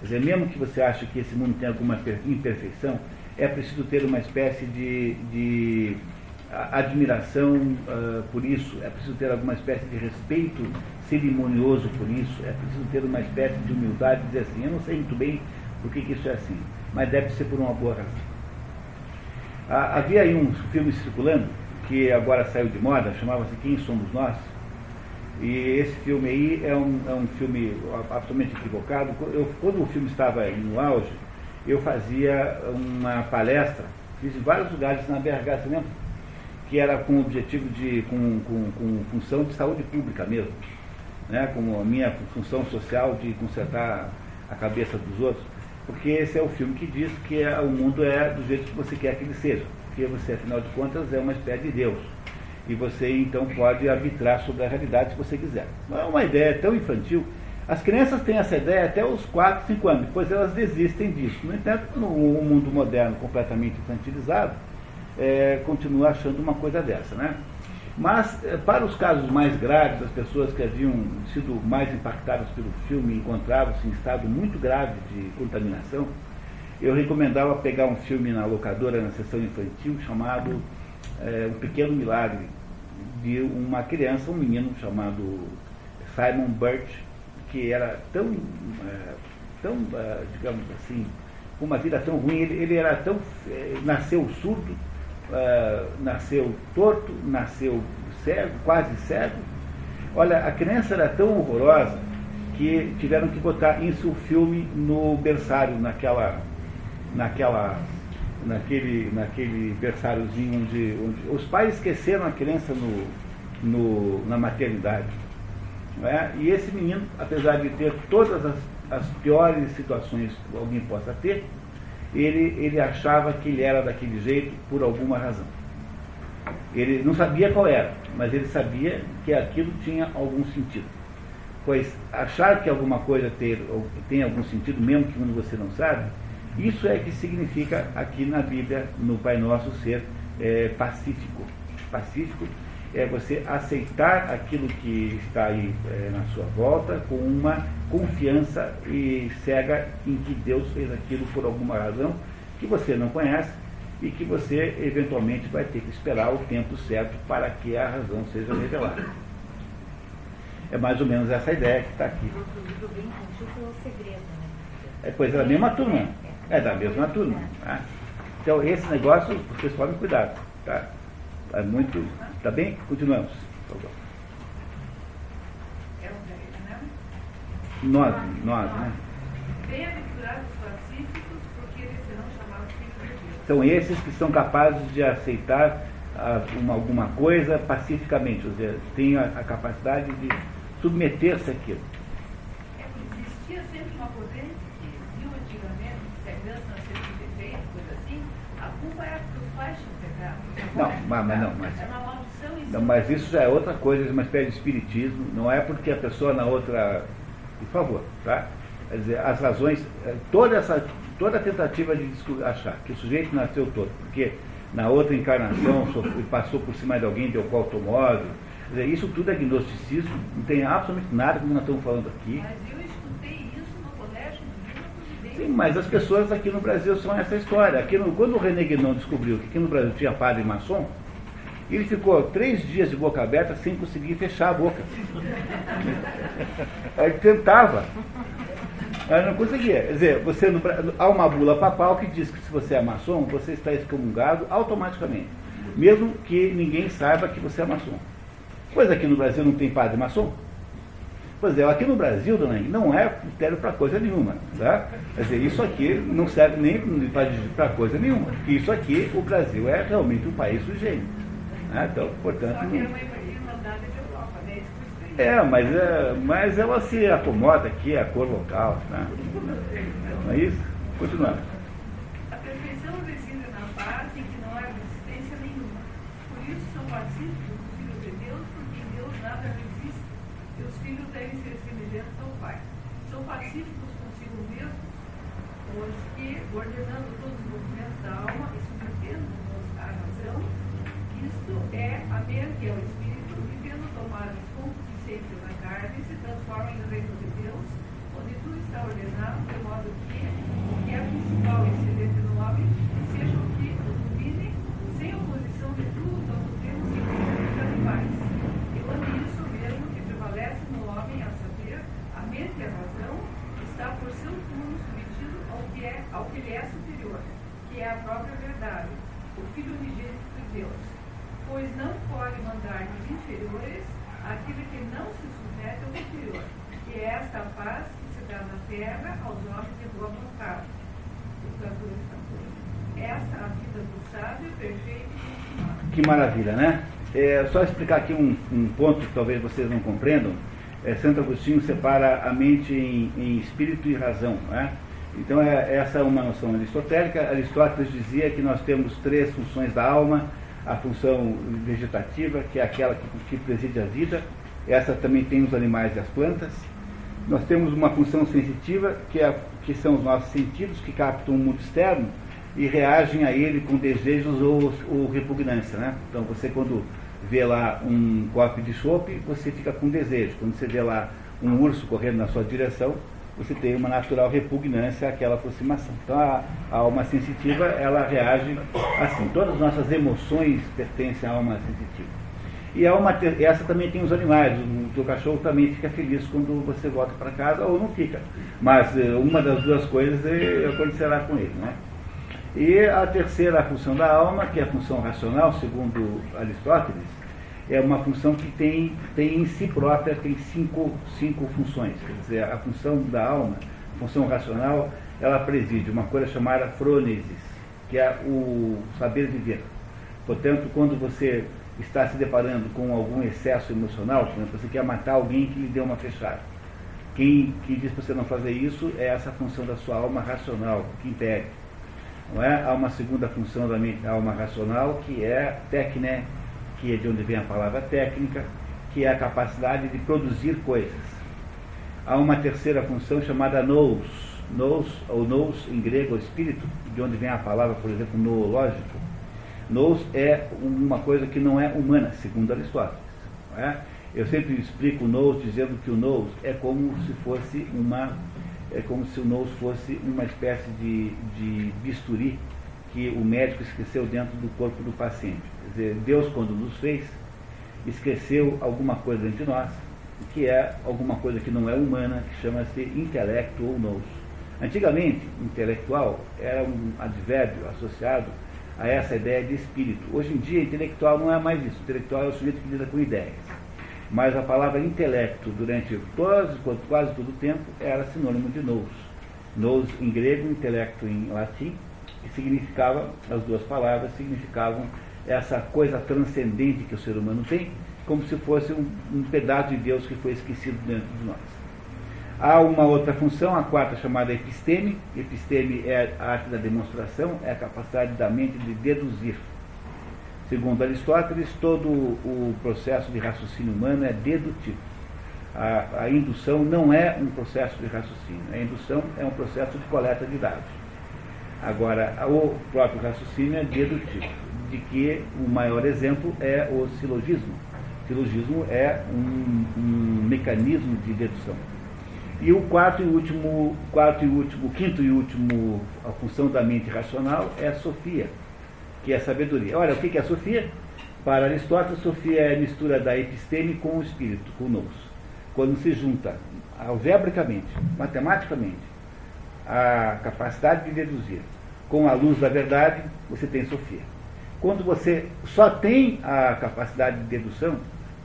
[0.02, 3.00] Quer dizer, mesmo que você ache que esse mundo tem alguma per- imperfeição,
[3.38, 5.96] é preciso ter uma espécie de, de
[6.72, 10.64] admiração ah, por isso, é preciso ter alguma espécie de respeito
[11.08, 14.82] cerimonioso por isso, é preciso ter uma espécie de humildade e dizer assim, eu não
[14.82, 15.40] sei muito bem
[15.82, 16.58] por que, que isso é assim,
[16.94, 18.32] mas deve ser por uma boa razão.
[19.70, 21.46] Ah, havia aí um filme circulando,
[21.88, 24.36] que agora saiu de moda, chamava-se Quem Somos Nós,
[25.42, 27.76] e esse filme aí é um, é um filme
[28.12, 29.10] absolutamente equivocado.
[29.34, 31.12] Eu, quando o filme estava no auge,
[31.68, 33.86] eu fazia uma palestra,
[34.22, 35.90] fiz em vários lugares na BRH, você lembra?
[36.70, 40.52] Que era com objetivo de, com, com, com função de saúde pública mesmo,
[41.28, 41.52] né?
[41.56, 44.10] como a minha função social de consertar
[44.50, 45.44] a cabeça dos outros,
[45.88, 48.78] porque esse é o filme que diz que é, o mundo é do jeito que
[48.78, 51.98] você quer que ele seja, porque você, afinal de contas, é uma espécie de Deus
[52.72, 55.68] e você então pode arbitrar sobre a realidade se você quiser.
[55.90, 57.26] Não é uma ideia tão infantil.
[57.68, 61.38] As crianças têm essa ideia até os 4, 5 anos, depois elas desistem disso.
[61.44, 64.54] No entanto, no mundo moderno completamente infantilizado,
[65.20, 67.14] é, continua achando uma coisa dessa.
[67.14, 67.36] Né?
[67.98, 70.94] Mas, é, para os casos mais graves, as pessoas que haviam
[71.34, 76.08] sido mais impactadas pelo filme encontravam-se em estado muito grave de contaminação,
[76.82, 80.62] eu recomendava pegar um filme na locadora, na sessão infantil, chamado
[81.20, 82.48] é, Um Pequeno Milagre,
[83.24, 85.48] de uma criança, um menino chamado
[86.16, 87.04] Simon Birch,
[87.52, 88.36] que era tão,
[88.86, 89.14] é,
[89.62, 91.06] tão é, digamos assim,
[91.60, 93.18] com uma vida tão ruim, ele, ele era tão.
[93.50, 94.76] é, nasceu surdo,
[96.02, 97.82] nasceu torto, nasceu
[98.24, 99.38] cego, quase cego.
[100.16, 101.98] Olha, a criança era tão horrorosa
[102.58, 106.42] que tiveram que botar isso o filme no berçário, naquela,
[107.16, 107.78] naquela,
[108.46, 113.08] naquele, naquele berçáriozinho onde, onde os pais esqueceram a criança no,
[113.64, 115.08] no, na maternidade.
[116.04, 116.32] é?
[116.40, 118.56] E esse menino, apesar de ter todas as,
[118.90, 121.46] as piores situações que alguém possa ter,
[122.14, 125.46] ele, ele achava que ele era daquele jeito por alguma razão.
[126.76, 130.86] Ele não sabia qual era, mas ele sabia que aquilo tinha algum sentido.
[131.66, 133.64] Pois achar que alguma coisa ter,
[134.10, 136.10] tem algum sentido, mesmo que você não sabe,
[136.58, 140.04] isso é que significa aqui na Bíblia, no Pai Nosso, ser
[140.40, 141.44] é, pacífico.
[141.90, 142.46] Pacífico
[142.94, 149.32] é você aceitar aquilo que está aí é, na sua volta com uma confiança e
[149.46, 152.14] cega em que Deus fez aquilo por alguma razão
[152.60, 153.52] que você não conhece
[154.02, 158.26] e que você eventualmente vai ter que esperar o tempo certo para que a razão
[158.34, 159.06] seja revelada.
[160.72, 162.26] É mais ou menos essa ideia que está aqui.
[162.28, 164.48] O Segredo, né?
[165.04, 166.08] É coisa da mesma turma.
[166.52, 167.40] É da mesma turma.
[167.64, 167.80] Tá?
[168.42, 170.34] Então esse negócio vocês podem cuidar.
[170.66, 170.84] Tá?
[171.54, 172.06] É muito.
[172.44, 172.78] Tá bem?
[172.88, 173.32] Continuamos.
[173.68, 173.92] por favor.
[176.04, 176.80] é um né?
[177.84, 178.92] Nós, nós, né?
[179.70, 183.48] Bem-aventurados os pacíficos, porque eles serão chamados filhos de Deus.
[183.48, 185.86] São esses que são capazes de aceitar
[186.18, 190.30] ah, uma- alguma coisa pacificamente, ou seja, têm a, a capacidade de
[190.82, 191.80] submeter-se àquilo.
[192.80, 197.18] É que existia sempre uma corrente que viu antigamente que se a criança nasceu com
[197.18, 198.22] defeito, coisa assim,
[198.62, 200.38] a culpa era porque os pais tinham pecado.
[200.50, 201.74] os Não, mas- mas não, mas-
[202.72, 205.92] Não, mas isso já é outra coisa, é uma espécie de espiritismo, não é porque
[205.92, 207.04] a pessoa na outra.
[207.60, 208.48] Por favor, tá?
[208.90, 210.86] Quer dizer, as razões, eh, toda essa,
[211.20, 212.10] toda a tentativa de
[212.44, 214.34] achar que o sujeito nasceu todo, porque
[214.74, 215.86] na outra encarnação
[216.32, 218.26] passou por cima de alguém, deu com automóvel,
[218.70, 222.42] quer dizer, isso tudo é gnosticismo, não tem absolutamente nada que nós estamos falando aqui.
[222.44, 225.31] Mas eu escutei isso no colégio no Vila Presidencial.
[225.42, 227.80] Sim, mas as pessoas aqui no Brasil são essa história.
[227.80, 230.88] Aqui no- quando o René Guénon descobriu que aqui no Brasil tinha padre maçom,
[231.70, 234.82] ele ficou três dias de boca aberta sem conseguir fechar a boca.
[236.96, 237.86] Aí tentava.
[239.10, 239.82] Ela não conseguia.
[239.82, 240.62] Quer dizer, você no,
[241.00, 245.28] há uma bula papal que diz que se você é maçom, você está excomungado automaticamente.
[245.76, 247.98] Mesmo que ninguém saiba que você é maçom.
[248.74, 250.32] Pois aqui no Brasil não tem padre maçom.
[251.42, 254.36] Pois é, aqui no Brasil, dona Inga, não é critério para coisa nenhuma.
[254.60, 254.88] Tá?
[255.16, 257.10] Quer dizer, isso aqui não serve nem
[257.56, 258.28] para coisa nenhuma.
[258.28, 261.04] Porque isso aqui, o Brasil é realmente um país sujeito.
[261.72, 261.90] Né?
[261.92, 262.60] Então, portanto.
[262.60, 264.62] Só que é uma irmandade de Europa, né?
[265.18, 268.80] É, mas, é, mas ela se acomoda aqui, a cor local.
[268.92, 269.08] Né?
[270.26, 270.62] Não é isso?
[271.00, 271.40] Continuando.
[272.32, 275.82] A perfeição reside na paz em que não há resistência nenhuma.
[276.30, 280.06] Por isso são pacíficos os filhos de Deus, porque em Deus nada resiste,
[280.60, 282.58] e os filhos devem ser semelhantes ao Pai.
[283.10, 284.92] São pacíficos consigo mesmos,
[285.72, 285.96] os
[286.52, 290.36] que, ordenando todos os movimentos da alma e submetendo-nos à razão,
[291.24, 296.84] isto é a mente e ao espírito, vivendo tomados concupiscências na carne, se transformam em
[296.92, 297.68] reino de Deus,
[298.20, 302.68] onde tudo está ordenado, de modo que o que é principal e excelente no homem
[303.16, 304.52] seja o que o domine,
[305.00, 308.12] sem oposição de tudo ao tempo sem animais.
[308.76, 311.80] E quando isso mesmo que prevalece no homem, a saber,
[312.12, 313.16] a mente e a razão,
[313.72, 317.20] está por seu turno submetido ao que, é, ao que lhe é superior,
[317.70, 318.90] que é a própria verdade,
[319.38, 320.82] o Filho unigênito de Deus.
[321.48, 323.84] Pois não pode mandar nos inferiores
[324.24, 326.44] aquilo que não se submete ao superior,
[326.86, 330.68] que é esta paz que se dá na terra aos homens de boa vontade.
[331.48, 331.80] Os 14,
[332.14, 332.62] 14.
[333.02, 335.82] Esta a vida do sábio, perfeito e consumado.
[336.02, 336.84] Que maravilha, né?
[337.14, 340.32] É, só explicar aqui um, um ponto que talvez vocês não compreendam.
[340.84, 344.36] É, Santo Agostinho separa a mente em, em espírito e razão.
[344.50, 344.74] Né?
[345.20, 347.30] Então, é, essa é uma noção aristotélica.
[347.30, 350.26] Aristóteles dizia que nós temos três funções da alma:
[350.66, 354.24] a função vegetativa, que é aquela que, que preside a vida,
[354.68, 356.52] essa também tem os animais e as plantas.
[357.28, 361.38] Nós temos uma função sensitiva, que, é, que são os nossos sentidos, que captam o
[361.38, 362.08] mundo externo
[362.56, 365.78] e reagem a ele com desejos ou, ou repugnância.
[365.78, 365.96] Né?
[366.10, 366.84] Então, você, quando
[367.30, 370.36] vê lá um copo de chope, você fica com desejo.
[370.40, 371.10] Quando você vê lá
[371.42, 372.96] um urso correndo na sua direção,
[373.38, 375.94] você tem uma natural repugnância àquela aproximação.
[376.04, 378.58] Então, a, a alma sensitiva, ela reage
[379.00, 379.30] assim.
[379.34, 382.22] Todas as nossas emoções pertencem à alma sensitiva.
[382.74, 384.58] E a alma, essa também tem os animais.
[384.58, 388.20] O teu cachorro também fica feliz quando você volta para casa ou não fica.
[388.62, 391.54] Mas eh, uma das duas coisas eh, acontecerá com ele.
[391.60, 391.74] Né?
[392.56, 397.06] E a terceira função da alma, que é a função racional, segundo Aristóteles,
[397.70, 401.96] é uma função que tem, tem em si própria tem cinco, cinco funções.
[402.06, 403.56] Quer dizer, a função da alma,
[403.96, 404.90] a função racional,
[405.22, 407.40] ela preside uma coisa chamada frônesis,
[407.90, 409.64] que é o saber viver.
[410.26, 411.46] Portanto, quando você
[411.80, 415.68] está se deparando com algum excesso emocional, por exemplo, você quer matar alguém que lhe
[415.68, 416.40] deu uma fechada.
[417.16, 420.86] Quem que diz para você não fazer isso é essa função da sua alma racional,
[421.02, 421.61] que impede.
[422.34, 422.64] Não é?
[422.64, 426.24] Há uma segunda função da da alma racional, que é técnica,
[426.80, 428.44] que é de onde vem a palavra técnica,
[428.94, 431.22] que é a capacidade de produzir coisas.
[432.06, 434.02] Há uma terceira função chamada nous,
[434.50, 438.98] nous ou nous em grego, espírito, de onde vem a palavra, por exemplo, noológico.
[439.70, 443.00] Nous é uma coisa que não é humana, segundo Aristóteles.
[443.58, 443.78] é?
[444.14, 448.12] Eu sempre explico o nous dizendo que o nous é como se fosse uma
[448.74, 452.40] é como se o nous fosse uma espécie de, de bisturi
[452.94, 455.42] que o médico esqueceu dentro do corpo do paciente.
[455.62, 457.06] Quer dizer, Deus, quando nos fez,
[457.86, 459.72] esqueceu alguma coisa de nós,
[460.34, 464.04] que é alguma coisa que não é humana, que chama-se intelecto ou nous.
[464.62, 468.28] Antigamente, intelectual era um advérbio associado
[468.78, 470.04] a essa ideia de espírito.
[470.14, 471.80] Hoje em dia, intelectual não é mais isso.
[471.82, 473.61] Intelectual é o sujeito que lida com ideias.
[474.12, 476.58] Mas a palavra intelecto, durante quase,
[476.90, 478.88] quase todo o tempo, era sinônimo de nous.
[479.56, 481.74] Nous em grego, intelecto em latim,
[482.22, 484.86] que significava, as duas palavras significavam
[485.28, 487.72] essa coisa transcendente que o ser humano tem,
[488.06, 491.38] como se fosse um, um pedaço de Deus que foi esquecido dentro de nós.
[492.40, 494.98] Há uma outra função, a quarta chamada episteme.
[495.16, 499.36] Episteme é a arte da demonstração, é a capacidade da mente de deduzir.
[500.52, 504.76] Segundo Aristóteles, todo o processo de raciocínio humano é dedutivo.
[505.56, 509.86] A, a indução não é um processo de raciocínio, a indução é um processo de
[509.86, 510.70] coleta de dados.
[511.64, 514.28] Agora, o próprio raciocínio é dedutivo,
[514.70, 517.54] de que o maior exemplo é o silogismo.
[518.04, 521.56] O silogismo é um, um mecanismo de dedução.
[522.42, 526.90] E o quarto e último, quarto e último, quinto e último, a função da mente
[526.90, 528.28] racional é a sofia,
[529.04, 529.78] que é sabedoria.
[529.78, 530.70] Olha, o que é a sofia?
[531.24, 535.12] Para Aristóteles, sofia é a mistura da episteme com o espírito, com o nous.
[535.54, 536.36] Quando se junta
[536.80, 537.68] algebricamente,
[537.98, 538.92] matematicamente,
[539.68, 541.42] a capacidade de deduzir
[541.92, 544.00] com a luz da verdade, você tem Sofia.
[544.62, 547.76] Quando você só tem a capacidade de dedução,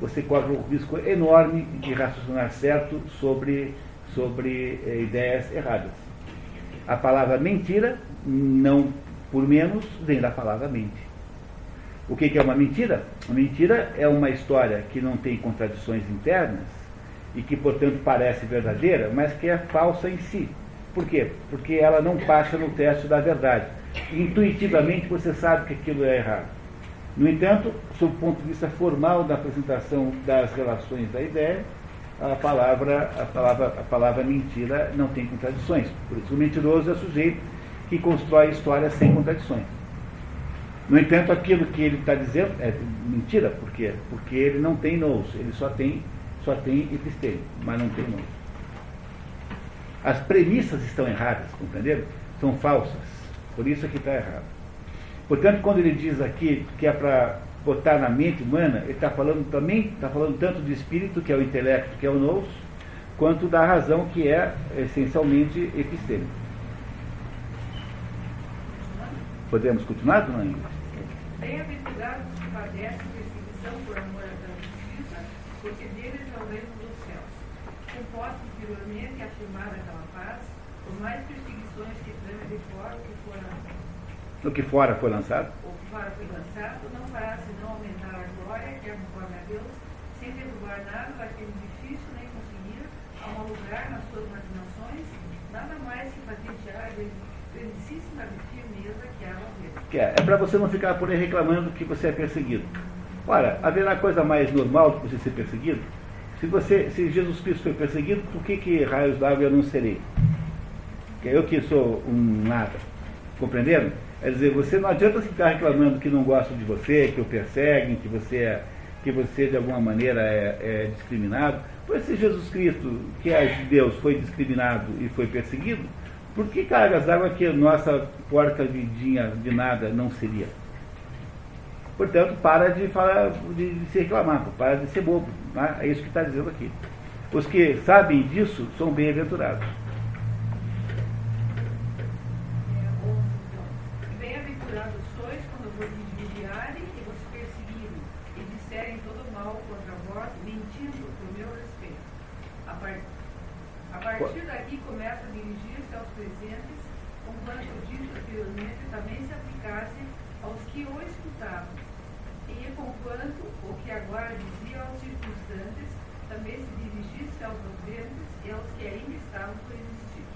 [0.00, 3.74] você corre o risco enorme de raciocinar certo sobre,
[4.14, 5.90] sobre eh, ideias erradas.
[6.86, 8.92] A palavra mentira, não
[9.36, 10.96] por menos, vem da palavra mente.
[12.08, 13.02] O que, é uma mentira?
[13.28, 16.64] Uma mentira é uma história que não tem contradições internas
[17.34, 20.48] e que, portanto, parece verdadeira, mas que é falsa em si.
[20.94, 21.32] Por quê?
[21.50, 23.66] Porque ela não passa no teste da verdade.
[24.10, 26.46] Intuitivamente você sabe que aquilo é errado.
[27.14, 31.62] No entanto, sob o ponto de vista formal da apresentação das relações da ideia,
[32.22, 35.88] a palavra, a palavra, a palavra mentira não tem contradições.
[36.08, 37.55] Por isso, o mentiroso é sujeito
[37.88, 39.64] que constrói histórias sem contradições.
[40.88, 42.72] No entanto, aquilo que ele está dizendo é
[43.08, 43.92] mentira, por quê?
[44.08, 46.02] Porque ele não tem nous, ele só tem,
[46.44, 48.20] só tem episteme, mas não tem nous.
[50.04, 52.04] As premissas estão erradas, compreenderam?
[52.40, 52.94] São falsas.
[53.56, 54.44] Por isso é que está errado.
[55.26, 59.50] Portanto, quando ele diz aqui que é para botar na mente humana, ele está falando
[59.50, 62.44] também, está falando tanto do espírito, que é o intelecto, que é o nous,
[63.18, 66.45] quanto da razão, que é essencialmente epistêmico.
[69.51, 70.66] Podemos continuar, dona Ingrid?
[71.39, 75.18] Bem-aventurados que padecem perseguição por amor à justiça,
[75.62, 77.31] porque deles é o reino dos céus.
[77.94, 80.40] Composto anteriormente afirmada aquela paz,
[80.85, 83.47] por mais perseguições que trama de fora o que fora
[84.44, 85.52] O que fora foi lançado?
[85.62, 89.43] o que fora foi lançado, não fará senão aumentar a glória que é conforme a
[89.48, 89.73] Deus,
[90.18, 92.82] sem derrubar nada daquele difícil nem conseguir,
[93.23, 95.06] a um lugar nas suas imaginações,
[95.52, 96.90] nada mais que patentear a
[97.55, 99.73] grandíssima firmeza que há a ver.
[99.90, 102.64] Que é, é para você não ficar por aí reclamando que você é perseguido.
[103.26, 105.80] Ora, haverá coisa mais normal do que você ser perseguido?
[106.40, 109.98] Se, você, se Jesus Cristo foi perseguido, por que, que raios d'água eu não serei?
[111.22, 112.74] Que eu que sou um nada.
[113.38, 113.90] Compreenderam?
[114.20, 117.96] Quer dizer, você não adianta ficar reclamando que não gostam de você, que o perseguem,
[117.96, 118.62] que você, é,
[119.02, 121.60] que você de alguma maneira é, é discriminado.
[121.86, 125.84] Pois se Jesus Cristo, que é de Deus, foi discriminado e foi perseguido,
[126.36, 130.46] por que cargas d'água que a nossa porca vidinha de nada não seria?
[131.96, 135.26] Portanto, para de, falar, de, de se reclamar, para de ser bobo.
[135.54, 135.78] Né?
[135.80, 136.70] É isso que está dizendo aqui.
[137.32, 139.64] Os que sabem disso são bem-aventurados.
[142.76, 143.64] É, onze, então.
[144.12, 145.88] E Bem-aventurados sois quando vos
[146.20, 148.00] injuriarem e vos perseguirem,
[148.36, 152.04] e disserem todo mal contra vós, mentindo por meu respeito.
[152.68, 153.00] A, par-
[153.94, 156.80] a partir daqui começa a dirigir-se aos presentes,
[157.24, 160.04] conquanto o dito anteriormente também se aplicasse
[160.44, 161.74] aos que o escutavam.
[162.48, 165.90] E conquanto o que agora dizia aos circunstantes
[166.28, 170.26] também se dirigisse aos ouvintes e aos que ainda estavam por existir.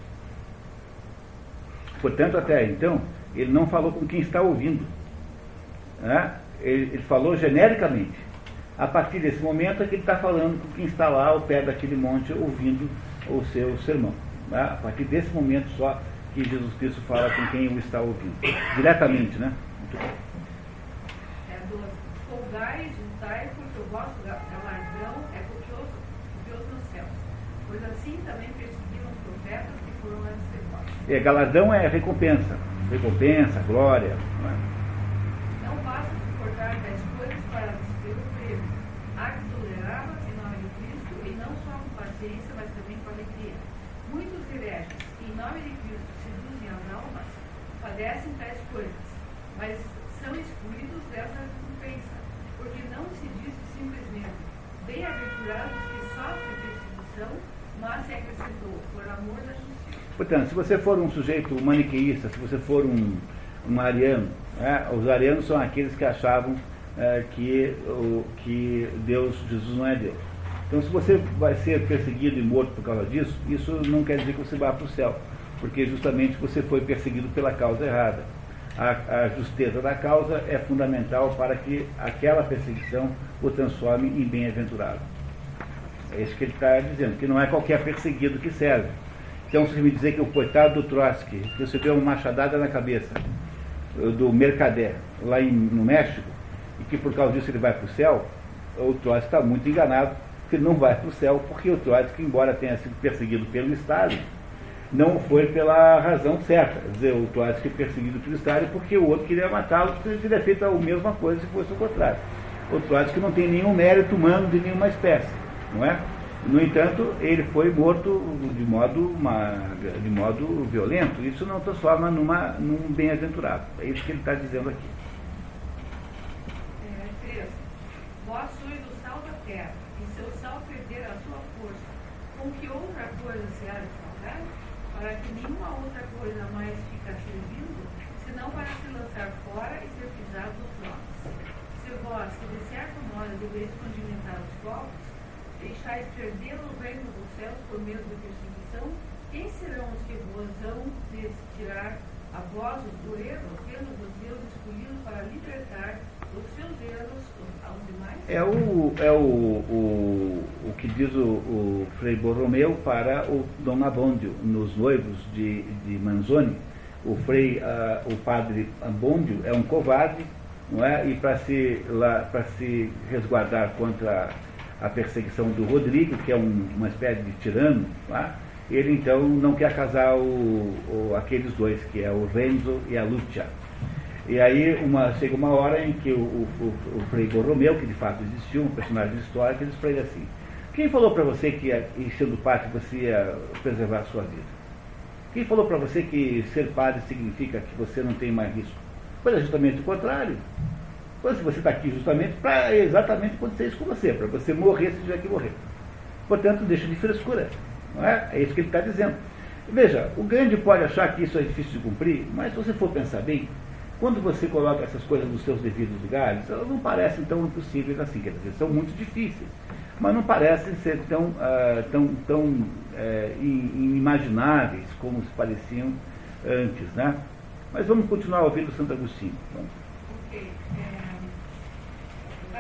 [2.00, 3.00] Portanto, até então,
[3.34, 4.84] ele não falou com quem está ouvindo.
[6.00, 6.34] né?
[6.60, 8.18] Ele, ele falou genericamente.
[8.78, 11.60] A partir desse momento é que ele está falando com quem está lá ao pé
[11.62, 12.88] daquele monte ouvindo
[13.28, 14.14] o seu sermão.
[14.48, 14.62] né?
[14.62, 16.00] A partir desse momento só
[16.34, 18.34] que Jesus Cristo fala com quem o está ouvindo.
[18.76, 19.52] Diretamente, né?
[19.80, 20.10] Muito bem.
[21.50, 21.76] É do
[22.96, 25.92] juntai, porque o vosso ga- galardão é copioso,
[26.38, 27.08] copioso nos céus.
[27.68, 30.86] Pois assim também perseguiram os profetas que foram antes de vós.
[31.10, 32.56] É, galardão é recompensa.
[32.88, 34.14] Recompensa, glória.
[35.66, 38.70] Não basta suportar tais coisas para receber o prêmio.
[39.18, 43.10] Há que tolerá-las em nome de Cristo, e não só com paciência, mas também com
[43.10, 43.58] alegria.
[44.14, 47.26] Muitos hereges, em nome de Cristo seduzem as almas,
[47.82, 49.06] padecem tais coisas,
[49.58, 49.82] mas
[50.22, 52.16] são excluídos dessa recompensa,
[52.54, 54.38] porque não se diz simplesmente,
[54.86, 57.34] bem-aventurados que sofrem perseguição,
[57.82, 60.00] mas se acrescentou, por amor da justiça.
[60.20, 63.16] Portanto, se você for um sujeito maniqueísta, se você for um,
[63.66, 64.28] um ariano,
[64.60, 66.56] né, os arianos são aqueles que achavam
[66.98, 70.18] eh, que, o, que Deus, Jesus não é Deus.
[70.68, 74.34] Então, se você vai ser perseguido e morto por causa disso, isso não quer dizer
[74.34, 75.18] que você vá para o céu,
[75.58, 78.22] porque justamente você foi perseguido pela causa errada.
[78.76, 78.90] A,
[79.22, 83.10] a justeza da causa é fundamental para que aquela perseguição
[83.42, 85.00] o transforme em bem-aventurado.
[86.12, 88.90] É isso que ele está dizendo, que não é qualquer perseguido que serve.
[89.50, 93.12] Então, se me dizer que o coitado do Trotsky recebeu uma machadada na cabeça
[93.98, 94.94] eh, do Mercader,
[95.24, 96.28] lá em, no México,
[96.78, 98.26] e que por causa disso ele vai para o céu,
[98.78, 100.14] o Trotsky está muito enganado,
[100.48, 104.16] que não vai para o céu, porque o Trotsky, embora tenha sido perseguido pelo Estado,
[104.92, 106.78] não foi pela razão certa.
[106.80, 110.40] Quer dizer, o Trotsky perseguido pelo Estado porque o outro queria matá-lo, porque ele teria
[110.40, 112.18] feito a mesma coisa se fosse o contrário.
[112.72, 115.34] O Trotsky não tem nenhum mérito humano de nenhuma espécie,
[115.74, 115.98] não é?
[116.46, 118.18] No entanto, ele foi morto
[118.56, 121.20] de modo, uma, de modo violento.
[121.20, 123.64] Isso não transforma numa, num bem-aventurado.
[123.78, 124.88] É isso que ele está dizendo aqui.
[127.22, 127.46] 3.
[128.26, 131.90] Vós sois o sal da terra, e seu sal perder a sua força.
[132.38, 134.40] Com que outra coisa se há de salgar?
[134.98, 137.86] Para que nenhuma outra coisa mais fica servindo,
[138.24, 141.40] senão para se lançar fora e ser pisado dos homens.
[141.84, 145.10] Se vós, que de certo modo deveis condimentar os povos,
[146.20, 148.92] perder o reino dos céus por meio de perseguição,
[149.32, 150.12] quem serão os que
[150.64, 151.98] hão de tirar
[152.34, 156.00] a vós do erro, tendo-vos Deus escolhido para libertar
[156.34, 157.22] dos seus erros
[157.66, 158.18] aos demais?
[158.28, 163.82] É o, é o, o, o que diz o, o Frei Borromeu para o Dom
[163.82, 166.56] Abondio, nos noivos de, de Manzoni.
[167.04, 170.24] O Frei, ah, o padre Abondio é um covarde,
[170.70, 171.06] não é?
[171.06, 174.28] E para se, lá, se resguardar contra
[174.80, 178.36] a perseguição do Rodrigo, que é um, uma espécie de tirano, tá?
[178.70, 183.02] ele então não quer casar o, o, aqueles dois, que é o Renzo e a
[183.02, 183.46] Lucia.
[184.28, 187.94] E aí uma, chega uma hora em que o, o, o Frei Borromeu, que de
[187.94, 190.24] fato existiu, um personagem histórico, ele assim,
[190.72, 191.68] quem falou para você que,
[192.16, 194.60] sendo padre, você ia preservar a sua vida?
[195.34, 198.76] Quem falou para você que ser padre significa que você não tem mais risco?
[199.22, 200.36] Pois é justamente o contrário.
[201.22, 205.00] Pois você está aqui justamente para exatamente acontecer isso com você, para você morrer se
[205.00, 205.52] tiver que morrer.
[206.26, 207.48] Portanto, deixa de frescura.
[207.94, 208.28] Não é?
[208.32, 209.14] é isso que ele está dizendo.
[209.68, 212.90] Veja, o grande pode achar que isso é difícil de cumprir, mas se você for
[212.90, 213.48] pensar bem,
[214.00, 218.20] quando você coloca essas coisas nos seus devidos lugares, elas não parecem tão impossíveis assim,
[218.20, 219.48] quer dizer, são muito difíceis,
[220.00, 225.92] mas não parecem ser tão, uh, tão, tão uh, inimagináveis como se pareciam
[226.44, 226.88] antes.
[226.94, 227.14] Né?
[227.72, 229.34] Mas vamos continuar ouvindo Santo Agostinho.
[229.54, 229.79] Vamos.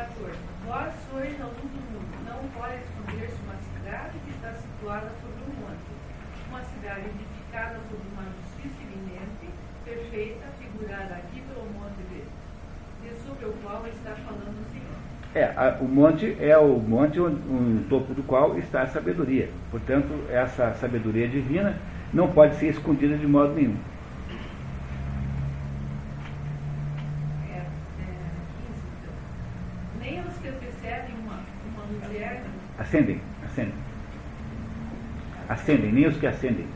[0.00, 0.26] Ok.
[0.26, 0.38] É, 14.
[0.66, 2.08] Vós sois a luz do mundo.
[2.26, 5.90] Não pode esconder-se uma cidade que está situada sobre um monte.
[6.48, 9.48] Uma cidade edificada sobre uma justiça iminente,
[9.84, 12.24] perfeita, figurada aqui pelo monte de,
[13.02, 15.10] de sobre o qual está falando o Senhor.
[15.32, 19.48] É, a, o monte é o monte no topo do qual está a sabedoria.
[19.70, 21.78] Portanto, essa sabedoria divina
[22.12, 23.76] não pode ser escondida de modo nenhum.
[27.48, 27.64] É, é,
[28.66, 29.14] 15, então.
[30.00, 31.38] Nem os que antecedem uma,
[31.72, 31.86] uma
[32.90, 33.74] Acendem, acendem.
[35.48, 36.66] Acendem, nem os que acendem.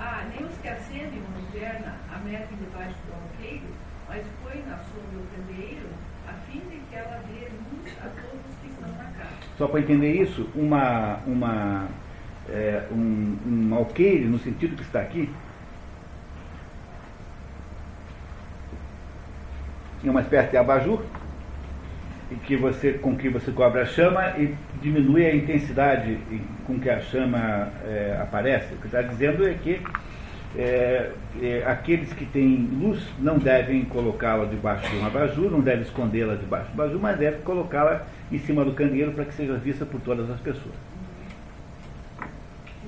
[0.00, 3.62] Ah, nem os que acendem uma lanterna a metem debaixo do alqueire,
[4.08, 5.88] mas põe na sombra do candeeiro,
[6.26, 9.34] a fim de que ela dê luz a todos os que estão na casa.
[9.58, 11.88] Só para entender isso, uma, uma,
[12.48, 15.30] é, um, um alqueire, no sentido que está aqui,
[20.02, 21.02] é uma espécie de abajur,
[22.30, 26.18] e que você, com que você cobre a chama e diminui a intensidade
[26.66, 28.74] com que a chama é, aparece.
[28.74, 29.80] O que está dizendo é que
[30.56, 35.82] é, é, aqueles que têm luz não devem colocá-la debaixo de um abajur, não devem
[35.82, 39.84] escondê-la debaixo do abajur, mas devem colocá-la em cima do candeeiro para que seja vista
[39.84, 40.74] por todas as pessoas.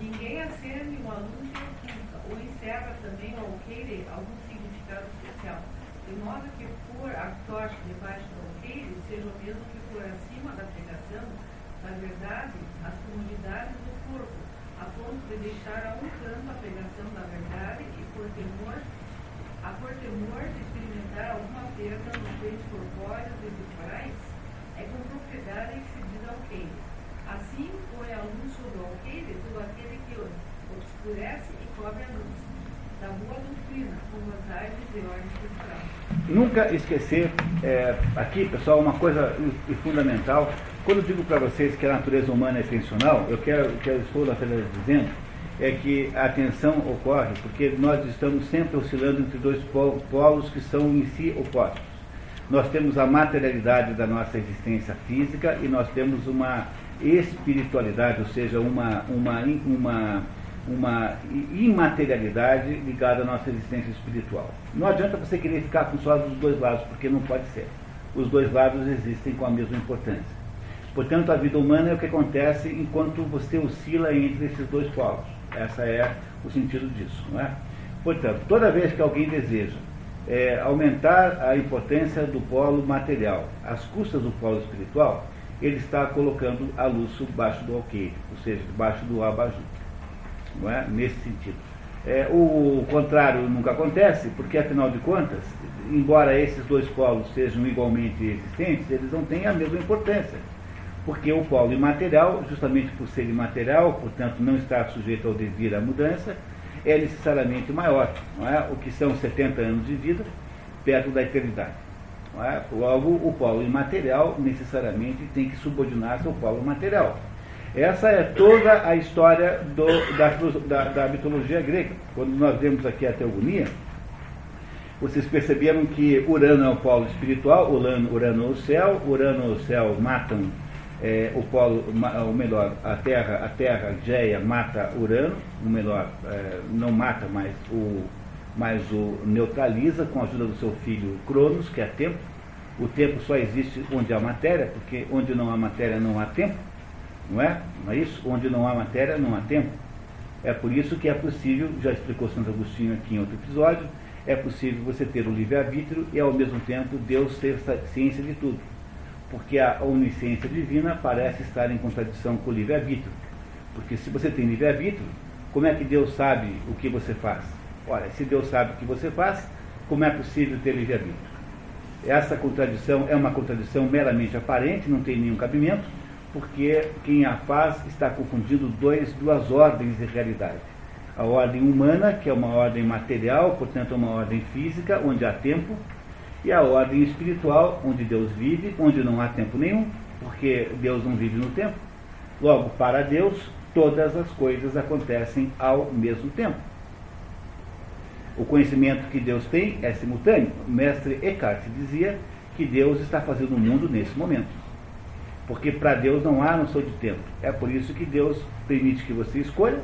[0.01, 5.63] Ninguém acende uma luz e oculta, ou encerra também ao alqueire algum significado especial,
[6.09, 10.53] de modo que pôr a tocha debaixo do alqueire seja o mesmo que pôr acima
[10.57, 11.29] da pregação,
[11.83, 14.41] na verdade, as comunidades do corpo,
[14.81, 18.79] a ponto de deixar a um canto a pregação da verdade e por temor,
[19.65, 24.17] a por temor de experimentar alguma perda nos bens corpóreos e temporais,
[24.79, 26.77] é com propriedade que se diz alqueire.
[27.29, 30.29] Assim põe a luz sobre o alqueire todo aquele que o
[31.19, 32.41] e cobre a luz,
[33.01, 35.79] da boa doutrina, com vantagens de ordem cultural.
[36.29, 37.31] Nunca esquecer,
[37.63, 39.35] é, aqui pessoal, uma coisa
[39.83, 40.53] fundamental.
[40.85, 44.01] Quando eu digo para vocês que a natureza humana é tensional, eu quero que eu
[44.01, 45.09] estou apenas dizendo
[45.61, 50.61] é que a tensão ocorre porque nós estamos sempre oscilando entre dois po- polos que
[50.61, 51.83] são em si opostos.
[52.49, 56.67] Nós temos a materialidade da nossa existência física e nós temos uma
[57.03, 60.23] espiritualidade, ou seja, uma, uma, uma,
[60.69, 61.15] uma
[61.53, 64.51] imaterialidade ligada à nossa existência espiritual.
[64.75, 67.67] Não adianta você querer ficar com só dos dois lados, porque não pode ser.
[68.15, 70.41] Os dois lados existem com a mesma importância.
[70.95, 75.25] Portanto, a vida humana é o que acontece enquanto você oscila entre esses dois polos.
[75.57, 76.15] Essa é
[76.45, 77.51] o sentido disso, não é?
[78.03, 79.77] Portanto, toda vez que alguém deseja
[80.29, 85.27] é, aumentar a importância do polo material às custas do polo espiritual,
[85.61, 89.61] ele está colocando a luz debaixo do alqueire, ou seja, debaixo do abajur.
[90.61, 90.87] Não é?
[90.89, 91.57] Nesse sentido.
[92.07, 95.45] É, o contrário nunca acontece, porque afinal de contas,
[95.91, 100.39] embora esses dois polos sejam igualmente existentes, eles não têm a mesma importância.
[101.05, 105.81] Porque o polo imaterial, justamente por ser imaterial, portanto não estar sujeito ao devir à
[105.81, 106.37] mudança,
[106.85, 108.61] é necessariamente maior, não é?
[108.71, 110.25] o que são 70 anos de vida,
[110.85, 111.75] perto da eternidade.
[112.35, 112.63] Não é?
[112.73, 117.19] Logo, o polo imaterial necessariamente tem que subordinar-se ao polo material.
[117.75, 119.87] Essa é toda a história do,
[120.17, 120.29] da,
[120.67, 121.91] da, da, mitologia grega.
[122.17, 123.69] Quando nós vemos aqui a teogonia,
[125.01, 129.53] vocês perceberam que Urano é o polo espiritual, Urano, Urano é o céu, Urano e
[129.53, 130.51] o céu matam
[131.01, 131.85] é, o polo,
[132.27, 137.53] ou melhor, a Terra, a Terra, Geia, mata Urano, ou melhor, é, não mata, mas
[137.71, 138.03] o,
[138.57, 142.19] mas o neutraliza com a ajuda do seu filho Cronos, que é tempo.
[142.81, 146.55] O tempo só existe onde há matéria, porque onde não há matéria não há tempo.
[147.31, 147.61] Não é?
[147.85, 148.21] Não é isso?
[148.29, 149.71] Onde não há matéria, não há tempo.
[150.43, 153.87] É por isso que é possível, já explicou Santo Agostinho aqui em outro episódio,
[154.27, 157.59] é possível você ter o livre-arbítrio e ao mesmo tempo Deus ser
[157.93, 158.59] ciência de tudo.
[159.31, 163.13] Porque a onisciência divina parece estar em contradição com o livre-arbítrio.
[163.75, 165.07] Porque se você tem livre-arbítrio,
[165.53, 167.45] como é que Deus sabe o que você faz?
[167.87, 169.47] Ora, se Deus sabe o que você faz,
[169.89, 171.31] como é possível ter livre-arbítrio?
[172.07, 175.85] Essa contradição é uma contradição meramente aparente, não tem nenhum cabimento,
[176.33, 180.59] porque quem a faz está confundindo dois, duas ordens de realidade.
[181.17, 185.33] A ordem humana, que é uma ordem material, portanto, é uma ordem física, onde há
[185.33, 185.77] tempo,
[186.45, 189.87] e a ordem espiritual, onde Deus vive, onde não há tempo nenhum,
[190.21, 191.75] porque Deus não vive no tempo.
[192.41, 196.57] Logo, para Deus, todas as coisas acontecem ao mesmo tempo.
[198.39, 200.51] O conhecimento que Deus tem é simultâneo.
[200.67, 202.19] O mestre Eckhart dizia
[202.57, 204.60] que Deus está fazendo o mundo nesse momento.
[205.51, 207.19] Porque para Deus não há noção de tempo.
[207.43, 209.81] É por isso que Deus permite que você escolha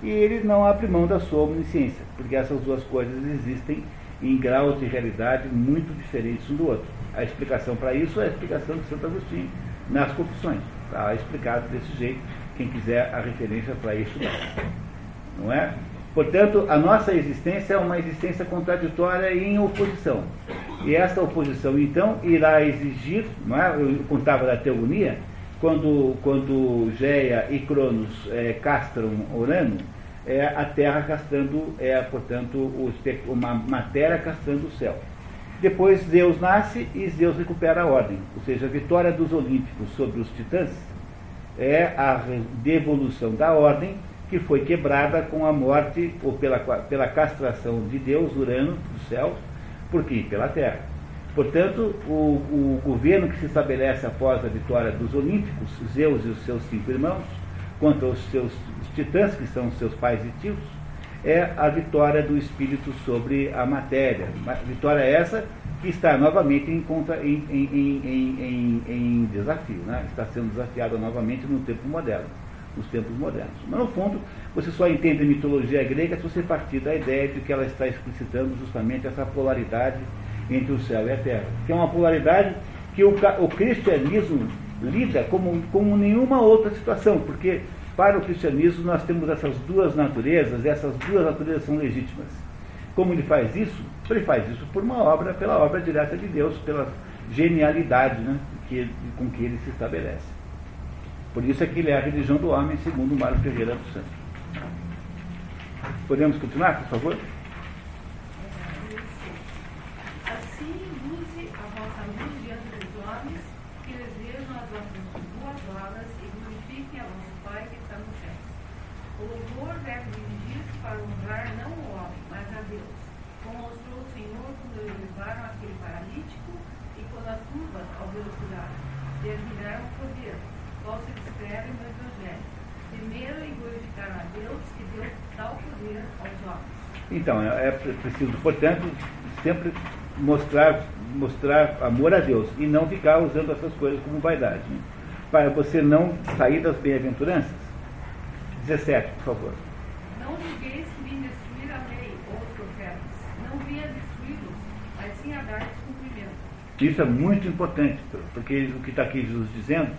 [0.00, 3.82] e ele não abre mão da sua omnisciência, porque essas duas coisas existem
[4.22, 6.86] em graus de realidade muito diferentes um do outro.
[7.16, 9.50] A explicação para isso é a explicação de Santo Agostinho
[9.90, 10.60] nas Confissões.
[10.86, 12.20] Está explicado desse jeito,
[12.56, 14.54] quem quiser a referência para estudar.
[15.36, 15.74] Não é?
[16.18, 20.24] Portanto, a nossa existência é uma existência contraditória e em oposição.
[20.84, 23.76] E essa oposição, então, irá exigir, não é?
[23.76, 25.16] eu contava da teogonia,
[25.60, 29.76] quando, quando Geia e Cronos é, castram Urano,
[30.26, 32.92] é a Terra castrando, é, portanto, o,
[33.28, 34.96] uma matéria castrando o céu.
[35.60, 40.18] Depois Zeus nasce e Zeus recupera a ordem, ou seja, a vitória dos Olímpicos sobre
[40.18, 40.70] os titãs
[41.56, 42.20] é a
[42.64, 43.94] devolução da ordem
[44.28, 49.34] que foi quebrada com a morte ou pela, pela castração de Deus, Urano, do céu,
[49.90, 50.22] por quem?
[50.24, 50.80] Pela terra.
[51.34, 56.38] Portanto, o, o, governo que se estabelece após a vitória dos Olímpicos, Zeus e os
[56.44, 57.24] seus cinco irmãos,
[57.78, 58.52] contra os seus
[58.82, 60.58] os titãs, que são seus pais e tios,
[61.24, 64.26] é a vitória do espírito sobre a matéria.
[64.66, 65.44] Vitória essa
[65.80, 70.04] que está novamente em, contra, em, em, em desafio, né?
[70.08, 72.26] está sendo desafiada novamente no tempo moderno
[72.78, 73.52] nos tempos modernos.
[73.68, 74.20] Mas, no fundo,
[74.54, 77.86] você só entende a mitologia grega se você partir da ideia de que ela está
[77.86, 79.98] explicitando justamente essa polaridade
[80.50, 82.54] entre o céu e a terra, que é uma polaridade
[82.94, 84.48] que o, o cristianismo
[84.80, 87.60] lida como, como nenhuma outra situação, porque
[87.96, 92.28] para o cristianismo nós temos essas duas naturezas, e essas duas naturezas são legítimas.
[92.94, 93.82] Como ele faz isso?
[94.08, 96.88] Ele faz isso por uma obra, pela obra direta de Deus, pela
[97.30, 98.38] genialidade né,
[98.68, 100.37] que, com que ele se estabelece.
[101.34, 104.10] Por isso é que ele é a religião do homem, segundo Mário Ferreira dos Santos.
[106.06, 107.18] Podemos continuar, por favor?
[110.24, 110.72] Assim,
[111.12, 113.40] use a vossa luz diante dos homens,
[113.84, 118.12] que eles vejam as vossas boas obras e glorifiquem a vosso Pai que está no
[118.24, 118.36] céu.
[119.20, 122.96] O louvor deve dirigir-se para honrar não o homem, mas a Deus,
[123.44, 126.52] como mostrou o Senhor quando eles levaram aquele paralítico
[126.96, 128.74] e quando as turmas, ao ver o curado,
[129.22, 130.34] lhe admiraram o poder
[130.88, 132.44] qual se descreve no Evangelho.
[132.90, 136.97] Primeiro, em glorificar a Deus que deu tal poder aos homens.
[137.10, 138.82] Então, é, é preciso, portanto,
[139.42, 139.72] sempre
[140.18, 144.62] mostrar, mostrar amor a Deus e não ficar usando essas coisas como vaidade.
[144.68, 144.78] Né?
[145.30, 147.68] Para você não sair das bem-aventuranças.
[148.66, 149.52] 17, por favor.
[150.20, 153.00] Não julgueis que vim destruir a lei ou os profetas.
[153.48, 154.56] Não vim a destruí-los,
[154.96, 156.30] mas sim a dar cumprimento.
[156.80, 157.98] Isso é muito importante,
[158.34, 159.92] porque o que está aqui Jesus dizendo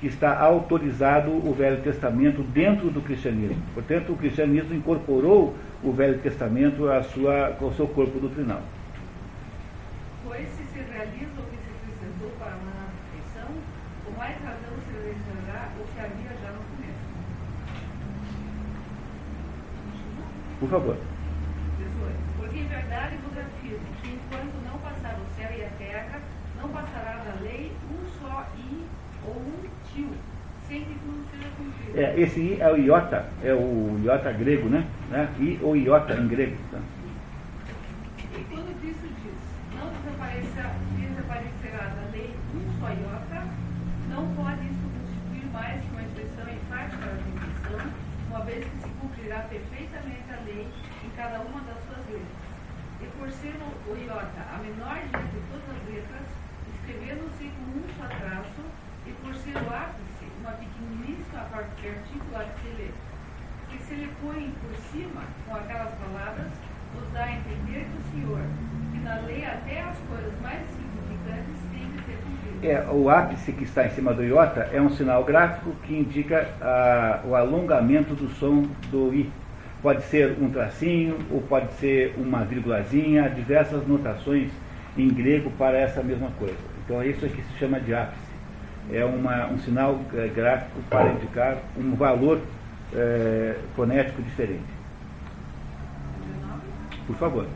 [0.00, 3.62] que está autorizado o Velho Testamento dentro do cristianismo.
[3.72, 8.62] Portanto, o cristianismo incorporou o Velho Testamento à sua, ao seu corpo doutrinal.
[10.24, 13.48] Pois se se realiza o que se acrescentou para uma perfeição,
[14.04, 17.06] com mais razão se realizará o que havia já no começo.
[20.58, 20.96] Por favor.
[21.78, 22.16] 18.
[22.38, 26.20] Porque em verdade vos afirmo que enquanto não passar o céu e a terra,
[26.56, 28.86] não passará da lei um só i
[29.24, 30.10] ou um tio,
[30.66, 31.85] sem que tudo seja cumprido.
[31.96, 34.86] É, esse I é o iota, é o iota grego, né?
[35.08, 35.32] né?
[35.40, 36.54] I ou iota em grego.
[36.70, 36.78] Tá?
[38.20, 39.40] E quando Cristo diz,
[39.72, 43.48] não desaparecerá, desaparecerá da lei um só iota,
[44.12, 47.80] não pode isso constituir mais que uma expressão enfática da definição,
[48.28, 50.68] uma vez que se cumprirá perfeitamente a lei
[51.00, 52.44] em cada uma das suas letras.
[53.00, 56.28] E por ser o, o iota a menor de todas as letras,
[56.76, 58.60] escrevendo-se com um só traço,
[59.06, 62.90] e por ser o ápice uma pequeniníssima partícula que se lê,
[63.70, 66.52] que se lhe põe por cima com aquelas palavras,
[66.94, 68.40] nos dá a entender que o Senhor,
[68.92, 72.55] que na lei até as coisas mais significantes têm que ser cumpridas.
[72.66, 76.48] É, o ápice que está em cima do iota é um sinal gráfico que indica
[76.60, 79.30] ah, o alongamento do som do I.
[79.80, 84.50] Pode ser um tracinho, ou pode ser uma vírgulazinha, diversas notações
[84.98, 86.58] em grego para essa mesma coisa.
[86.84, 88.34] Então é isso que se chama de ápice.
[88.92, 92.40] É uma, um sinal eh, gráfico para indicar um valor
[92.92, 94.74] eh, fonético diferente.
[97.06, 97.46] Por favor.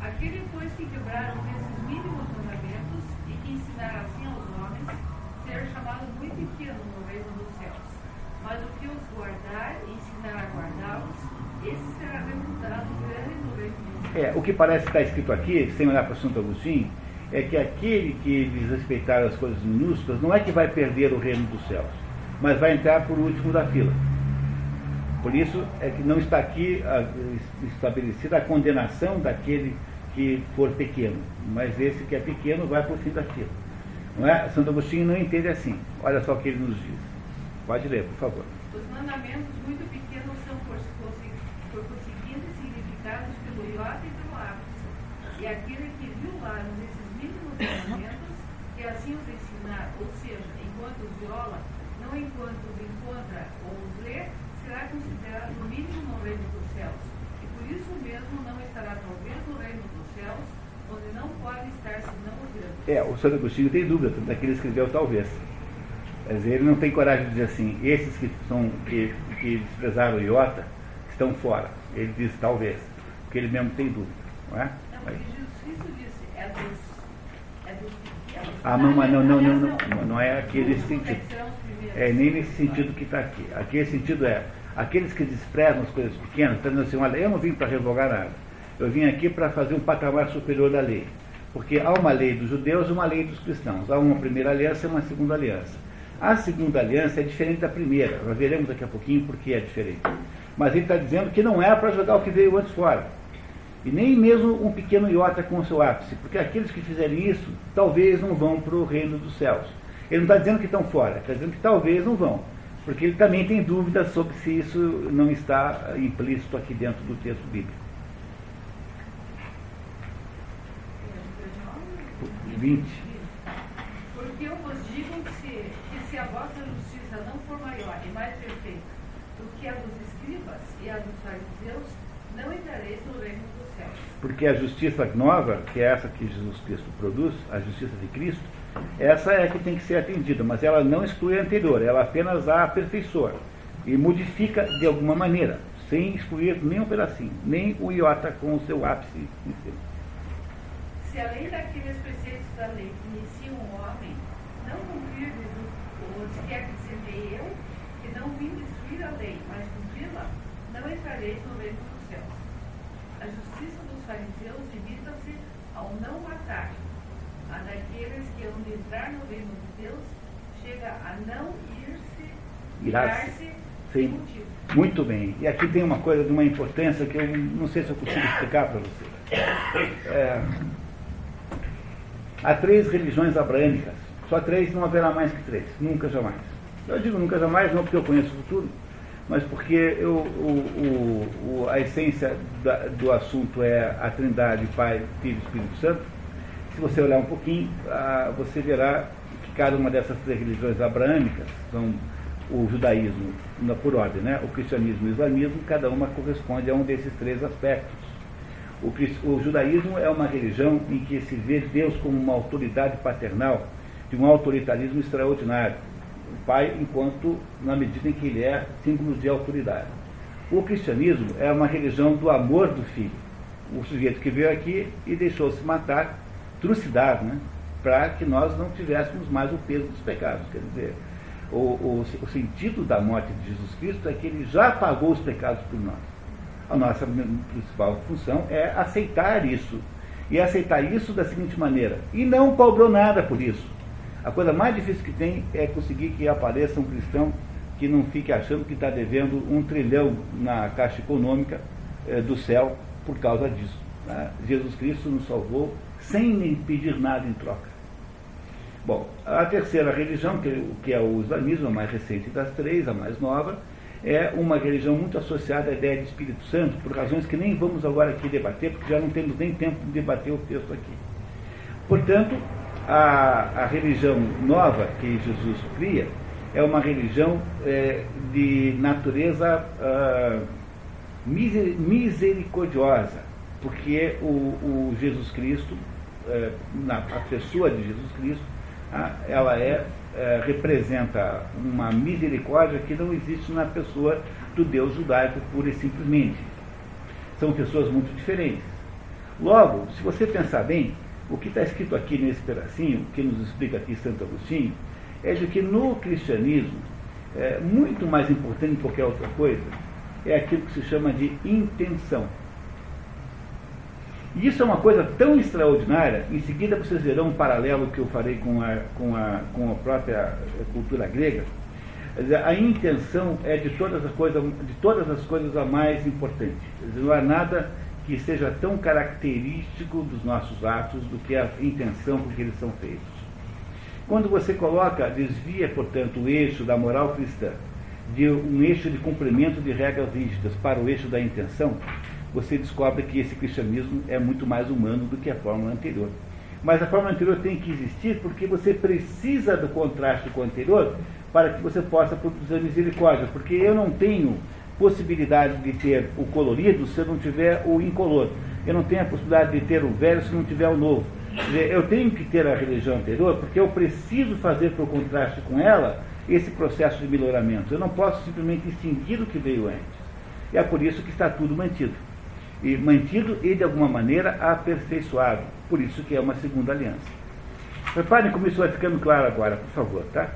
[0.00, 4.88] Aquele, pois, que quebrar esses mínimos mandamentos e que ensinar assim aos homens,
[5.44, 7.76] será chamado muito pequeno no reino dos céus.
[8.42, 11.16] Mas o que os guardar e ensinar a guardá-los,
[11.64, 13.90] esse será reputado grande no reino dos céus.
[14.14, 16.90] É, o que parece estar escrito aqui, sem olhar para Santo Agostinho,
[17.32, 21.46] é que aquele que desrespeitar as coisas minúsculas não é que vai perder o reino
[21.46, 21.86] dos céus,
[22.40, 23.92] mas vai entrar por último da fila.
[25.22, 26.82] Por isso é que não está aqui
[27.74, 29.76] estabelecida a condenação daquele
[30.14, 31.16] que for pequeno,
[31.52, 33.48] mas esse que é pequeno vai por fim da fila.
[34.18, 34.48] Não é?
[34.48, 35.78] Santo Agostinho não entende assim.
[36.02, 36.98] Olha só o que ele nos diz.
[37.66, 38.44] Pode ler, por favor.
[38.74, 43.39] Os mandamentos muito pequenos são, por conseguinte, significados
[43.80, 44.88] iota e pelo ápice.
[45.40, 48.36] E aquele que violar esses mínimos mandamentos,
[48.76, 51.58] que assim os ensinar, ou seja, enquanto os viola,
[52.00, 54.28] não enquanto os encontra ou os lê,
[54.62, 57.00] será considerado o mínimo no reino dos céus.
[57.42, 60.44] E por isso mesmo não estará talvez no reino dos céus,
[60.92, 62.88] onde não pode estar senão os grandes.
[62.88, 65.26] É, o Santo Agostinho tem dúvida, tanto é escreveu talvez.
[66.28, 70.20] Dizer, ele não tem coragem de dizer assim, esses que, são, que, que desprezaram o
[70.20, 70.64] iota
[71.10, 71.70] estão fora.
[71.94, 72.78] Ele diz talvez,
[73.30, 74.10] porque ele mesmo tem dúvida.
[74.50, 74.70] Não é?
[75.96, 76.78] Disse, é dos,
[77.64, 77.92] é dos
[78.26, 78.54] pequenos.
[78.64, 81.20] Ah, não, mas não, não, não, não, não é aquele os sentido.
[81.94, 83.46] É nem nesse sentido que está aqui.
[83.54, 84.42] Aqui esse sentido é,
[84.76, 88.08] aqueles que desprezam as coisas pequenas, estão dizendo assim, olha, eu não vim para revogar
[88.08, 88.30] nada.
[88.80, 91.06] Eu vim aqui para fazer um patamar superior da lei.
[91.52, 93.88] Porque há uma lei dos judeus e uma lei dos cristãos.
[93.92, 95.78] Há uma primeira aliança e uma segunda aliança.
[96.20, 98.20] A segunda aliança é diferente da primeira.
[98.26, 100.00] Nós veremos daqui a pouquinho por que é diferente.
[100.56, 103.19] Mas ele está dizendo que não é para jogar o que veio antes fora.
[103.84, 106.14] E nem mesmo um pequeno iota com o seu ápice.
[106.16, 109.66] Porque aqueles que fizerem isso, talvez não vão para o reino dos céus.
[110.10, 112.42] Ele não está dizendo que estão fora, está dizendo que talvez não vão.
[112.84, 117.44] Porque ele também tem dúvidas sobre se isso não está implícito aqui dentro do texto
[117.50, 117.90] bíblico.
[122.60, 122.84] 20.
[124.14, 128.08] Porque eu vos digo que se, que se a vossa justiça não for maior e
[128.10, 129.00] mais perfeita
[129.38, 131.88] do que a dos escribas e a dos fariseus,
[132.36, 133.68] não entrareis no reino dos
[134.40, 134.40] céus.
[134.40, 138.42] Porque a justiça nova, que é essa que Jesus Cristo produz, a justiça de Cristo,
[138.98, 142.48] essa é que tem que ser atendida, mas ela não exclui a anterior, ela apenas
[142.48, 143.34] a aperfeiçoa
[143.86, 145.58] e modifica de alguma maneira,
[145.88, 149.76] sem excluir nem um pedacinho, nem o iota com o seu ápice em cima.
[151.10, 154.14] Se além daqueles preceitos da lei que iniciam o homem,
[154.68, 157.46] não cumprirdes o onde quer que semeie eu,
[158.02, 160.26] que não vim destruir a lei, mas cumpri-la,
[160.72, 162.40] não entrareis no reino dos céus.
[163.20, 165.34] A justiça dos fariseus limita-se
[165.74, 166.70] ao não matar.
[167.50, 170.04] A daqueles que hão de entrar no reino de Deus
[170.62, 171.52] chega a não
[172.84, 173.30] irar-se
[173.92, 174.20] Sim.
[174.74, 175.34] Muito bem.
[175.40, 178.20] E aqui tem uma coisa de uma importância que eu não sei se eu consigo
[178.24, 179.40] explicar para você.
[180.08, 180.40] É,
[182.42, 183.94] há três religiões abraâmicas.
[184.28, 185.64] Só três, não haverá mais que três.
[185.80, 186.36] Nunca, jamais.
[186.88, 188.68] Eu digo nunca, jamais, não porque eu conheço o futuro,
[189.28, 195.02] mas porque eu, o, o, o- a essência da- do assunto é a trindade, Pai,
[195.20, 196.02] Filho e Espírito Santo.
[196.74, 199.06] Se você olhar um pouquinho, ah, você verá
[199.44, 201.92] que cada uma dessas três religiões abraâmicas são
[202.50, 203.32] o judaísmo,
[203.82, 204.40] por ordem, né?
[204.42, 207.94] o cristianismo e o islamismo, cada uma corresponde a um desses três aspectos.
[208.82, 208.88] O,
[209.28, 213.66] o judaísmo é uma religião em que se vê Deus como uma autoridade paternal,
[214.10, 215.76] de um autoritarismo extraordinário.
[216.32, 219.86] O pai, enquanto, na medida em que ele é símbolo de autoridade.
[220.50, 223.10] O cristianismo é uma religião do amor do filho.
[223.72, 226.18] O sujeito que veio aqui e deixou-se matar,
[226.60, 227.38] trucidar, né?
[227.82, 230.46] para que nós não tivéssemos mais o peso dos pecados.
[230.50, 230.94] Quer dizer,
[231.52, 235.18] O, o, o, sentido da morte de Jesus Cristo é que ele já pagou os
[235.18, 235.98] pecados por nós.
[236.68, 237.06] A nossa
[237.52, 239.80] principal função é aceitar isso.
[240.30, 243.66] E aceitar isso da seguinte maneira: e não cobrou nada por isso.
[244.22, 247.32] A coisa mais difícil que tem é conseguir que apareça um cristão
[247.78, 251.60] que não fique achando que está devendo um trilhão na Caixa Econômica
[252.06, 253.78] eh, do céu por causa disso.
[254.06, 254.30] Né?
[254.46, 257.69] Jesus Cristo nos salvou sem nem pedir nada em troca.
[258.84, 262.94] Bom, a terceira religião, que, que é o islamismo, a mais recente das três, a
[262.94, 263.58] mais nova,
[264.02, 267.84] é uma religião muito associada à ideia de Espírito Santo, por razões que nem vamos
[267.84, 270.92] agora aqui debater, porque já não temos nem tempo de debater o texto aqui.
[271.86, 272.34] Portanto,
[272.88, 276.06] a, a religião nova que Jesus cria
[276.54, 278.02] é uma religião é,
[278.32, 280.40] de natureza uh,
[281.26, 283.20] misericordiosa,
[283.60, 285.76] porque o, o Jesus Cristo,
[286.26, 288.44] é, na, a pessoa de Jesus Cristo,
[289.28, 289.84] ela é,
[290.16, 294.20] é, representa uma misericórdia que não existe na pessoa
[294.56, 296.38] do Deus judaico pura e simplesmente.
[297.38, 298.64] São pessoas muito diferentes.
[299.40, 300.94] Logo, se você pensar bem,
[301.30, 304.72] o que está escrito aqui nesse pedacinho, que nos explica aqui Santo Agostinho,
[305.22, 306.78] é de que no cristianismo,
[307.36, 309.62] é, muito mais importante que qualquer outra coisa,
[310.26, 312.26] é aquilo que se chama de intenção.
[314.36, 318.06] E isso é uma coisa tão extraordinária, em seguida vocês verão um paralelo que eu
[318.06, 320.34] farei com a, com a, com a própria
[320.72, 321.42] cultura grega.
[322.44, 326.56] A intenção é de todas as coisas, de todas as coisas a mais importante.
[326.94, 327.70] Não há nada
[328.06, 332.70] que seja tão característico dos nossos atos do que a intenção com que eles são
[332.80, 333.00] feitos.
[334.08, 337.52] Quando você coloca, desvia, portanto, o eixo da moral cristã
[338.14, 341.76] de um eixo de cumprimento de regras rígidas para o eixo da intenção,
[342.32, 346.08] você descobre que esse cristianismo é muito mais humano do que a fórmula anterior.
[346.62, 350.96] Mas a fórmula anterior tem que existir porque você precisa do contraste com o anterior
[351.32, 353.26] para que você possa produzir misericórdia.
[353.32, 354.36] Porque eu não tenho
[354.78, 358.28] possibilidade de ter o colorido se eu não tiver o incolor.
[358.66, 361.04] Eu não tenho a possibilidade de ter o velho se não tiver o novo.
[361.54, 366.04] Eu tenho que ter a religião anterior porque eu preciso fazer por contraste com ela
[366.28, 367.72] esse processo de melhoramento.
[367.72, 370.00] Eu não posso simplesmente extinguir o que veio antes.
[370.52, 371.94] E é por isso que está tudo mantido.
[372.62, 375.42] E mantido e, de alguma maneira, aperfeiçoado.
[375.68, 377.20] Por isso que é uma segunda aliança.
[377.94, 380.28] Reparem como isso vai ficando claro agora, por favor, tá?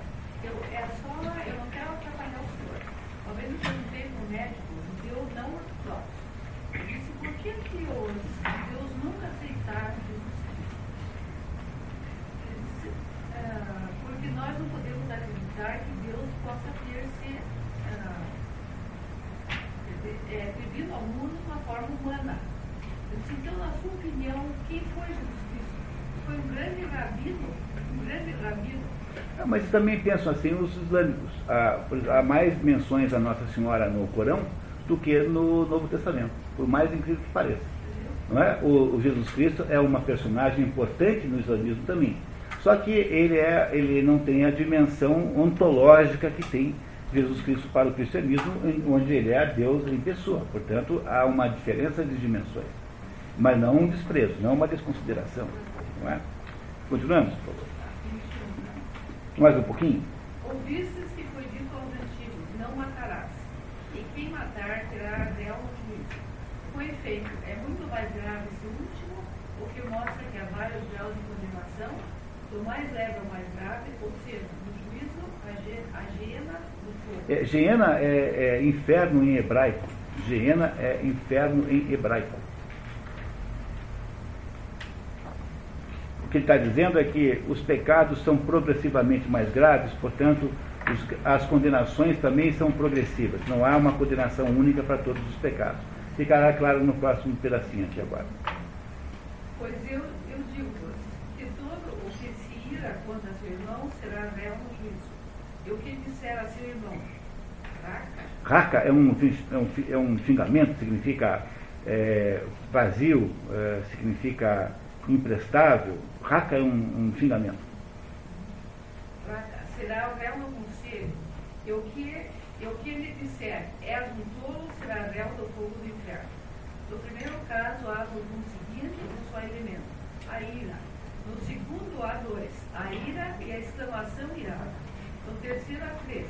[29.47, 31.31] Mas também pensam assim os islâmicos.
[31.49, 34.41] Há, há, mais menções a Nossa Senhora no Corão
[34.87, 37.75] do que no Novo Testamento, por mais incrível que pareça.
[38.31, 38.59] Não é?
[38.62, 42.16] o, o Jesus Cristo é uma personagem importante no islamismo também.
[42.62, 46.75] Só que ele, é, ele não tem a dimensão ontológica que tem
[47.12, 48.53] Jesus Cristo para o cristianismo,
[48.89, 50.43] onde ele é Deus em pessoa.
[50.51, 52.66] Portanto, há uma diferença de dimensões.
[53.39, 55.47] Mas não um desprezo, não uma desconsideração.
[56.03, 56.19] Não é?
[56.89, 57.73] Continuamos, por favor.
[59.36, 60.01] Mais um pouquinho?
[60.44, 63.32] Ouvistes que foi dito aos antigos, não matarás.
[63.93, 66.23] E quem matar terá no juízo.
[66.73, 69.24] Com efeito, é muito mais grave esse último,
[69.61, 71.94] o que mostra que há vários graus de condenação,
[72.52, 77.23] do mais leve ao mais grave, ou seja, no juízo, a, Gena do fogo.
[77.28, 79.89] É, Geena é, é inferno em hebraico.
[80.28, 82.39] Geena é inferno em hebraico.
[86.35, 90.51] Que ele está dizendo é que os pecados são progressivamente mais graves, portanto,
[90.93, 93.40] os, as condenações também são progressivas.
[93.47, 95.81] Não há uma condenação única para todos os pecados.
[96.16, 98.27] Ficará claro no próximo pedacinho aqui agora.
[99.61, 100.97] Pois eu, eu digo-vos
[101.39, 105.09] que todo o que se ira contra seu irmão será réu no juízo.
[105.66, 106.98] E o que disser a seu irmão,
[107.85, 108.24] raca.
[108.43, 109.15] Raca é um,
[109.52, 111.43] é um, é um xingamento, significa
[111.86, 112.43] é,
[112.73, 114.73] vazio, é, significa
[115.09, 117.59] imprestável, raca é um, um xingamento.
[119.76, 121.12] Será o réu no conselho,
[121.66, 122.26] e o que,
[122.60, 126.28] e o que ele disser, és um tolo, será réu do fogo do inferno.
[126.90, 129.84] No primeiro caso, há no seguinte um só elemento,
[130.28, 130.76] a ira.
[131.26, 134.72] No segundo, há dois, a ira e a exclamação irada.
[135.26, 136.28] No terceiro, há três,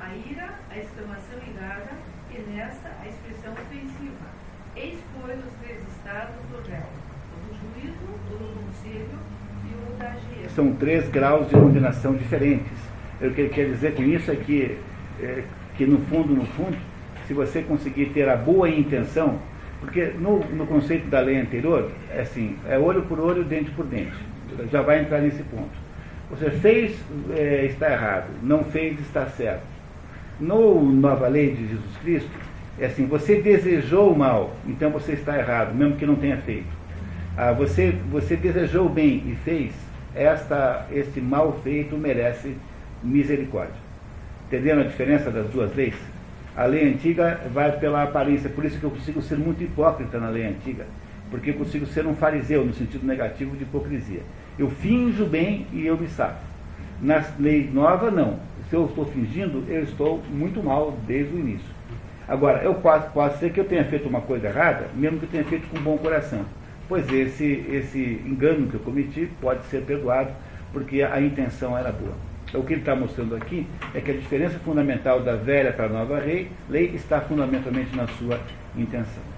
[0.00, 1.92] a ira, a exclamação irada
[2.30, 4.26] e nesta, a expressão ofensiva.
[4.74, 6.86] Eis, pois, os três estados do réu
[10.54, 12.72] são três graus de condenação diferentes.
[13.20, 14.76] O que ele quer dizer com isso é que,
[15.22, 15.42] é,
[15.76, 16.76] que no fundo, no fundo,
[17.26, 19.38] se você conseguir ter a boa intenção,
[19.80, 23.84] porque no, no conceito da lei anterior, é assim, é olho por olho, dente por
[23.84, 24.16] dente.
[24.70, 25.86] Já vai entrar nesse ponto.
[26.30, 26.98] Você fez,
[27.36, 28.26] é, está errado.
[28.42, 29.62] Não fez, está certo.
[30.40, 32.30] No Nova Lei de Jesus Cristo,
[32.78, 36.68] é assim, você desejou o mal, então você está errado, mesmo que não tenha feito.
[37.36, 39.72] Ah, você, você desejou o bem e fez,
[40.16, 42.56] esta, este mal feito merece
[43.02, 43.74] misericórdia.
[44.46, 45.94] Entenderam a diferença das duas leis?
[46.56, 50.30] A lei antiga vai pela aparência, por isso que eu consigo ser muito hipócrita na
[50.30, 50.86] lei antiga,
[51.30, 54.22] porque eu consigo ser um fariseu no sentido negativo de hipocrisia.
[54.58, 56.44] Eu finjo bem e eu me safo.
[57.02, 58.38] Na lei nova, não.
[58.70, 61.76] Se eu estou fingindo, eu estou muito mal desde o início.
[62.26, 65.30] Agora, eu posso, pode ser que eu tenha feito uma coisa errada, mesmo que eu
[65.30, 66.44] tenha feito com bom coração.
[66.88, 70.30] Pois esse, esse engano que eu cometi pode ser perdoado,
[70.72, 72.14] porque a intenção era boa.
[72.54, 75.88] O que ele está mostrando aqui é que a diferença fundamental da velha para a
[75.88, 78.38] nova lei, lei está fundamentalmente na sua
[78.76, 79.35] intenção.